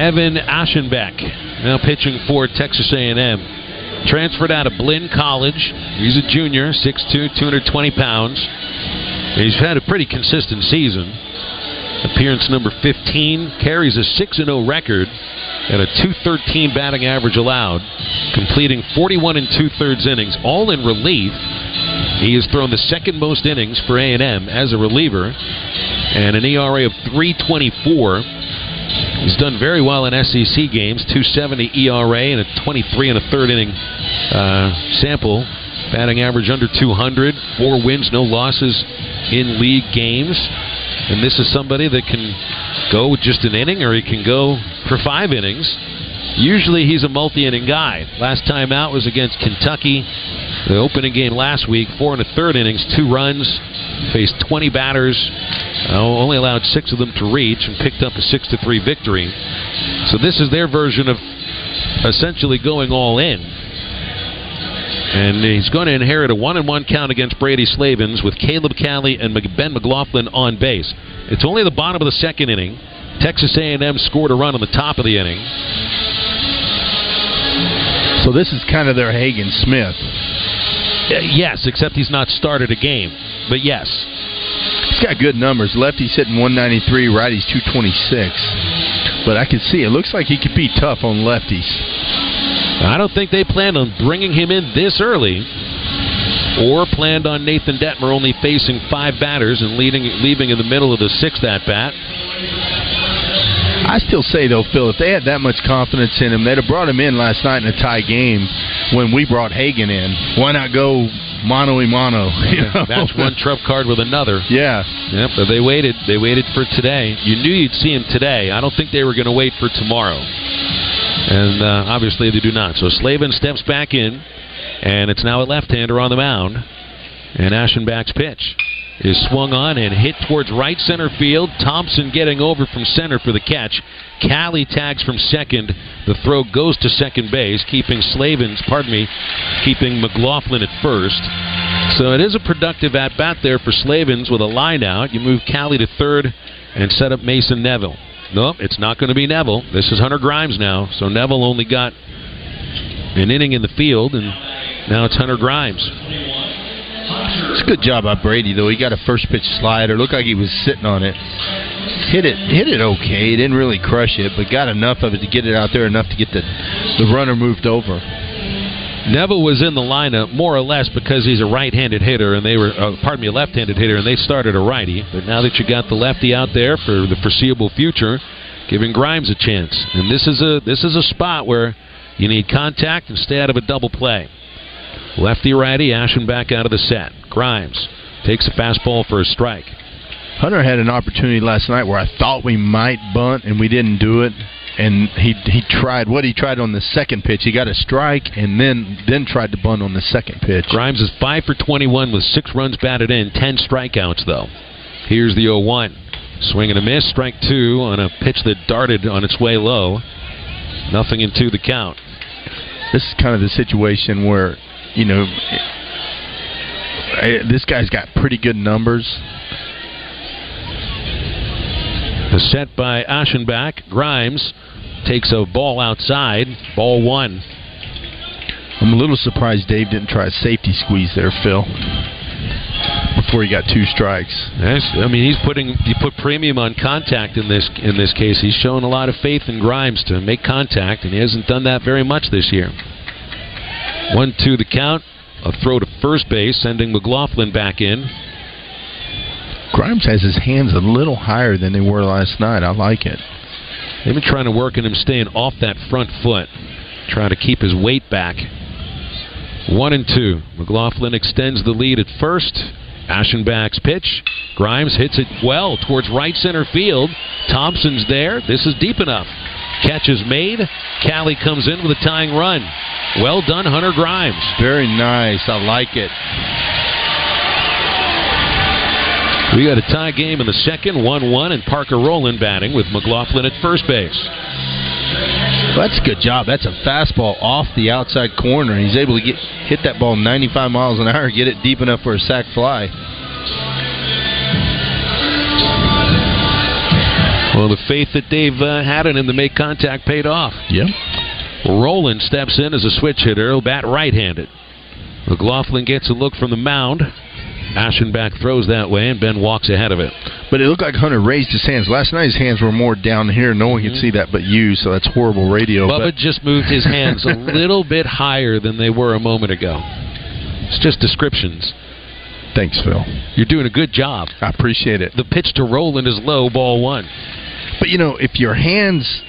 Evan 0.03 0.35
Aschenbeck 0.35 1.15
now 1.63 1.79
pitching 1.79 2.19
for 2.27 2.45
Texas 2.47 2.93
A&M. 2.93 3.39
Transferred 4.05 4.51
out 4.51 4.67
of 4.67 4.73
Blinn 4.77 5.09
College. 5.13 5.73
He's 5.95 6.17
a 6.17 6.27
junior, 6.27 6.73
6'2", 6.73 7.39
220 7.39 7.91
pounds. 7.91 8.37
He's 9.35 9.57
had 9.59 9.77
a 9.77 9.81
pretty 9.81 10.05
consistent 10.05 10.63
season. 10.65 11.09
Appearance 12.03 12.49
number 12.49 12.69
15 12.83 13.59
carries 13.63 13.95
a 13.95 14.03
6-0 14.03 14.67
record 14.67 15.07
and 15.69 15.81
a 15.81 15.87
213 16.03 16.73
batting 16.75 17.05
average 17.05 17.37
allowed, 17.37 17.79
completing 18.35 18.83
41 18.95 19.37
and 19.37 19.47
two-thirds 19.47 20.07
innings, 20.07 20.37
all 20.43 20.71
in 20.71 20.83
relief. 20.83 21.31
He 22.19 22.35
has 22.35 22.47
thrown 22.51 22.69
the 22.69 22.77
second 22.77 23.19
most 23.19 23.45
innings 23.45 23.81
for 23.87 23.97
A&M 23.97 24.49
as 24.49 24.73
a 24.73 24.77
reliever, 24.77 25.31
and 25.31 26.35
an 26.35 26.43
ERA 26.43 26.85
of 26.85 26.93
324. 27.07 28.43
He's 29.23 29.37
done 29.37 29.57
very 29.57 29.81
well 29.81 30.05
in 30.05 30.11
SEC 30.11 30.67
games, 30.71 31.05
270 31.07 31.71
ERA 31.87 32.35
and 32.35 32.41
a 32.41 32.47
23 32.63 33.09
and 33.09 33.17
a 33.17 33.25
third 33.31 33.49
inning 33.49 33.71
uh, 33.71 34.75
sample. 34.99 35.47
Batting 35.91 36.21
average 36.21 36.49
under 36.49 36.67
200, 36.67 37.35
four 37.57 37.83
wins, 37.83 38.09
no 38.11 38.23
losses 38.23 38.83
in 39.31 39.59
league 39.59 39.87
games. 39.93 40.35
And 41.09 41.23
this 41.23 41.39
is 41.39 41.51
somebody 41.51 41.87
that 41.87 42.03
can 42.07 42.33
go 42.93 43.09
with 43.09 43.21
just 43.21 43.43
an 43.43 43.57
inning 43.57 43.81
or 43.81 43.91
he 43.91 44.05
can 44.05 44.23
go 44.23 44.61
for 44.87 45.01
five 45.01 45.33
innings. 45.33 45.65
Usually 46.37 46.85
he's 46.85 47.03
a 47.03 47.09
multi 47.09 47.45
inning 47.45 47.65
guy. 47.65 48.05
Last 48.21 48.45
time 48.45 48.71
out 48.71 48.93
was 48.93 49.07
against 49.07 49.41
Kentucky. 49.41 50.05
The 50.69 50.77
opening 50.77 51.11
game 51.11 51.33
last 51.33 51.67
week, 51.67 51.89
four 51.97 52.13
and 52.13 52.21
a 52.21 52.29
third 52.35 52.55
innings, 52.55 52.85
two 52.95 53.11
runs, 53.11 53.49
faced 54.13 54.35
20 54.47 54.69
batters, 54.69 55.17
uh, 55.89 55.99
only 55.99 56.37
allowed 56.37 56.63
six 56.63 56.93
of 56.93 56.99
them 56.99 57.11
to 57.17 57.33
reach, 57.33 57.65
and 57.65 57.75
picked 57.81 58.01
up 58.01 58.13
a 58.13 58.21
6 58.21 58.47
to 58.47 58.57
3 58.57 58.79
victory. 58.85 59.27
So 60.07 60.17
this 60.17 60.39
is 60.39 60.49
their 60.49 60.69
version 60.69 61.09
of 61.09 61.17
essentially 62.05 62.59
going 62.63 62.91
all 62.91 63.19
in. 63.19 63.41
And 65.13 65.45
he's 65.45 65.69
going 65.69 65.85
to 65.85 65.93
inherit 65.93 66.31
a 66.31 66.35
one 66.35 66.57
and 66.57 66.67
one 66.67 66.85
count 66.89 67.11
against 67.11 67.37
Brady 67.39 67.65
Slavens 67.65 68.23
with 68.23 68.33
Caleb 68.39 68.73
Cali 68.75 69.19
and 69.19 69.33
Ben 69.55 69.73
McLaughlin 69.73 70.27
on 70.29 70.57
base. 70.57 70.91
It's 71.29 71.45
only 71.45 71.63
the 71.63 71.71
bottom 71.71 72.01
of 72.01 72.05
the 72.05 72.17
second 72.17 72.49
inning. 72.49 72.79
Texas 73.21 73.55
A&M 73.55 73.97
scored 73.97 74.31
a 74.31 74.35
run 74.35 74.55
on 74.55 74.61
the 74.61 74.73
top 74.73 74.97
of 74.97 75.05
the 75.05 75.17
inning. 75.21 75.37
So 78.25 78.33
this 78.33 78.51
is 78.53 78.65
kind 78.65 78.89
of 78.89 78.95
their 78.95 79.11
Hagen 79.11 79.51
Smith. 79.61 79.93
Uh, 81.13 81.21
yes, 81.21 81.67
except 81.67 81.93
he's 81.93 82.09
not 82.09 82.29
started 82.29 82.71
a 82.71 82.75
game. 82.75 83.13
But 83.49 83.61
yes. 83.61 83.85
He's 84.89 85.03
got 85.03 85.19
good 85.19 85.35
numbers. 85.35 85.75
Lefty's 85.77 86.15
hitting 86.15 86.39
193, 86.39 87.13
righty's 87.13 87.45
226. 87.45 89.29
But 89.29 89.37
I 89.37 89.45
can 89.45 89.59
see 89.59 89.83
it 89.83 89.89
looks 89.89 90.13
like 90.13 90.25
he 90.25 90.41
could 90.41 90.55
be 90.55 90.73
tough 90.73 91.03
on 91.03 91.21
lefties. 91.21 91.69
I 92.81 92.97
don't 92.97 93.13
think 93.13 93.31
they 93.31 93.43
planned 93.43 93.77
on 93.77 93.93
bringing 94.05 94.33
him 94.33 94.51
in 94.51 94.73
this 94.73 94.99
early, 95.01 95.45
or 96.65 96.85
planned 96.91 97.25
on 97.27 97.45
Nathan 97.45 97.77
Dettmer 97.77 98.13
only 98.13 98.33
facing 98.41 98.79
five 98.89 99.19
batters 99.19 99.61
and 99.61 99.77
leading, 99.77 100.03
leaving 100.21 100.49
in 100.49 100.57
the 100.57 100.63
middle 100.63 100.93
of 100.93 100.99
the 100.99 101.09
sixth 101.09 101.43
at 101.43 101.65
bat. 101.65 101.93
I 103.83 103.99
still 103.99 104.23
say 104.23 104.47
though, 104.47 104.63
Phil, 104.71 104.89
if 104.89 104.97
they 104.97 105.11
had 105.11 105.25
that 105.25 105.41
much 105.41 105.61
confidence 105.67 106.15
in 106.21 106.31
him, 106.31 106.43
they'd 106.43 106.57
have 106.57 106.67
brought 106.67 106.89
him 106.89 106.99
in 106.99 107.17
last 107.17 107.43
night 107.43 107.63
in 107.63 107.69
a 107.69 107.77
tie 107.77 108.01
game 108.01 108.47
when 108.95 109.13
we 109.13 109.25
brought 109.25 109.51
Hagen 109.51 109.89
in. 109.89 110.39
Why 110.39 110.51
not 110.51 110.71
go 110.73 111.09
mano 111.43 111.75
y? 111.75 111.85
You 112.53 112.61
know? 112.63 112.85
Match 112.87 113.11
one 113.15 113.35
trump 113.35 113.61
card 113.67 113.85
with 113.85 113.99
another. 113.99 114.39
Yeah. 114.49 114.83
Yep. 115.11 115.29
But 115.35 115.45
they 115.51 115.59
waited. 115.59 115.95
They 116.07 116.17
waited 116.17 116.45
for 116.55 116.63
today. 116.71 117.15
You 117.21 117.35
knew 117.43 117.51
you'd 117.51 117.75
see 117.75 117.93
him 117.93 118.05
today. 118.09 118.51
I 118.51 118.61
don't 118.61 118.73
think 118.75 118.91
they 118.91 119.03
were 119.03 119.13
going 119.13 119.29
to 119.29 119.35
wait 119.35 119.53
for 119.59 119.69
tomorrow. 119.69 120.17
And 121.29 121.61
uh, 121.61 121.91
obviously 121.91 122.31
they 122.31 122.39
do 122.39 122.51
not. 122.51 122.75
So 122.75 122.89
Slavens 122.89 123.35
steps 123.35 123.61
back 123.63 123.93
in, 123.93 124.21
and 124.81 125.09
it's 125.09 125.23
now 125.23 125.41
a 125.41 125.45
left-hander 125.45 125.99
on 125.99 126.09
the 126.09 126.17
mound. 126.17 126.57
And 127.35 127.53
Aschenbeck's 127.53 128.11
pitch 128.11 128.55
is 128.99 129.17
swung 129.29 129.53
on 129.53 129.77
and 129.77 129.93
hit 129.93 130.15
towards 130.27 130.51
right 130.51 130.77
center 130.77 131.09
field. 131.17 131.49
Thompson 131.59 132.11
getting 132.13 132.39
over 132.39 132.67
from 132.71 132.85
center 132.85 133.17
for 133.17 133.31
the 133.31 133.39
catch. 133.39 133.81
Cali 134.21 134.65
tags 134.65 135.01
from 135.03 135.17
second. 135.17 135.73
The 136.05 136.15
throw 136.23 136.43
goes 136.43 136.77
to 136.77 136.89
second 136.89 137.31
base, 137.31 137.65
keeping 137.69 138.01
Slavens, 138.01 138.61
pardon 138.67 138.91
me, 138.91 139.07
keeping 139.65 139.99
McLaughlin 139.99 140.61
at 140.61 140.83
first. 140.83 141.21
So 141.97 142.13
it 142.13 142.21
is 142.21 142.35
a 142.35 142.39
productive 142.39 142.95
at 142.95 143.17
bat 143.17 143.37
there 143.41 143.59
for 143.59 143.71
Slavens 143.71 144.29
with 144.29 144.41
a 144.41 144.45
line 144.45 144.83
out. 144.83 145.11
You 145.11 145.19
move 145.19 145.41
Cali 145.47 145.77
to 145.79 145.87
third 145.97 146.33
and 146.75 146.91
set 146.91 147.11
up 147.11 147.21
Mason 147.21 147.63
Neville. 147.63 147.97
Nope, 148.33 148.57
it's 148.59 148.79
not 148.79 148.97
going 148.97 149.09
to 149.09 149.15
be 149.15 149.27
Neville. 149.27 149.61
This 149.73 149.91
is 149.91 149.99
Hunter 149.99 150.17
Grimes 150.17 150.57
now. 150.57 150.89
So 150.93 151.07
Neville 151.07 151.43
only 151.43 151.65
got 151.65 151.93
an 151.93 153.29
inning 153.29 153.53
in 153.53 153.61
the 153.61 153.69
field, 153.77 154.15
and 154.15 154.25
now 154.89 155.05
it's 155.05 155.15
Hunter 155.15 155.37
Grimes. 155.37 155.87
It's 157.53 157.61
a 157.61 157.65
good 157.65 157.81
job 157.81 158.05
by 158.05 158.15
Brady 158.15 158.53
though. 158.53 158.69
He 158.69 158.79
got 158.79 158.91
a 158.91 158.97
first 159.05 159.27
pitch 159.29 159.45
slider. 159.59 159.95
Looked 159.95 160.13
like 160.13 160.25
he 160.25 160.33
was 160.33 160.49
sitting 160.65 160.85
on 160.85 161.03
it. 161.03 161.13
Hit 162.09 162.25
it, 162.25 162.37
hit 162.49 162.67
it 162.67 162.81
okay. 162.81 163.35
Didn't 163.35 163.53
really 163.53 163.77
crush 163.77 164.17
it, 164.17 164.31
but 164.35 164.49
got 164.49 164.67
enough 164.67 165.03
of 165.03 165.13
it 165.13 165.19
to 165.19 165.27
get 165.27 165.45
it 165.45 165.53
out 165.53 165.69
there 165.73 165.85
enough 165.85 166.09
to 166.09 166.15
get 166.15 166.29
the 166.31 166.41
the 166.41 167.13
runner 167.13 167.35
moved 167.35 167.67
over. 167.67 168.01
Neville 169.07 169.43
was 169.43 169.61
in 169.61 169.75
the 169.75 169.81
lineup 169.81 170.33
more 170.33 170.55
or 170.55 170.61
less 170.61 170.89
because 170.89 171.25
he's 171.25 171.41
a 171.41 171.45
right-handed 171.45 172.01
hitter, 172.01 172.35
and 172.35 172.45
they 172.45 172.57
were, 172.57 172.71
uh, 172.71 172.95
pardon 173.01 173.21
me, 173.21 173.27
a 173.27 173.31
left-handed 173.31 173.77
hitter, 173.77 173.97
and 173.97 174.07
they 174.07 174.15
started 174.15 174.55
a 174.55 174.59
righty. 174.59 175.03
But 175.11 175.25
now 175.25 175.41
that 175.41 175.55
you 175.55 175.67
got 175.67 175.89
the 175.89 175.95
lefty 175.95 176.33
out 176.33 176.49
there 176.53 176.77
for 176.77 177.07
the 177.07 177.17
foreseeable 177.21 177.69
future, 177.75 178.19
giving 178.69 178.93
Grimes 178.93 179.29
a 179.29 179.35
chance, 179.35 179.75
and 179.93 180.09
this 180.09 180.27
is 180.27 180.41
a 180.41 180.61
this 180.65 180.83
is 180.83 180.95
a 180.95 181.03
spot 181.03 181.45
where 181.47 181.75
you 182.17 182.27
need 182.27 182.47
contact 182.47 183.09
and 183.09 183.17
stay 183.17 183.39
out 183.39 183.49
of 183.49 183.57
a 183.57 183.61
double 183.61 183.89
play. 183.89 184.29
Lefty 185.17 185.53
righty, 185.53 185.89
Aschenbeck 185.89 186.51
out 186.51 186.65
of 186.65 186.71
the 186.71 186.77
set. 186.77 187.11
Grimes 187.29 187.87
takes 188.25 188.47
a 188.47 188.51
fastball 188.51 189.05
for 189.05 189.19
a 189.19 189.25
strike. 189.25 189.65
Hunter 190.37 190.63
had 190.63 190.79
an 190.79 190.89
opportunity 190.89 191.39
last 191.39 191.69
night 191.69 191.83
where 191.83 191.99
I 191.99 192.07
thought 192.17 192.43
we 192.43 192.57
might 192.57 192.99
bunt 193.13 193.43
and 193.43 193.59
we 193.59 193.67
didn't 193.67 193.99
do 193.99 194.23
it. 194.23 194.33
And 194.77 195.09
he 195.09 195.33
he 195.33 195.61
tried 195.69 196.09
what 196.09 196.23
he 196.23 196.33
tried 196.33 196.59
on 196.59 196.71
the 196.71 196.81
second 196.81 197.23
pitch. 197.23 197.41
He 197.43 197.51
got 197.51 197.67
a 197.67 197.75
strike 197.75 198.29
and 198.35 198.59
then 198.59 198.97
then 199.07 199.25
tried 199.25 199.51
to 199.51 199.57
bunt 199.61 199.83
on 199.83 199.93
the 199.93 200.01
second 200.01 200.41
pitch. 200.41 200.65
Grimes 200.69 200.99
is 200.99 201.11
five 201.19 201.43
for 201.43 201.53
21 201.53 202.11
with 202.11 202.23
six 202.23 202.55
runs 202.55 202.75
batted 202.77 203.11
in, 203.11 203.29
10 203.31 203.57
strikeouts 203.57 204.25
though. 204.25 204.47
Here's 205.07 205.35
the 205.35 205.45
0-1. 205.45 205.95
Swing 206.41 206.71
and 206.71 206.79
a 206.79 206.81
miss, 206.81 207.07
strike 207.09 207.35
two 207.47 207.81
on 207.81 207.99
a 207.99 208.09
pitch 208.21 208.41
that 208.45 208.55
darted 208.67 209.05
on 209.05 209.23
its 209.23 209.39
way 209.39 209.57
low. 209.57 209.99
Nothing 210.91 211.21
into 211.21 211.49
the 211.49 211.59
count. 211.59 211.97
This 212.91 213.03
is 213.03 213.13
kind 213.21 213.35
of 213.35 213.41
the 213.41 213.49
situation 213.49 214.25
where 214.25 214.57
you 214.95 215.05
know 215.05 215.25
eh, 217.21 217.43
this 217.49 217.63
guy's 217.65 217.89
got 217.89 218.07
pretty 218.15 218.37
good 218.37 218.55
numbers. 218.55 219.19
The 222.33 222.39
set 222.39 222.75
by 222.75 223.03
Aschenbeck. 223.03 223.87
Grimes 223.91 224.53
takes 225.05 225.31
a 225.31 225.45
ball 225.45 225.79
outside. 225.79 226.47
Ball 226.75 227.03
one. 227.03 227.43
I'm 228.81 228.91
a 228.91 228.95
little 228.95 229.15
surprised 229.15 229.67
Dave 229.67 229.91
didn't 229.91 230.09
try 230.09 230.25
a 230.25 230.31
safety 230.31 230.73
squeeze 230.73 231.13
there, 231.15 231.29
Phil. 231.43 231.61
Before 233.21 233.43
he 233.43 233.51
got 233.51 233.69
two 233.71 233.85
strikes. 233.85 234.33
I 234.57 235.07
mean 235.09 235.29
he's 235.29 235.37
putting 235.45 235.77
he 235.85 235.93
put 236.01 236.17
premium 236.17 236.57
on 236.57 236.73
contact 236.73 237.37
in 237.37 237.49
this 237.49 237.69
in 237.77 237.97
this 237.97 238.13
case. 238.13 238.41
He's 238.41 238.55
shown 238.55 238.81
a 238.81 238.89
lot 238.89 239.09
of 239.09 239.15
faith 239.21 239.43
in 239.47 239.59
Grimes 239.59 240.03
to 240.05 240.19
make 240.19 240.41
contact, 240.41 241.03
and 241.03 241.13
he 241.13 241.19
hasn't 241.19 241.45
done 241.45 241.65
that 241.65 241.83
very 241.85 242.03
much 242.03 242.31
this 242.31 242.51
year. 242.51 242.71
One 244.15 244.33
two 244.43 244.57
the 244.57 244.65
count. 244.65 245.03
A 245.45 245.51
throw 245.61 245.77
to 245.77 245.85
first 246.01 246.29
base, 246.29 246.59
sending 246.63 246.93
McLaughlin 246.93 247.51
back 247.51 247.79
in. 247.79 248.09
Grimes 249.73 250.05
has 250.05 250.21
his 250.21 250.37
hands 250.37 250.71
a 250.73 250.79
little 250.79 251.15
higher 251.15 251.57
than 251.57 251.73
they 251.73 251.81
were 251.81 252.03
last 252.03 252.39
night. 252.39 252.63
I 252.63 252.71
like 252.71 253.05
it. 253.05 253.19
They've 254.05 254.13
been 254.13 254.23
trying 254.23 254.45
to 254.45 254.51
work 254.51 254.77
on 254.77 254.85
him 254.85 254.93
staying 254.93 255.29
off 255.29 255.55
that 255.61 255.75
front 255.89 256.09
foot, 256.21 256.47
trying 257.09 257.29
to 257.29 257.35
keep 257.35 257.59
his 257.59 257.73
weight 257.73 258.03
back. 258.09 258.35
One 259.69 259.93
and 259.93 260.05
two. 260.07 260.41
McLaughlin 260.57 261.13
extends 261.13 261.63
the 261.63 261.71
lead 261.71 261.99
at 261.99 262.07
first. 262.19 262.53
Aschenbeck's 263.09 263.79
pitch. 263.79 264.23
Grimes 264.55 264.95
hits 264.95 265.17
it 265.17 265.27
well 265.43 265.77
towards 265.87 266.09
right 266.09 266.35
center 266.35 266.65
field. 266.71 267.09
Thompson's 267.49 268.07
there. 268.07 268.41
This 268.47 268.65
is 268.65 268.75
deep 268.79 268.99
enough. 268.99 269.27
Catch 269.81 270.07
is 270.07 270.21
made. 270.27 270.59
Cali 271.01 271.35
comes 271.43 271.67
in 271.67 271.81
with 271.81 271.97
a 271.97 272.03
tying 272.03 272.35
run. 272.35 272.61
Well 273.21 273.41
done, 273.41 273.65
Hunter 273.65 273.91
Grimes. 273.93 274.43
Very 274.61 274.87
nice. 274.87 275.41
I 275.47 275.61
like 275.63 275.95
it. 275.95 276.11
We 279.55 279.65
got 279.65 279.77
a 279.77 279.85
tie 279.93 280.11
game 280.11 280.41
in 280.41 280.47
the 280.47 280.59
second, 280.65 281.03
1 281.03 281.31
1, 281.31 281.51
and 281.51 281.63
Parker 281.63 281.97
Rowland 281.97 282.39
batting 282.39 282.73
with 282.73 282.87
McLaughlin 282.87 283.45
at 283.45 283.53
first 283.61 283.85
base. 283.87 284.17
Well, 285.77 285.87
that's 285.87 285.99
a 286.01 286.05
good 286.05 286.19
job. 286.21 286.47
That's 286.47 286.65
a 286.65 286.73
fastball 286.81 287.37
off 287.41 287.67
the 287.75 287.91
outside 287.91 288.31
corner. 288.35 288.79
He's 288.79 288.97
able 288.97 289.19
to 289.19 289.23
get 289.23 289.35
hit 289.69 289.79
that 289.83 289.99
ball 289.99 290.15
95 290.15 290.71
miles 290.71 290.99
an 290.99 291.07
hour, 291.07 291.29
get 291.29 291.47
it 291.47 291.61
deep 291.61 291.81
enough 291.81 292.01
for 292.01 292.15
a 292.15 292.19
sac 292.19 292.45
fly. 292.53 292.89
Well, 297.55 297.69
the 297.69 297.77
faith 297.87 298.09
that 298.15 298.29
Dave 298.29 298.59
uh, 298.59 298.83
had 298.83 299.05
in 299.05 299.15
him 299.15 299.27
to 299.27 299.33
make 299.33 299.53
contact 299.53 300.05
paid 300.05 300.25
off. 300.25 300.53
Yep. 300.69 300.87
Rowland 301.69 302.21
steps 302.21 302.59
in 302.59 302.73
as 302.73 302.83
a 302.83 302.89
switch 302.89 303.21
hitter. 303.23 303.49
He'll 303.49 303.61
bat 303.61 303.85
right-handed. 303.85 304.49
McLaughlin 305.27 305.85
gets 305.85 306.09
a 306.09 306.13
look 306.13 306.33
from 306.33 306.49
the 306.49 306.57
mound. 306.57 307.03
Aschenbeck 307.75 308.39
throws 308.41 308.67
that 308.67 308.89
way, 308.89 309.09
and 309.09 309.19
Ben 309.19 309.41
walks 309.41 309.69
ahead 309.69 309.91
of 309.91 309.99
it. 309.99 310.13
But 310.51 310.61
it 310.61 310.65
looked 310.65 310.81
like 310.81 310.95
Hunter 310.95 311.21
raised 311.21 311.51
his 311.51 311.65
hands. 311.65 311.87
Last 311.87 312.13
night 312.13 312.25
his 312.25 312.37
hands 312.37 312.61
were 312.61 312.71
more 312.71 312.95
down 312.95 313.29
here. 313.29 313.53
No 313.53 313.69
one 313.69 313.81
could 313.81 313.91
mm-hmm. 313.91 314.01
see 314.01 314.11
that 314.11 314.29
but 314.31 314.43
you, 314.43 314.75
so 314.75 314.91
that's 314.91 315.07
horrible 315.13 315.49
radio. 315.49 315.87
Bubba 315.87 316.11
but 316.11 316.15
just 316.15 316.43
moved 316.43 316.67
his 316.67 316.85
hands 316.85 317.25
a 317.25 317.33
little 317.35 317.83
bit 317.83 318.05
higher 318.05 318.59
than 318.59 318.77
they 318.77 318.89
were 318.89 319.15
a 319.15 319.19
moment 319.19 319.51
ago. 319.51 319.79
It's 320.69 320.79
just 320.79 320.99
descriptions. 320.99 321.73
Thanks, 322.55 322.79
Phil. 322.83 323.03
You're 323.35 323.49
doing 323.49 323.65
a 323.65 323.69
good 323.69 323.91
job. 323.91 324.29
I 324.41 324.49
appreciate 324.49 325.01
it. 325.01 325.13
The 325.17 325.25
pitch 325.25 325.53
to 325.55 325.63
Rowland 325.63 326.07
is 326.07 326.19
low, 326.23 326.49
ball 326.49 326.81
one. 326.83 327.09
But 327.79 327.89
you 327.89 327.97
know, 327.97 328.15
if 328.17 328.39
your 328.39 328.53
hands 328.53 329.23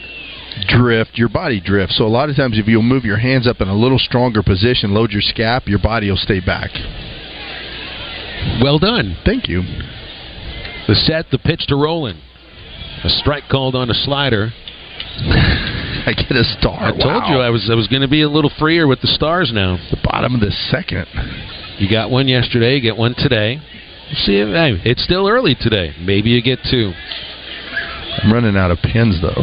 drift, 0.69 1.13
your 1.15 1.29
body 1.29 1.61
drifts. 1.61 1.99
So 1.99 2.05
a 2.05 2.09
lot 2.09 2.31
of 2.31 2.37
times, 2.37 2.59
if 2.59 2.67
you'll 2.69 2.83
move 2.83 3.05
your 3.05 3.19
hands 3.19 3.47
up 3.47 3.61
in 3.61 3.69
a 3.69 3.75
little 3.75 3.99
stronger 3.99 4.43
position, 4.43 4.95
load 4.95 5.13
your 5.13 5.23
scap, 5.23 5.67
your 5.67 5.79
body 5.79 6.11
will 6.11 6.17
stay 6.17 6.41
back. 6.41 6.71
Well 8.63 8.79
done. 8.79 9.17
Thank 9.25 9.49
you. 9.49 9.63
The 10.89 10.95
set, 10.95 11.27
the 11.31 11.39
pitch 11.39 11.67
to 11.69 11.77
Rowland. 11.77 12.21
A 13.05 13.09
strike 13.09 13.45
called 13.51 13.75
on 13.75 13.91
a 13.91 13.95
slider. 13.95 14.51
I 16.07 16.13
get 16.17 16.33
a 16.37 16.45
star. 16.59 16.79
I 16.79 16.91
told 16.91 17.25
you 17.29 17.37
I 17.41 17.51
was 17.51 17.69
I 17.71 17.75
was 17.75 17.89
going 17.89 18.03
to 18.03 18.09
be 18.09 18.23
a 18.23 18.29
little 18.29 18.51
freer 18.59 18.87
with 18.87 19.01
the 19.01 19.09
stars 19.09 19.51
now. 19.55 19.77
The 19.91 19.99
bottom 20.03 20.35
of 20.35 20.41
the 20.41 20.51
second. 20.71 21.07
You 21.79 21.89
got 21.91 22.11
one 22.11 22.29
yesterday. 22.29 22.77
You 22.77 22.81
get 22.83 22.97
one 22.97 23.15
today. 23.17 23.59
See, 24.25 24.37
if- 24.37 24.49
hey, 24.49 24.81
it's 24.89 25.03
still 25.03 25.29
early 25.29 25.55
today. 25.59 25.95
Maybe 26.01 26.31
you 26.31 26.43
get 26.43 26.59
two. 26.71 26.93
I'm 28.23 28.33
running 28.33 28.57
out 28.57 28.71
of 28.71 28.79
pins 28.79 29.21
though. 29.21 29.43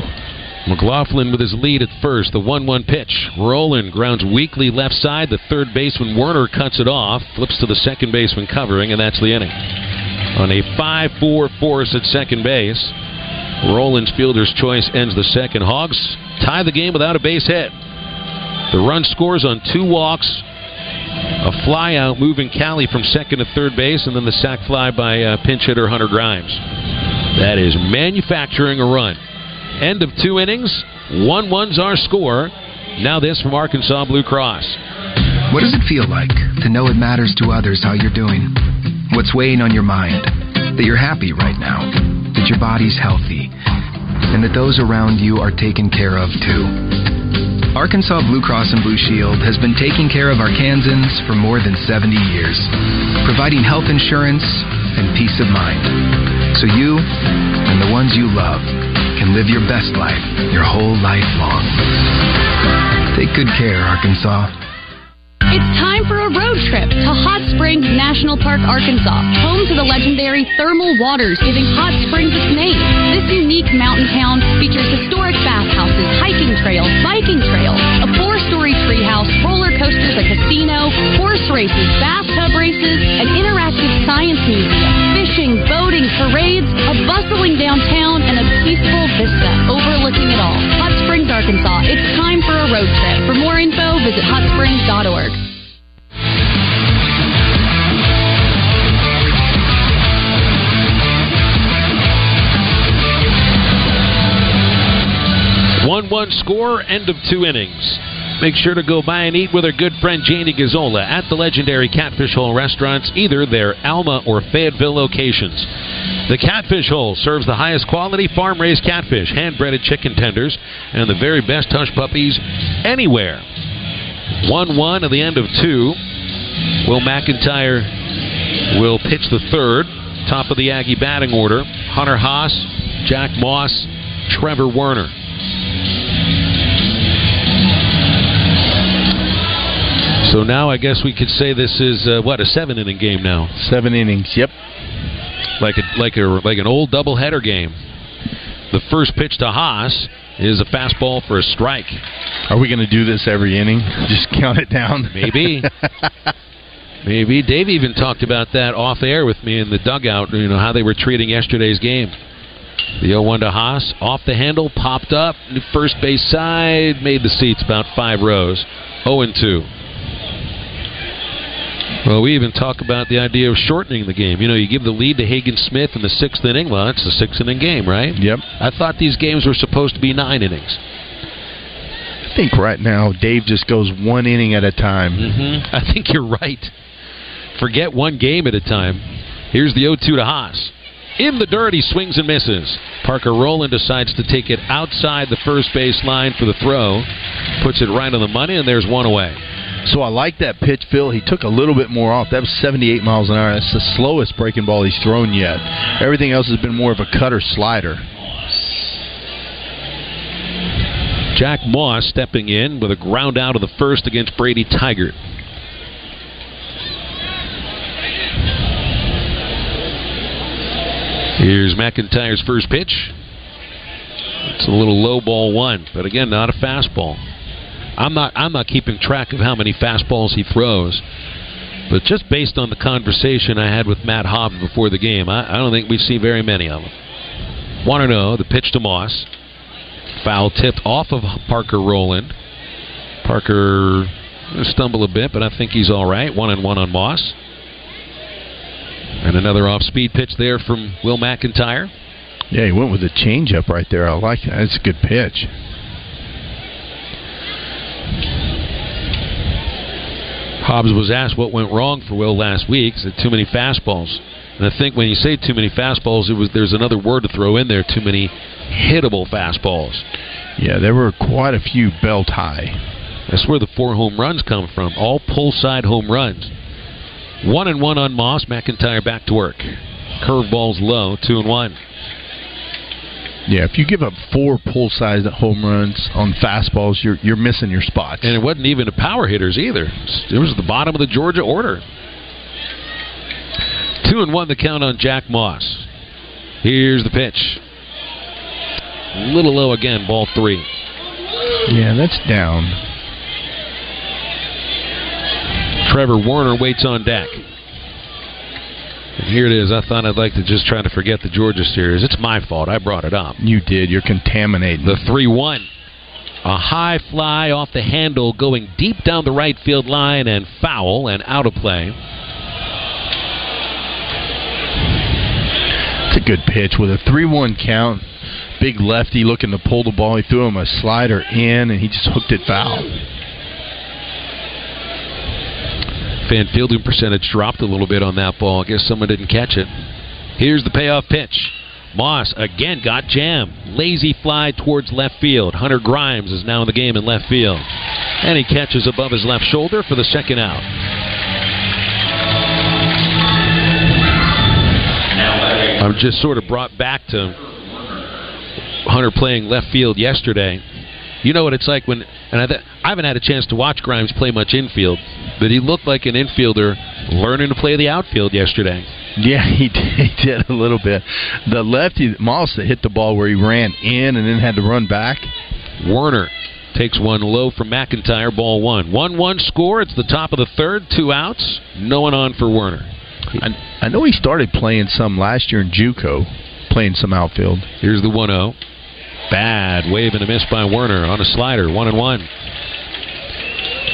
McLaughlin 0.68 1.32
with 1.32 1.42
his 1.42 1.56
lead 1.58 1.82
at 1.82 1.90
first. 2.02 2.32
The 2.34 2.40
1 2.40 2.66
1 2.66 2.84
pitch. 2.84 3.30
Rowland 3.38 3.92
grounds 3.92 4.24
weakly 4.24 4.70
left 4.70 4.94
side. 4.96 5.30
The 5.30 5.40
third 5.50 5.74
baseman 5.74 6.18
Werner 6.18 6.48
cuts 6.48 6.80
it 6.80 6.88
off. 6.88 7.24
Flips 7.36 7.58
to 7.60 7.66
the 7.66 7.76
second 7.76 8.12
baseman 8.12 8.48
covering, 8.48 8.92
and 8.92 9.02
that's 9.02 9.20
the 9.20 9.34
inning. 9.34 9.50
On 10.38 10.52
a 10.52 10.62
5 10.78 11.12
4 11.20 11.50
force 11.60 11.96
at 11.96 12.04
second 12.04 12.44
base, 12.44 12.80
Rowland's 13.74 14.12
fielder's 14.16 14.54
choice 14.56 14.90
ends 14.94 15.16
the 15.16 15.24
second. 15.24 15.64
Hogs 15.64 15.98
tie 16.46 16.64
the 16.64 16.72
game 16.72 16.94
without 16.94 17.16
a 17.16 17.20
base 17.20 17.48
hit. 17.48 17.72
The 18.72 18.80
run 18.80 19.04
scores 19.04 19.44
on 19.44 19.62
two 19.74 19.84
walks, 19.84 20.30
a 21.44 21.52
fly 21.66 21.96
out 21.96 22.20
moving 22.20 22.50
Cali 22.50 22.88
from 22.88 23.04
second 23.04 23.40
to 23.40 23.46
third 23.54 23.76
base, 23.76 24.08
and 24.08 24.16
then 24.16 24.26
the 24.26 24.32
sac 24.32 24.60
fly 24.66 24.92
by 24.92 25.22
uh, 25.22 25.38
pinch 25.44 25.64
hitter 25.66 25.90
Hunter 25.90 26.08
Grimes. 26.08 26.54
That 27.42 27.58
is 27.58 27.76
manufacturing 27.76 28.80
a 28.80 28.86
run. 28.86 29.18
End 29.82 30.06
of 30.06 30.14
two 30.22 30.38
innings. 30.38 30.70
1 31.10 31.50
1's 31.50 31.82
our 31.82 31.98
score. 31.98 32.54
Now, 33.02 33.18
this 33.18 33.42
from 33.42 33.58
Arkansas 33.58 34.06
Blue 34.06 34.22
Cross. 34.22 34.62
What 35.58 35.66
does 35.66 35.74
it 35.74 35.82
feel 35.90 36.06
like 36.06 36.30
to 36.62 36.70
know 36.70 36.86
it 36.86 36.94
matters 36.94 37.34
to 37.42 37.50
others 37.50 37.82
how 37.82 37.98
you're 37.98 38.14
doing? 38.14 38.54
What's 39.18 39.34
weighing 39.34 39.58
on 39.58 39.74
your 39.74 39.82
mind? 39.82 40.22
That 40.78 40.86
you're 40.86 41.02
happy 41.02 41.34
right 41.34 41.58
now, 41.58 41.82
that 42.38 42.46
your 42.46 42.62
body's 42.62 42.94
healthy, 42.94 43.50
and 43.50 44.46
that 44.46 44.54
those 44.54 44.78
around 44.78 45.18
you 45.18 45.42
are 45.42 45.50
taken 45.50 45.90
care 45.90 46.22
of 46.22 46.30
too. 46.46 46.62
Arkansas 47.74 48.22
Blue 48.30 48.46
Cross 48.46 48.78
and 48.78 48.86
Blue 48.86 49.02
Shield 49.02 49.42
has 49.42 49.58
been 49.58 49.74
taking 49.74 50.14
care 50.14 50.30
of 50.30 50.38
Arkansans 50.38 51.10
for 51.26 51.34
more 51.34 51.58
than 51.58 51.74
70 51.90 52.14
years, 52.30 52.60
providing 53.26 53.66
health 53.66 53.90
insurance 53.90 54.46
and 54.46 55.10
peace 55.18 55.42
of 55.42 55.50
mind. 55.50 55.82
So 56.62 56.70
you 56.70 57.02
and 57.02 57.82
the 57.82 57.90
ones 57.90 58.14
you 58.14 58.30
love 58.30 58.62
can 59.22 59.38
live 59.38 59.46
your 59.46 59.62
best 59.70 59.94
life 60.02 60.18
your 60.50 60.66
whole 60.66 60.98
life 60.98 61.30
long. 61.38 61.62
Take 63.14 63.30
good 63.38 63.54
care, 63.54 63.78
Arkansas. 63.86 64.50
It's 65.54 65.72
time 65.78 66.10
for 66.10 66.18
a 66.26 66.30
road 66.34 66.58
trip 66.74 66.90
to 66.90 67.12
Hot 67.22 67.44
Springs 67.54 67.86
National 67.86 68.34
Park, 68.34 68.66
Arkansas, 68.66 69.22
home 69.46 69.62
to 69.70 69.78
the 69.78 69.86
legendary 69.86 70.50
thermal 70.58 70.98
waters, 70.98 71.38
giving 71.46 71.70
Hot 71.78 71.94
Springs 72.10 72.34
its 72.34 72.50
name. 72.58 72.82
This 73.14 73.30
unique 73.30 73.70
mountain 73.78 74.10
town 74.10 74.42
features 74.58 74.90
historic 74.90 75.38
bathhouses, 75.46 76.08
hiking 76.18 76.58
trails, 76.66 76.90
biking 77.06 77.46
trails, 77.46 77.78
a 78.02 78.10
four-story 78.18 78.74
treehouse, 78.90 79.30
roller 79.46 79.70
coasters, 79.78 80.18
a 80.18 80.26
casino, 80.26 80.90
horse 81.22 81.46
races, 81.54 81.88
bathtub 82.02 82.58
races, 82.58 82.98
an 83.22 83.30
interactive 83.38 83.92
science 84.10 84.42
museum, 84.50 84.94
fishing, 85.14 85.52
boating, 85.70 86.10
parades, 86.18 86.70
a 86.90 86.94
bustling 87.06 87.60
downtown, 87.62 88.11
peaceful 88.72 89.04
vista 89.20 89.52
overlooking 89.68 90.32
it 90.32 90.40
all. 90.40 90.56
Hot 90.80 90.96
Springs, 91.04 91.28
Arkansas. 91.28 91.84
It's 91.92 92.16
time 92.16 92.40
for 92.40 92.56
a 92.56 92.72
road 92.72 92.88
trip. 92.88 93.20
For 93.28 93.36
more 93.36 93.60
info, 93.60 94.00
visit 94.00 94.24
hotsprings.org. 94.24 95.32
One 105.86 106.10
one 106.10 106.32
score, 106.32 106.82
end 106.84 107.10
of 107.10 107.18
two 107.30 107.44
innings. 107.44 108.00
Make 108.42 108.56
sure 108.56 108.74
to 108.74 108.82
go 108.82 109.04
by 109.06 109.26
and 109.26 109.36
eat 109.36 109.54
with 109.54 109.66
our 109.66 109.72
good 109.72 109.94
friend 110.02 110.24
Janie 110.26 110.54
Gazzola 110.54 111.06
at 111.06 111.30
the 111.30 111.36
legendary 111.36 111.88
Catfish 111.88 112.34
Hole 112.34 112.56
restaurants, 112.56 113.12
either 113.14 113.46
their 113.46 113.76
Alma 113.86 114.24
or 114.26 114.42
Fayetteville 114.42 114.96
locations. 114.96 115.62
The 116.28 116.42
Catfish 116.42 116.90
Hole 116.90 117.14
serves 117.14 117.46
the 117.46 117.54
highest 117.54 117.88
quality 117.88 118.28
farm 118.36 118.60
raised 118.60 118.84
catfish, 118.84 119.30
hand 119.30 119.60
breaded 119.60 119.84
chicken 119.84 120.16
tenders, 120.16 120.58
and 120.92 121.08
the 121.08 121.20
very 121.22 121.42
best 121.42 121.68
hush 121.70 121.94
puppies 121.94 122.40
anywhere. 122.84 123.38
1 124.50 124.76
1 124.76 125.04
at 125.04 125.12
the 125.12 125.22
end 125.22 125.38
of 125.38 125.46
two. 125.62 125.94
Will 126.90 127.02
McEntire 127.02 128.82
will 128.82 128.98
pitch 128.98 129.30
the 129.30 129.40
third. 129.52 129.86
Top 130.30 130.50
of 130.50 130.58
the 130.58 130.72
Aggie 130.72 130.96
batting 130.96 131.34
order 131.34 131.64
Hunter 131.64 132.18
Haas, 132.18 132.54
Jack 133.06 133.30
Moss, 133.38 133.86
Trevor 134.30 134.68
Werner. 134.68 135.21
So 140.32 140.44
now 140.44 140.70
I 140.70 140.78
guess 140.78 141.02
we 141.04 141.14
could 141.14 141.28
say 141.28 141.54
this 141.54 141.82
is 141.82 142.08
uh, 142.08 142.22
what 142.22 142.40
a 142.40 142.46
seven 142.46 142.78
inning 142.78 142.98
game 142.98 143.22
now. 143.22 143.50
Seven 143.70 143.94
innings. 143.94 144.32
Yep. 144.34 144.50
Like 145.60 145.76
a 145.76 146.00
like 146.00 146.16
a 146.16 146.40
like 146.48 146.58
an 146.58 146.68
old 146.68 146.90
doubleheader 146.90 147.44
game. 147.44 147.74
The 148.72 148.80
first 148.90 149.14
pitch 149.18 149.38
to 149.40 149.52
Haas 149.52 150.08
is 150.40 150.62
a 150.62 150.66
fastball 150.66 151.28
for 151.28 151.38
a 151.38 151.44
strike. 151.44 151.92
Are 152.50 152.58
we 152.58 152.70
going 152.70 152.80
to 152.80 152.88
do 152.88 153.04
this 153.04 153.28
every 153.30 153.60
inning? 153.60 153.80
Just 154.08 154.30
count 154.40 154.58
it 154.58 154.70
down. 154.70 155.12
Maybe. 155.14 155.62
Maybe 157.06 157.44
Dave 157.44 157.68
even 157.68 157.94
talked 157.94 158.24
about 158.24 158.48
that 158.54 158.74
off 158.74 159.00
air 159.02 159.26
with 159.26 159.44
me 159.44 159.60
in 159.60 159.70
the 159.70 159.80
dugout. 159.80 160.32
You 160.32 160.48
know 160.48 160.60
how 160.60 160.72
they 160.72 160.84
were 160.84 160.96
treating 160.98 161.28
yesterday's 161.28 161.80
game. 161.80 162.10
The 163.02 163.08
0-1 163.10 163.42
to 163.42 163.52
Haas 163.52 163.94
off 164.00 164.22
the 164.26 164.36
handle, 164.36 164.72
popped 164.74 165.12
up, 165.12 165.36
first 165.74 165.96
base 166.02 166.24
side, 166.32 167.02
made 167.02 167.24
the 167.24 167.30
seats 167.30 167.62
about 167.66 167.86
five 167.96 168.22
rows. 168.22 168.64
0-2. 169.06 169.81
Well, 172.06 172.22
we 172.22 172.36
even 172.36 172.52
talk 172.52 172.82
about 172.82 173.10
the 173.10 173.20
idea 173.20 173.50
of 173.50 173.56
shortening 173.58 174.08
the 174.08 174.14
game. 174.14 174.42
You 174.42 174.48
know, 174.48 174.56
you 174.56 174.68
give 174.68 174.84
the 174.84 174.92
lead 174.92 175.18
to 175.18 175.26
Hagen 175.26 175.56
Smith 175.56 175.92
in 175.94 176.02
the 176.02 176.10
sixth 176.10 176.44
inning. 176.44 176.70
Well, 176.70 176.90
it's 176.90 177.06
a 177.06 177.12
six 177.12 177.40
inning 177.40 177.60
game, 177.60 177.88
right? 177.88 178.16
Yep. 178.16 178.40
I 178.60 178.72
thought 178.76 178.98
these 178.98 179.18
games 179.18 179.46
were 179.46 179.54
supposed 179.54 179.96
to 179.96 180.02
be 180.02 180.14
nine 180.14 180.42
innings. 180.42 180.78
I 180.80 182.34
think 182.36 182.58
right 182.58 182.80
now 182.80 183.12
Dave 183.12 183.44
just 183.44 183.68
goes 183.68 183.92
one 184.00 184.26
inning 184.26 184.56
at 184.56 184.64
a 184.64 184.72
time. 184.72 185.14
Mm-hmm. 185.14 185.76
I 185.76 185.94
think 185.94 186.12
you're 186.14 186.26
right. 186.26 186.64
Forget 187.60 187.94
one 187.94 188.18
game 188.18 188.48
at 188.48 188.56
a 188.56 188.62
time. 188.62 188.98
Here's 189.52 189.74
the 189.76 189.82
0 189.82 189.98
2 190.02 190.16
to 190.16 190.26
Haas. 190.26 190.72
In 191.20 191.38
the 191.38 191.46
dirt, 191.46 191.74
he 191.74 191.82
swings 191.82 192.18
and 192.18 192.26
misses. 192.26 192.78
Parker 193.04 193.34
Rowland 193.34 193.72
decides 193.72 194.14
to 194.16 194.24
take 194.24 194.50
it 194.50 194.60
outside 194.70 195.28
the 195.30 195.38
first 195.44 195.70
base 195.74 196.02
line 196.06 196.34
for 196.40 196.46
the 196.46 196.56
throw. 196.64 197.04
Puts 197.64 197.82
it 197.82 197.94
right 197.94 198.14
on 198.14 198.22
the 198.22 198.32
money, 198.32 198.56
and 198.56 198.68
there's 198.68 198.88
one 198.88 199.06
away. 199.06 199.36
So 199.86 200.02
I 200.02 200.10
like 200.10 200.38
that 200.40 200.60
pitch, 200.60 200.86
Phil. 200.92 201.10
He 201.10 201.22
took 201.26 201.44
a 201.44 201.48
little 201.48 201.76
bit 201.76 201.90
more 201.90 202.12
off. 202.12 202.28
That 202.32 202.42
was 202.42 202.62
78 202.62 203.04
miles 203.04 203.30
an 203.30 203.36
hour. 203.36 203.54
That's 203.54 203.74
the 203.74 203.82
slowest 203.98 204.38
breaking 204.38 204.66
ball 204.66 204.84
he's 204.84 204.98
thrown 205.04 205.34
yet. 205.34 205.60
Everything 206.02 206.32
else 206.32 206.48
has 206.50 206.60
been 206.62 206.76
more 206.76 206.92
of 206.92 207.00
a 207.00 207.08
cutter 207.20 207.42
slider. 207.42 207.96
Jack 211.36 211.62
Moss 211.66 212.08
stepping 212.08 212.50
in 212.50 212.80
with 212.80 212.92
a 212.92 212.96
ground 212.96 213.38
out 213.38 213.56
of 213.56 213.62
the 213.62 213.70
first 213.80 214.06
against 214.06 214.38
Brady 214.38 214.64
Tygart. 214.64 215.16
Here's 221.40 221.74
McEntire's 221.74 222.44
first 222.46 222.70
pitch. 222.70 223.12
It's 224.54 224.68
a 224.68 224.72
little 224.72 225.02
low 225.02 225.22
ball 225.22 225.54
one, 225.54 225.88
but 225.96 226.06
again, 226.06 226.30
not 226.30 226.52
a 226.52 226.54
fastball. 226.54 227.18
I'm 228.02 228.16
not 228.16 228.34
I'm 228.36 228.52
not 228.52 228.66
keeping 228.66 228.98
track 229.00 229.32
of 229.32 229.40
how 229.40 229.54
many 229.54 229.74
fastballs 229.74 230.32
he 230.32 230.44
throws, 230.44 231.00
but 231.92 232.02
just 232.04 232.28
based 232.30 232.58
on 232.58 232.72
the 232.72 232.76
conversation 232.76 233.60
I 233.60 233.76
had 233.76 233.86
with 233.86 234.04
Matt 234.04 234.26
Hobbs 234.26 234.60
before 234.60 234.90
the 234.90 234.98
game, 234.98 235.30
I, 235.30 235.54
I 235.54 235.58
don't 235.58 235.72
think 235.72 235.88
we 235.88 236.00
see 236.00 236.18
very 236.18 236.42
many 236.42 236.68
of 236.68 236.82
them. 236.82 236.92
Want 237.86 238.02
to 238.02 238.08
know 238.08 238.38
the 238.38 238.44
pitch 238.44 238.72
to 238.74 238.80
Moss, 238.80 239.26
foul 240.24 240.50
tipped 240.50 240.82
off 240.84 241.08
of 241.12 241.22
Parker 241.48 241.80
Rowland. 241.80 242.34
Parker 243.24 244.08
stumble 244.64 245.04
a 245.04 245.08
bit, 245.08 245.32
but 245.32 245.44
I 245.44 245.56
think 245.56 245.72
he's 245.72 245.92
all 245.92 246.06
right. 246.06 246.36
One 246.36 246.50
and 246.50 246.64
one 246.64 246.80
on 246.80 246.90
Moss. 246.92 247.34
And 249.24 249.38
another 249.38 249.68
off-speed 249.68 250.14
pitch 250.14 250.32
there 250.40 250.58
from 250.58 250.96
Will 251.04 251.18
McEntire. 251.18 251.90
Yeah, 252.50 252.66
he 252.66 252.72
went 252.72 252.92
with 252.92 253.04
a 253.04 253.10
changeup 253.10 253.70
right 253.70 253.86
there. 253.92 254.08
I 254.08 254.14
like 254.14 254.40
that. 254.48 254.60
It's 254.62 254.78
a 254.78 254.84
good 254.84 254.98
pitch. 255.04 255.46
Hobbs 260.72 260.94
was 260.94 261.12
asked 261.12 261.38
what 261.38 261.52
went 261.52 261.70
wrong 261.70 262.02
for 262.08 262.16
Will 262.16 262.38
last 262.38 262.70
week. 262.70 262.94
Said 262.96 263.16
too 263.22 263.30
many 263.30 263.44
fastballs. 263.44 264.08
And 264.56 264.66
I 264.66 264.72
think 264.78 264.96
when 264.96 265.10
you 265.10 265.16
say 265.16 265.36
too 265.36 265.54
many 265.54 265.70
fastballs, 265.70 266.30
it 266.30 266.34
was 266.34 266.50
there's 266.54 266.72
another 266.72 266.98
word 266.98 267.24
to 267.24 267.28
throw 267.28 267.58
in 267.58 267.68
there. 267.68 267.84
Too 267.84 268.00
many 268.00 268.30
hittable 268.70 269.28
fastballs. 269.28 270.02
Yeah, 270.58 270.80
there 270.80 270.96
were 270.96 271.12
quite 271.12 271.56
a 271.56 271.60
few 271.60 271.90
belt 272.02 272.30
high. 272.30 272.72
That's 273.30 273.46
where 273.50 273.60
the 273.60 273.68
four 273.76 273.96
home 273.96 274.18
runs 274.18 274.44
come 274.44 274.70
from. 274.74 274.94
All 274.98 275.20
pull 275.20 275.52
side 275.52 275.84
home 275.84 276.10
runs. 276.10 276.50
One 277.44 277.68
and 277.68 277.82
one 277.82 277.98
on 277.98 278.14
Moss. 278.14 278.46
McEntire 278.46 279.04
back 279.04 279.26
to 279.26 279.34
work. 279.34 279.58
Curveballs 280.24 280.80
low. 280.80 281.18
Two 281.22 281.40
and 281.40 281.50
one. 281.50 281.76
Yeah, 283.48 283.66
if 283.66 283.78
you 283.78 283.86
give 283.86 284.04
up 284.04 284.14
four 284.32 284.60
pull-sized 284.72 285.26
home 285.26 285.66
runs 285.66 286.10
on 286.14 286.34
fastballs, 286.34 287.04
you're 287.04 287.18
you're 287.24 287.36
missing 287.36 287.72
your 287.72 287.82
spots. 287.82 288.22
And 288.24 288.36
it 288.36 288.42
wasn't 288.42 288.68
even 288.68 288.86
to 288.86 288.92
power 288.92 289.28
hitters 289.28 289.58
either. 289.58 289.86
It 290.30 290.40
was 290.40 290.54
the 290.56 290.66
bottom 290.68 290.96
of 290.96 291.00
the 291.00 291.08
Georgia 291.08 291.42
order. 291.42 291.82
Two 294.10 294.22
and 294.22 294.32
one 294.32 294.48
the 294.48 294.56
count 294.56 294.84
on 294.84 294.98
Jack 295.00 295.30
Moss. 295.30 295.88
Here's 296.62 297.04
the 297.04 297.10
pitch. 297.10 297.60
A 299.16 299.34
little 299.34 299.56
low 299.56 299.72
again, 299.74 300.06
ball 300.06 300.28
three. 300.36 300.64
Yeah, 301.70 301.96
that's 301.96 302.20
down. 302.30 302.70
Trevor 305.92 306.18
Werner 306.18 306.58
waits 306.60 306.86
on 306.86 307.04
deck. 307.04 307.28
And 309.18 309.28
here 309.28 309.46
it 309.46 309.52
is. 309.52 309.72
I 309.72 309.82
thought 309.82 310.06
I'd 310.06 310.16
like 310.16 310.34
to 310.34 310.44
just 310.44 310.66
try 310.66 310.82
to 310.82 310.90
forget 310.90 311.22
the 311.22 311.30
Georgia 311.30 311.64
series. 311.64 312.04
It's 312.04 312.18
my 312.20 312.40
fault. 312.46 312.70
I 312.70 312.80
brought 312.80 313.04
it 313.04 313.14
up. 313.14 313.36
You 313.40 313.60
did. 313.60 313.90
You're 313.90 314.02
contaminating. 314.02 314.86
The 314.86 314.98
3 315.06 315.28
1. 315.28 315.68
A 316.44 316.58
high 316.58 317.00
fly 317.12 317.52
off 317.52 317.70
the 317.72 317.84
handle 317.84 318.34
going 318.34 318.70
deep 318.78 319.04
down 319.04 319.26
the 319.26 319.32
right 319.32 319.58
field 319.64 319.86
line 319.86 320.28
and 320.28 320.48
foul 320.60 321.08
and 321.08 321.22
out 321.28 321.46
of 321.46 321.54
play. 321.54 321.94
It's 326.08 326.18
a 326.18 326.28
good 326.28 326.40
pitch 326.48 326.76
with 326.80 326.90
a 326.90 326.98
3 327.06 327.26
1 327.26 327.58
count. 327.64 328.02
Big 328.60 328.80
lefty 328.80 329.24
looking 329.24 329.52
to 329.52 329.60
pull 329.60 329.84
the 329.84 329.92
ball. 329.92 330.16
He 330.18 330.24
threw 330.24 330.48
him 330.48 330.58
a 330.58 330.66
slider 330.66 331.22
in 331.22 331.70
and 331.70 331.80
he 331.80 331.88
just 331.88 332.10
hooked 332.12 332.32
it 332.32 332.42
foul. 332.48 332.80
Fan 336.32 336.48
fielding 336.54 336.82
percentage 336.82 337.28
dropped 337.30 337.60
a 337.60 337.66
little 337.66 337.88
bit 337.88 338.02
on 338.02 338.16
that 338.16 338.40
ball. 338.40 338.64
I 338.64 338.68
guess 338.68 338.88
someone 338.88 339.10
didn't 339.10 339.28
catch 339.28 339.58
it. 339.58 339.68
Here's 340.38 340.64
the 340.64 340.70
payoff 340.70 341.04
pitch. 341.10 341.52
Moss 341.94 342.34
again 342.38 342.80
got 342.82 343.04
jammed. 343.08 343.52
Lazy 343.78 344.16
fly 344.24 344.52
towards 344.52 344.94
left 344.94 345.16
field. 345.20 345.56
Hunter 345.56 345.80
Grimes 345.84 346.32
is 346.32 346.46
now 346.46 346.62
in 346.62 346.68
the 346.68 346.74
game 346.74 346.96
in 346.96 347.06
left 347.06 347.26
field. 347.28 347.60
And 347.60 348.38
he 348.38 348.46
catches 348.46 348.88
above 348.88 349.12
his 349.12 349.26
left 349.26 349.44
shoulder 349.44 349.84
for 349.84 349.96
the 349.96 350.06
second 350.06 350.40
out. 350.40 350.62
I'm 355.84 355.96
just 356.00 356.22
sort 356.22 356.38
of 356.38 356.48
brought 356.48 356.78
back 356.78 357.02
to 357.10 357.34
Hunter 358.86 359.12
playing 359.12 359.46
left 359.46 359.68
field 359.74 359.98
yesterday. 359.98 360.64
You 361.24 361.34
know 361.34 361.44
what 361.44 361.54
it's 361.54 361.68
like 361.68 361.88
when, 361.88 362.06
and 362.32 362.42
I, 362.42 362.48
th- 362.48 362.62
I 362.84 362.90
haven't 362.90 363.06
had 363.06 363.18
a 363.18 363.22
chance 363.22 363.46
to 363.48 363.56
watch 363.56 363.82
Grimes 363.82 364.12
play 364.14 364.32
much 364.32 364.54
infield, 364.54 365.00
but 365.40 365.52
he 365.52 365.60
looked 365.60 365.86
like 365.86 366.06
an 366.06 366.16
infielder 366.16 366.76
learning 367.12 367.50
to 367.50 367.56
play 367.56 367.76
the 367.76 367.90
outfield 367.90 368.34
yesterday. 368.34 368.86
Yeah, 369.18 369.44
he 369.56 369.70
did, 369.70 369.94
he 369.94 370.26
did 370.26 370.50
a 370.50 370.54
little 370.54 370.80
bit. 370.84 371.04
The 371.52 371.64
lefty 371.64 372.16
Moss 372.20 372.56
that 372.56 372.68
hit 372.68 372.82
the 372.82 372.90
ball 372.90 373.18
where 373.18 373.28
he 373.28 373.36
ran 373.36 373.74
in 373.84 374.16
and 374.16 374.28
then 374.28 374.40
had 374.40 374.56
to 374.56 374.62
run 374.62 374.88
back. 374.88 375.18
Werner 375.86 376.30
takes 376.76 377.00
one 377.00 377.22
low 377.22 377.52
from 377.52 377.70
McEntire, 377.70 378.36
ball 378.36 378.62
one. 378.62 378.92
1 378.92 379.18
1 379.18 379.40
score. 379.40 379.82
It's 379.82 379.96
the 379.96 380.04
top 380.04 380.32
of 380.32 380.38
the 380.38 380.48
third, 380.56 380.84
two 380.96 381.12
outs. 381.12 381.60
No 381.78 382.02
one 382.02 382.14
on 382.14 382.34
for 382.34 382.50
Werner. 382.50 382.90
I, 383.42 383.80
I 383.82 383.90
know 383.90 384.04
he 384.04 384.12
started 384.12 384.52
playing 384.52 384.88
some 384.88 385.18
last 385.18 385.52
year 385.52 385.62
in 385.62 385.72
Juco, 385.72 386.24
playing 386.70 386.94
some 386.94 387.14
outfield. 387.14 387.60
Here's 387.80 388.02
the 388.02 388.10
1 388.10 388.30
0. 388.30 388.54
Bad 389.30 389.92
wave 389.92 390.14
and 390.14 390.24
a 390.24 390.28
miss 390.28 390.46
by 390.50 390.66
Werner 390.66 391.06
on 391.06 391.22
a 391.22 391.26
slider, 391.26 391.72
1 391.72 391.88
and 391.88 391.98
1. 391.98 392.20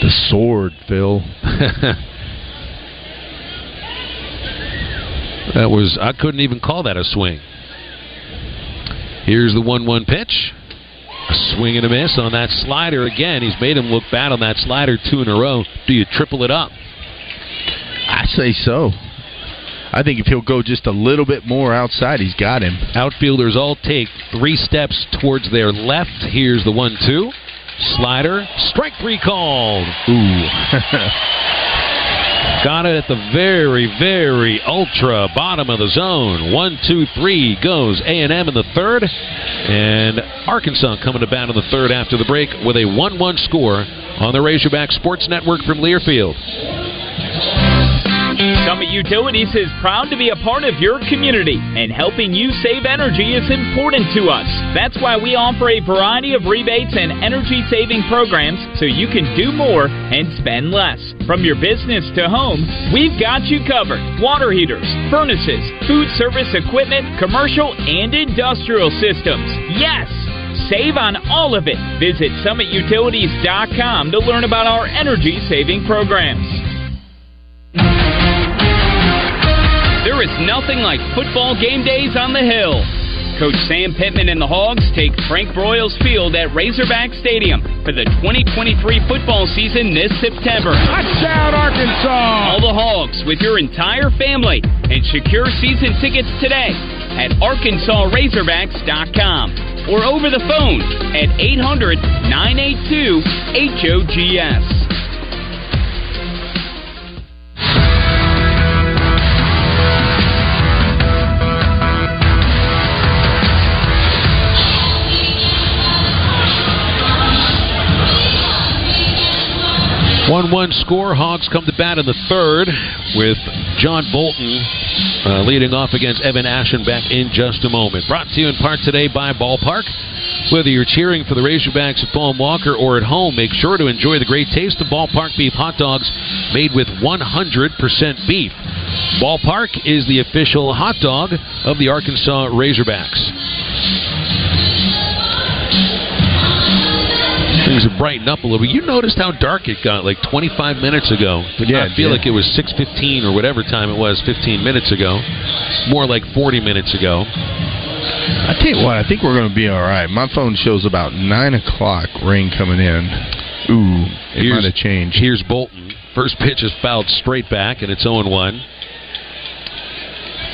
The 0.02 0.10
sword, 0.30 0.74
Phil. 0.88 1.20
that 5.54 5.70
was, 5.70 5.98
I 6.02 6.14
couldn't 6.14 6.40
even 6.40 6.60
call 6.60 6.84
that 6.84 6.98
a 6.98 7.04
swing. 7.04 7.40
Here's 9.26 9.54
the 9.54 9.62
1 9.62 9.86
1 9.86 10.06
pitch. 10.06 10.54
A 11.30 11.34
swing 11.56 11.76
and 11.76 11.86
a 11.86 11.90
miss 11.90 12.18
on 12.18 12.32
that 12.32 12.50
slider 12.50 13.04
again. 13.06 13.42
He's 13.42 13.60
made 13.60 13.76
him 13.76 13.88
look 13.88 14.04
bad 14.12 14.32
on 14.32 14.40
that 14.40 14.56
slider 14.58 14.98
two 14.98 15.22
in 15.22 15.28
a 15.28 15.38
row. 15.38 15.64
Do 15.86 15.94
you 15.94 16.06
triple 16.10 16.44
it 16.44 16.52
up? 16.52 16.72
I 18.08 18.24
say 18.28 18.54
so. 18.54 18.92
I 19.92 20.04
think 20.04 20.20
if 20.20 20.28
he'll 20.28 20.42
go 20.42 20.62
just 20.62 20.88
a 20.88 20.92
little 20.92 21.26
bit 21.26 21.46
more 21.46 21.74
outside, 21.74 22.20
he's 22.20 22.36
got 22.36 22.62
him. 22.62 22.78
Outfielders 22.96 23.56
all 23.56 23.76
take 23.76 24.08
three 24.32 24.56
steps 24.56 25.06
towards 25.22 25.52
their 25.52 25.72
left. 25.72 26.26
Here's 26.30 26.64
the 26.64 26.72
one 26.72 26.98
two. 27.06 27.32
Slider. 27.96 28.48
Strike 28.58 28.94
three 29.00 29.20
called. 29.24 29.88
Ooh. 30.10 30.48
Got 32.64 32.88
it 32.88 32.98
at 32.98 33.08
the 33.08 33.32
very, 33.34 33.86
very 34.00 34.60
ultra 34.66 35.30
bottom 35.36 35.70
of 35.70 35.78
the 35.78 35.88
zone. 35.88 36.52
One, 36.52 36.80
two, 36.88 37.06
three 37.14 37.56
goes 37.64 38.02
A&M 38.02 38.32
in 38.32 38.54
the 38.54 38.64
third. 38.74 39.04
And 39.04 40.20
Arkansas 40.48 40.98
coming 41.04 41.22
to 41.22 41.28
bat 41.28 41.50
in 41.50 41.56
the 41.56 41.68
third 41.70 41.92
after 41.92 42.18
the 42.18 42.26
break 42.26 42.50
with 42.66 42.76
a 42.76 42.84
1-1 42.84 43.38
score 43.46 43.86
on 44.20 44.34
the 44.34 44.42
Razorback 44.42 44.92
Sports 44.92 45.28
Network 45.30 45.62
from 45.62 45.78
Learfield. 45.78 46.34
Summit 48.38 48.94
Utilities 48.94 49.50
is 49.58 49.66
proud 49.82 50.14
to 50.14 50.18
be 50.18 50.30
a 50.30 50.38
part 50.46 50.62
of 50.62 50.78
your 50.78 51.02
community, 51.10 51.58
and 51.58 51.90
helping 51.90 52.38
you 52.38 52.54
save 52.62 52.86
energy 52.86 53.34
is 53.34 53.50
important 53.50 54.14
to 54.14 54.30
us. 54.30 54.46
That's 54.78 54.94
why 55.02 55.18
we 55.18 55.34
offer 55.34 55.74
a 55.74 55.82
variety 55.82 56.38
of 56.38 56.46
rebates 56.46 56.94
and 56.94 57.10
energy 57.26 57.66
saving 57.66 58.06
programs 58.06 58.62
so 58.78 58.86
you 58.86 59.10
can 59.10 59.26
do 59.34 59.50
more 59.50 59.90
and 59.90 60.30
spend 60.38 60.70
less. 60.70 61.02
From 61.26 61.42
your 61.42 61.58
business 61.58 62.06
to 62.14 62.30
home, 62.30 62.62
we've 62.94 63.18
got 63.18 63.50
you 63.50 63.66
covered. 63.66 64.22
Water 64.22 64.54
heaters, 64.54 64.86
furnaces, 65.10 65.66
food 65.90 66.06
service 66.14 66.54
equipment, 66.54 67.18
commercial 67.18 67.74
and 67.74 68.14
industrial 68.14 68.94
systems. 69.02 69.50
Yes! 69.82 70.06
Save 70.70 70.94
on 70.98 71.18
all 71.26 71.58
of 71.58 71.66
it. 71.66 71.78
Visit 71.98 72.30
summitutilities.com 72.46 74.12
to 74.14 74.20
learn 74.20 74.44
about 74.44 74.70
our 74.70 74.86
energy 74.86 75.42
saving 75.50 75.86
programs. 75.86 76.67
There 80.18 80.26
is 80.26 80.50
nothing 80.50 80.82
like 80.82 80.98
football 81.14 81.54
game 81.54 81.86
days 81.86 82.18
on 82.18 82.34
the 82.34 82.42
Hill. 82.42 82.82
Coach 83.38 83.54
Sam 83.70 83.94
Pittman 83.94 84.34
and 84.34 84.42
the 84.42 84.50
Hogs 84.50 84.82
take 84.98 85.14
Frank 85.30 85.54
Broyles 85.54 85.94
Field 86.02 86.34
at 86.34 86.50
Razorback 86.58 87.14
Stadium 87.22 87.62
for 87.86 87.94
the 87.94 88.02
2023 88.26 88.82
football 89.06 89.46
season 89.54 89.94
this 89.94 90.10
September. 90.18 90.74
Touchdown, 90.90 91.54
Arkansas! 91.54 92.50
All 92.50 92.58
the 92.58 92.74
Hogs 92.74 93.22
with 93.30 93.46
your 93.46 93.62
entire 93.62 94.10
family 94.18 94.66
and 94.66 95.06
secure 95.14 95.46
season 95.62 95.94
tickets 96.02 96.34
today 96.42 96.74
at 97.22 97.38
ArkansasRazorbacks.com 97.38 99.86
or 99.86 100.02
over 100.02 100.34
the 100.34 100.42
phone 100.50 100.82
at 101.14 101.30
800 101.38 102.02
982 102.26 103.22
HOGS. 103.22 104.66
One-one 120.28 120.76
score. 120.84 121.16
Hogs 121.16 121.48
come 121.48 121.64
to 121.64 121.76
bat 121.80 121.96
in 121.96 122.06
the 122.06 122.18
third 122.28 122.68
with 123.16 123.40
John 123.80 124.04
Bolton 124.12 124.60
uh, 125.24 125.48
leading 125.48 125.72
off 125.72 125.96
against 125.96 126.20
Evan 126.20 126.44
Aschenbeck 126.44 127.08
in 127.08 127.32
just 127.32 127.64
a 127.64 127.72
moment. 127.72 128.04
Brought 128.12 128.28
to 128.36 128.42
you 128.44 128.52
in 128.52 128.60
part 128.60 128.84
today 128.84 129.08
by 129.08 129.32
Ballpark. 129.32 129.88
Whether 130.52 130.68
you're 130.68 130.84
cheering 130.84 131.24
for 131.24 131.32
the 131.32 131.40
Razorbacks 131.40 132.04
at 132.04 132.12
Baum-Walker 132.12 132.76
or 132.76 132.98
at 133.00 133.08
home, 133.08 133.40
make 133.40 133.56
sure 133.56 133.80
to 133.80 133.88
enjoy 133.88 134.20
the 134.20 134.28
great 134.28 134.52
taste 134.52 134.84
of 134.84 134.92
Ballpark 134.92 135.32
beef 135.40 135.56
hot 135.56 135.80
dogs 135.80 136.12
made 136.52 136.76
with 136.76 136.88
100% 136.88 138.28
beef. 138.28 138.52
Ballpark 139.24 139.80
is 139.88 140.04
the 140.12 140.20
official 140.20 140.76
hot 140.76 141.00
dog 141.00 141.32
of 141.64 141.80
the 141.80 141.88
Arkansas 141.88 142.52
Razorbacks. 142.52 143.32
Things 147.78 147.92
have 147.92 148.00
brightened 148.00 148.28
up 148.28 148.40
a 148.42 148.48
little 148.48 148.66
bit. 148.66 148.74
You 148.74 148.82
noticed 148.82 149.20
how 149.20 149.30
dark 149.32 149.68
it 149.68 149.78
got 149.84 150.04
like 150.04 150.18
25 150.32 150.78
minutes 150.78 151.12
ago. 151.12 151.46
Did 151.60 151.70
Yeah, 151.70 151.86
not 151.86 151.96
feel 151.96 152.10
it 152.10 152.18
like 152.18 152.26
it 152.26 152.32
was 152.32 152.46
6:15 152.58 153.24
or 153.24 153.32
whatever 153.32 153.62
time 153.62 153.92
it 153.92 153.98
was 153.98 154.20
15 154.26 154.64
minutes 154.64 154.92
ago. 154.92 155.22
More 155.88 156.08
like 156.08 156.26
40 156.34 156.60
minutes 156.60 156.96
ago. 156.98 157.22
I 157.30 158.56
tell 158.60 158.74
you 158.74 158.84
what, 158.84 158.98
I 158.98 159.04
think 159.08 159.22
we're 159.22 159.38
going 159.38 159.50
to 159.50 159.54
be 159.56 159.68
all 159.70 159.82
right. 159.82 160.10
My 160.10 160.28
phone 160.34 160.56
shows 160.56 160.86
about 160.86 161.14
nine 161.14 161.54
o'clock 161.54 162.10
rain 162.26 162.50
coming 162.58 162.80
in. 162.80 163.06
Ooh, 163.70 164.06
it 164.34 164.42
Here's- 164.42 164.56
might 164.56 164.64
have 164.64 164.74
changed. 164.74 165.18
Here's 165.20 165.44
Bolton. 165.44 165.94
First 166.16 166.40
pitch 166.40 166.64
is 166.64 166.74
fouled 166.82 167.08
straight 167.10 167.48
back, 167.48 167.84
and 167.84 167.92
it's 167.92 168.02
0 168.02 168.24
1. 168.28 168.62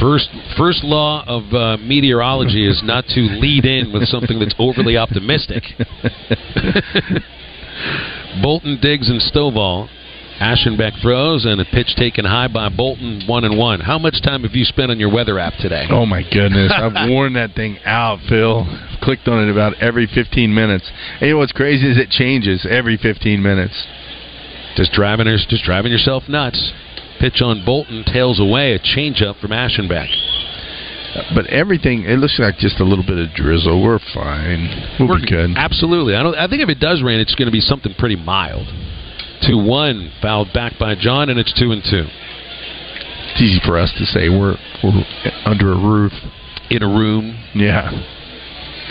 First, 0.03 0.27
first 0.57 0.83
law 0.83 1.23
of 1.25 1.53
uh, 1.53 1.77
meteorology 1.77 2.67
is 2.67 2.81
not 2.83 3.05
to 3.07 3.21
lead 3.21 3.63
in 3.63 3.93
with 3.93 4.03
something 4.09 4.37
that's 4.37 4.53
overly 4.59 4.97
optimistic. 4.97 5.63
Bolton 8.41 8.79
digs 8.81 9.09
and 9.09 9.21
Stovall. 9.21 9.87
Aschenbeck 10.41 11.01
throws 11.01 11.45
and 11.45 11.61
a 11.61 11.63
pitch 11.63 11.95
taken 11.95 12.25
high 12.25 12.49
by 12.49 12.67
Bolton, 12.67 13.23
one 13.27 13.45
and 13.45 13.57
one. 13.57 13.79
How 13.79 13.97
much 13.97 14.21
time 14.21 14.43
have 14.43 14.53
you 14.53 14.65
spent 14.65 14.91
on 14.91 14.99
your 14.99 15.09
weather 15.09 15.39
app 15.39 15.53
today? 15.61 15.85
Oh 15.89 16.05
my 16.05 16.21
goodness! 16.21 16.73
I've 16.75 17.09
worn 17.09 17.31
that 17.33 17.55
thing 17.55 17.77
out, 17.85 18.19
Phil. 18.27 18.67
I've 18.67 18.99
clicked 18.99 19.29
on 19.29 19.47
it 19.47 19.49
about 19.49 19.75
every 19.79 20.09
15 20.13 20.53
minutes. 20.53 20.91
And 21.21 21.29
you 21.29 21.35
know 21.35 21.37
what's 21.37 21.53
crazy 21.53 21.89
is 21.89 21.97
it 21.97 22.09
changes 22.09 22.67
every 22.69 22.97
15 22.97 23.41
minutes. 23.41 23.87
Just 24.75 24.91
driving, 24.91 25.27
just 25.47 25.63
driving 25.63 25.93
yourself 25.93 26.23
nuts. 26.27 26.73
Pitch 27.23 27.41
on 27.41 27.63
Bolton, 27.63 28.03
tails 28.03 28.41
away. 28.41 28.73
A 28.73 28.79
changeup 28.79 29.39
from 29.39 29.51
Aschenbeck. 29.51 30.11
But 31.33 31.47
everything, 31.47 32.03
it 32.03 32.19
looks 32.19 32.37
like 32.37 32.57
just 32.57 32.81
a 32.81 32.83
little 32.83 33.05
bit 33.05 33.17
of 33.17 33.33
drizzle. 33.33 33.81
We're 33.81 33.99
fine. 34.13 34.67
We'll 34.99 35.21
be 35.21 35.25
good. 35.25 35.51
Absolutely. 35.55 36.15
I 36.15 36.23
don't. 36.23 36.35
I 36.35 36.49
think 36.49 36.61
if 36.61 36.67
it 36.67 36.81
does 36.81 37.01
rain, 37.01 37.21
it's 37.21 37.33
going 37.35 37.45
to 37.45 37.51
be 37.51 37.61
something 37.61 37.93
pretty 37.97 38.17
mild. 38.17 38.67
Two 39.47 39.57
one 39.57 40.11
fouled 40.21 40.51
back 40.51 40.77
by 40.77 40.95
John, 40.95 41.29
and 41.29 41.39
it's 41.39 41.53
two 41.57 41.71
and 41.71 41.81
two. 41.81 42.03
It's 42.03 43.41
easy 43.41 43.61
for 43.65 43.77
us 43.77 43.93
to 43.97 44.05
say 44.05 44.27
we're 44.27 44.57
we're 44.83 45.05
under 45.45 45.71
a 45.71 45.79
roof 45.79 46.11
in 46.71 46.83
a 46.83 46.87
room. 46.87 47.39
Yeah. 47.55 47.89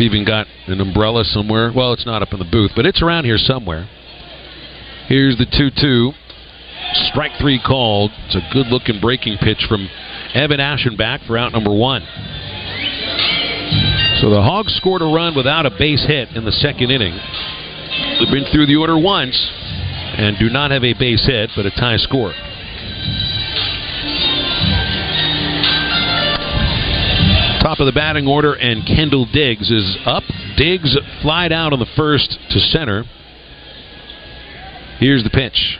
We've 0.00 0.10
even 0.10 0.24
got 0.24 0.46
an 0.68 0.80
umbrella 0.80 1.24
somewhere. 1.24 1.70
Well, 1.70 1.92
it's 1.92 2.06
not 2.06 2.22
up 2.22 2.32
in 2.32 2.38
the 2.38 2.48
booth, 2.50 2.70
but 2.74 2.86
it's 2.86 3.02
around 3.02 3.26
here 3.26 3.36
somewhere. 3.36 3.90
Here's 5.08 5.36
the 5.36 5.44
two 5.44 5.68
two. 5.68 6.12
Strike 7.10 7.32
three 7.40 7.60
called. 7.60 8.10
It's 8.26 8.36
a 8.36 8.48
good 8.52 8.68
looking 8.68 9.00
breaking 9.00 9.38
pitch 9.38 9.66
from 9.68 9.88
Evan 10.34 10.60
Aschenbeck 10.60 11.26
for 11.26 11.36
out 11.36 11.52
number 11.52 11.72
one. 11.72 12.02
So 14.20 14.30
the 14.30 14.42
Hogs 14.42 14.74
scored 14.74 15.02
a 15.02 15.06
run 15.06 15.34
without 15.34 15.66
a 15.66 15.70
base 15.70 16.04
hit 16.06 16.30
in 16.36 16.44
the 16.44 16.52
second 16.52 16.90
inning. 16.90 17.18
They've 18.18 18.32
been 18.32 18.46
through 18.52 18.66
the 18.66 18.76
order 18.76 18.98
once 18.98 19.36
and 20.16 20.38
do 20.38 20.48
not 20.48 20.70
have 20.70 20.84
a 20.84 20.94
base 20.94 21.26
hit, 21.26 21.50
but 21.56 21.66
a 21.66 21.70
tie 21.70 21.96
score. 21.96 22.32
Top 27.62 27.72
top 27.72 27.80
of 27.80 27.86
the 27.86 27.98
batting 27.98 28.26
order, 28.26 28.52
and 28.52 28.86
Kendall 28.86 29.24
Diggs 29.32 29.70
is 29.70 29.96
up. 30.04 30.24
Diggs 30.58 30.94
flied 31.22 31.52
out 31.52 31.72
on 31.72 31.78
the 31.78 31.86
first 31.96 32.38
to 32.50 32.60
center. 32.60 33.04
Here's 34.98 35.24
the 35.24 35.30
pitch. 35.30 35.78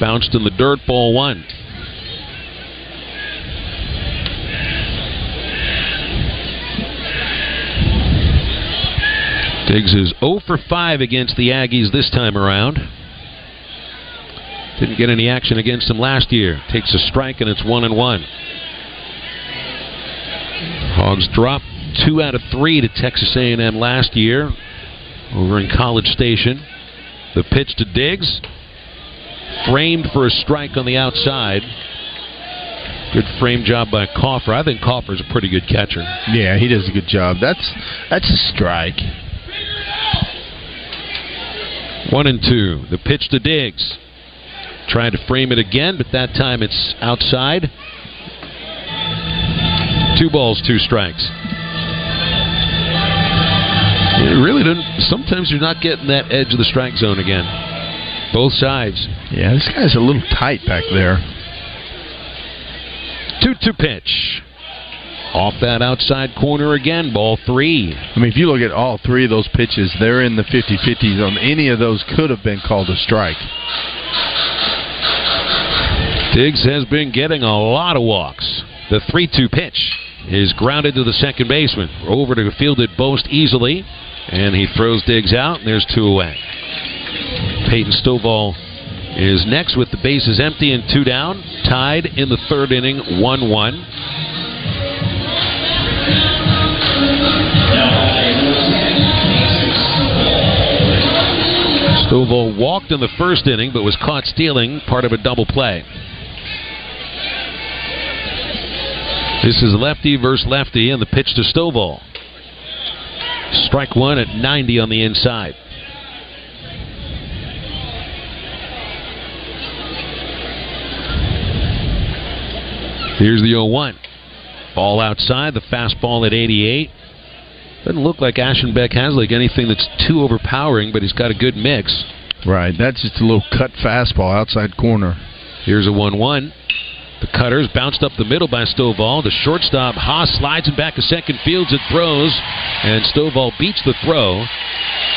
Bounced 0.00 0.34
in 0.34 0.44
the 0.44 0.50
dirt, 0.50 0.80
ball 0.86 1.14
one. 1.14 1.44
Diggs 9.68 9.94
is 9.94 10.14
0 10.20 10.40
for 10.46 10.58
5 10.58 11.00
against 11.00 11.36
the 11.36 11.48
Aggies 11.48 11.90
this 11.90 12.10
time 12.10 12.36
around. 12.36 12.78
Didn't 14.78 14.98
get 14.98 15.08
any 15.08 15.28
action 15.28 15.58
against 15.58 15.88
them 15.88 15.98
last 15.98 16.32
year. 16.32 16.60
Takes 16.70 16.94
a 16.94 16.98
strike 16.98 17.40
and 17.40 17.48
it's 17.48 17.64
1 17.64 17.84
and 17.84 17.96
1. 17.96 18.24
Hogs 20.94 21.28
dropped 21.32 21.64
two 22.04 22.22
out 22.22 22.34
of 22.34 22.40
three 22.50 22.80
to 22.80 22.88
Texas 22.88 23.34
A&M 23.36 23.76
last 23.76 24.16
year 24.16 24.50
over 25.34 25.58
in 25.58 25.68
College 25.74 26.06
Station. 26.06 26.64
The 27.34 27.42
pitch 27.42 27.74
to 27.76 27.84
Diggs, 27.84 28.40
framed 29.70 30.08
for 30.12 30.26
a 30.26 30.30
strike 30.30 30.76
on 30.76 30.86
the 30.86 30.96
outside. 30.96 31.62
Good 33.12 33.24
frame 33.38 33.64
job 33.64 33.88
by 33.90 34.06
Kaufer. 34.06 34.48
I 34.48 34.64
think 34.64 34.80
Kaufer's 34.80 35.20
a 35.20 35.32
pretty 35.32 35.48
good 35.48 35.68
catcher. 35.68 36.02
Yeah, 36.32 36.58
he 36.58 36.68
does 36.68 36.88
a 36.88 36.92
good 36.92 37.06
job. 37.06 37.36
That's 37.40 37.72
that's 38.10 38.28
a 38.28 38.36
strike. 38.52 38.98
One 42.12 42.26
and 42.26 42.42
two. 42.42 42.84
The 42.90 42.98
pitch 42.98 43.28
to 43.30 43.38
Diggs. 43.38 43.98
Trying 44.88 45.12
to 45.12 45.26
frame 45.26 45.50
it 45.52 45.58
again, 45.58 45.96
but 45.96 46.06
that 46.12 46.34
time 46.34 46.62
it's 46.62 46.94
outside. 47.00 47.70
Two 50.18 50.30
balls, 50.30 50.62
two 50.66 50.78
strikes. 50.78 51.26
It 54.26 54.42
really 54.44 54.62
doesn't. 54.62 55.00
Sometimes 55.08 55.50
you're 55.50 55.60
not 55.60 55.80
getting 55.80 56.08
that 56.08 56.30
edge 56.30 56.52
of 56.52 56.58
the 56.58 56.64
strike 56.64 56.94
zone 56.94 57.18
again. 57.18 57.44
Both 58.34 58.54
sides. 58.54 59.06
Yeah, 59.30 59.54
this 59.54 59.70
guy's 59.72 59.94
a 59.94 60.00
little 60.00 60.22
tight 60.34 60.60
back 60.66 60.82
there. 60.92 61.22
2 63.42 63.54
2 63.62 63.72
pitch. 63.74 64.42
Off 65.32 65.54
that 65.60 65.82
outside 65.82 66.30
corner 66.38 66.74
again, 66.74 67.12
ball 67.12 67.38
three. 67.46 67.94
I 67.94 68.18
mean, 68.18 68.30
if 68.30 68.36
you 68.36 68.46
look 68.50 68.60
at 68.60 68.70
all 68.70 68.98
three 68.98 69.24
of 69.24 69.30
those 69.30 69.48
pitches, 69.54 69.94
they're 69.98 70.22
in 70.22 70.36
the 70.36 70.44
50 70.44 70.78
50 70.84 71.16
zone. 71.16 71.32
Um, 71.32 71.38
any 71.40 71.68
of 71.68 71.78
those 71.78 72.04
could 72.16 72.30
have 72.30 72.42
been 72.42 72.60
called 72.66 72.88
a 72.88 72.96
strike. 72.96 73.38
Diggs 76.34 76.64
has 76.64 76.84
been 76.86 77.12
getting 77.12 77.42
a 77.42 77.58
lot 77.58 77.96
of 77.96 78.02
walks. 78.02 78.62
The 78.90 79.00
3 79.10 79.28
2 79.32 79.48
pitch 79.48 79.78
is 80.28 80.52
grounded 80.52 80.94
to 80.96 81.04
the 81.04 81.12
second 81.12 81.48
baseman. 81.48 81.88
Over 82.08 82.34
to 82.34 82.50
field 82.58 82.80
it 82.80 82.90
Bost 82.96 83.28
easily, 83.28 83.84
and 84.28 84.54
he 84.54 84.66
throws 84.76 85.04
Diggs 85.04 85.32
out, 85.32 85.58
and 85.58 85.68
there's 85.68 85.86
two 85.94 86.06
away. 86.06 86.36
Peyton 87.74 87.90
Stovall 87.90 88.54
is 89.18 89.44
next 89.48 89.76
with 89.76 89.90
the 89.90 89.96
bases 90.00 90.38
empty 90.38 90.72
and 90.72 90.84
two 90.88 91.02
down. 91.02 91.42
Tied 91.64 92.06
in 92.06 92.28
the 92.28 92.38
third 92.48 92.70
inning, 92.70 93.20
1 93.20 93.50
1. 93.50 93.74
Stovall 102.06 102.56
walked 102.56 102.92
in 102.92 103.00
the 103.00 103.08
first 103.18 103.48
inning, 103.48 103.72
but 103.72 103.82
was 103.82 103.96
caught 103.96 104.22
stealing 104.26 104.80
part 104.86 105.04
of 105.04 105.10
a 105.10 105.16
double 105.16 105.44
play. 105.44 105.82
This 109.42 109.60
is 109.64 109.74
lefty 109.74 110.16
versus 110.16 110.46
lefty, 110.46 110.90
and 110.90 111.02
the 111.02 111.06
pitch 111.06 111.34
to 111.34 111.42
Stovall. 111.42 112.00
Strike 113.66 113.96
one 113.96 114.20
at 114.20 114.28
90 114.28 114.78
on 114.78 114.90
the 114.90 115.02
inside. 115.02 115.56
Here's 123.18 123.40
the 123.40 123.50
0 123.50 123.66
1. 123.66 123.98
Ball 124.74 125.00
outside, 125.00 125.54
the 125.54 125.60
fastball 125.60 126.26
at 126.26 126.32
88. 126.32 126.90
Doesn't 127.84 128.02
look 128.02 128.20
like 128.20 128.36
Aschenbeck 128.36 128.92
has 128.94 129.14
like 129.14 129.30
anything 129.30 129.68
that's 129.68 129.86
too 130.08 130.22
overpowering, 130.22 130.90
but 130.92 131.02
he's 131.02 131.12
got 131.12 131.30
a 131.30 131.34
good 131.34 131.54
mix. 131.54 132.04
Right, 132.46 132.74
that's 132.76 133.02
just 133.02 133.20
a 133.20 133.24
little 133.24 133.44
cut 133.56 133.70
fastball 133.84 134.34
outside 134.34 134.76
corner. 134.76 135.14
Here's 135.64 135.86
a 135.86 135.92
1 135.92 136.18
1. 136.18 136.52
The 137.20 137.38
cutters 137.38 137.68
bounced 137.72 138.02
up 138.02 138.12
the 138.18 138.24
middle 138.24 138.48
by 138.48 138.64
Stovall. 138.64 139.22
The 139.22 139.30
shortstop, 139.30 139.94
Haas, 139.94 140.28
slides 140.36 140.68
it 140.68 140.76
back 140.76 140.94
to 140.96 141.02
second 141.02 141.38
fields. 141.44 141.72
It 141.72 141.80
throws, 141.90 142.36
and 142.82 143.04
Stovall 143.04 143.52
beats 143.58 143.80
the 143.86 143.94
throw. 144.04 144.44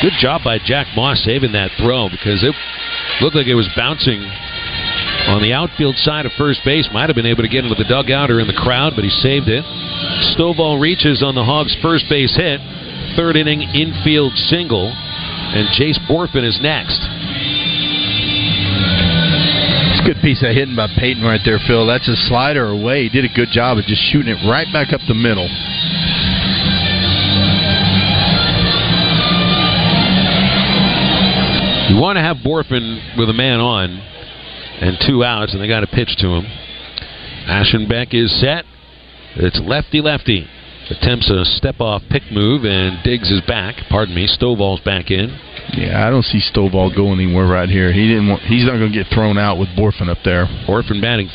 Good 0.02 0.14
job 0.20 0.42
by 0.44 0.60
Jack 0.60 0.88
Moss 0.96 1.24
saving 1.26 1.52
that 1.54 1.72
throw 1.78 2.08
because 2.08 2.44
it 2.44 2.54
looked 3.22 3.36
like 3.36 3.48
it 3.48 3.56
was 3.56 3.68
bouncing 3.76 4.22
on 5.28 5.42
the 5.42 5.52
outfield 5.52 5.98
side 5.98 6.26
of 6.26 6.32
first 6.38 6.62
base. 6.64 6.88
Might 6.92 7.10
have 7.10 7.16
been 7.16 7.28
able 7.28 7.44
to 7.44 7.50
get 7.50 7.64
into 7.66 7.76
the 7.76 7.88
dugout 7.88 8.32
or 8.32 8.40
in 8.40 8.48
the 8.48 8.56
crowd, 8.56 8.94
but 8.96 9.04
he 9.04 9.10
saved 9.10 9.50
it. 9.50 9.64
Stovall 10.34 10.80
reaches 10.80 11.22
on 11.22 11.36
the 11.36 11.44
Hogs' 11.44 11.76
first 11.82 12.06
base 12.10 12.36
hit. 12.36 12.62
Third 13.16 13.36
inning 13.36 13.62
infield 13.62 14.34
single, 14.48 14.88
and 14.88 15.68
Jace 15.76 16.00
Bohrofen 16.08 16.48
is 16.48 16.60
next. 16.62 17.02
It's 19.92 20.02
a 20.02 20.08
good 20.08 20.22
piece 20.22 20.44
of 20.44 20.56
hitting 20.56 20.76
by 20.76 20.88
Peyton 20.98 21.24
right 21.24 21.42
there, 21.44 21.60
Phil. 21.68 21.86
That's 21.86 22.08
a 22.08 22.16
slider 22.16 22.68
away. 22.68 23.04
He 23.04 23.10
did 23.10 23.26
a 23.26 23.34
good 23.34 23.50
job 23.52 23.78
of 23.78 23.86
just 23.86 24.02
shooting 24.12 24.32
it 24.32 24.40
right 24.48 24.68
back 24.72 24.94
up 24.94 25.02
the 25.08 25.16
middle. 25.16 25.50
You 31.90 32.00
want 32.00 32.18
to 32.18 32.22
have 32.22 32.38
Bohrofen 32.38 33.18
with 33.18 33.30
a 33.30 33.34
man 33.34 33.60
on 33.60 34.17
and 34.82 34.98
two 35.06 35.24
outs, 35.24 35.54
and 35.54 35.62
they 35.62 35.68
got 35.68 35.84
a 35.84 35.88
pitch 35.88 36.16
to 36.20 36.28
him. 36.28 36.46
Aschenbeck 37.48 38.14
is 38.14 38.40
set. 38.40 38.66
It's 39.36 39.60
lefty 39.64 40.02
lefty. 40.02 40.48
Attempts 40.90 41.30
a 41.30 41.44
step 41.44 41.82
off 41.82 42.02
pick 42.10 42.24
move, 42.32 42.64
and 42.64 43.04
Diggs 43.04 43.30
is 43.30 43.42
back. 43.42 43.76
Pardon 43.90 44.16
me, 44.16 44.28
Stovall's 44.28 44.80
back 44.82 45.12
in. 45.12 45.38
Yeah, 45.74 46.08
I 46.08 46.10
don't 46.10 46.24
see 46.24 46.40
Stovall 46.40 46.96
going 46.96 47.20
anywhere 47.20 47.46
right 47.46 47.68
here. 47.68 47.92
He 47.92 48.08
didn't. 48.08 48.30
Want, 48.30 48.42
he's 48.44 48.64
not 48.64 48.78
going 48.78 48.94
to 48.94 48.98
get 48.98 49.12
thrown 49.14 49.38
out 49.38 49.60
with 49.60 49.68
Bohrofen 49.70 50.08
up 50.08 50.20
there. 50.24 50.46
Bohrofen 50.66 51.02
batting 51.02 51.28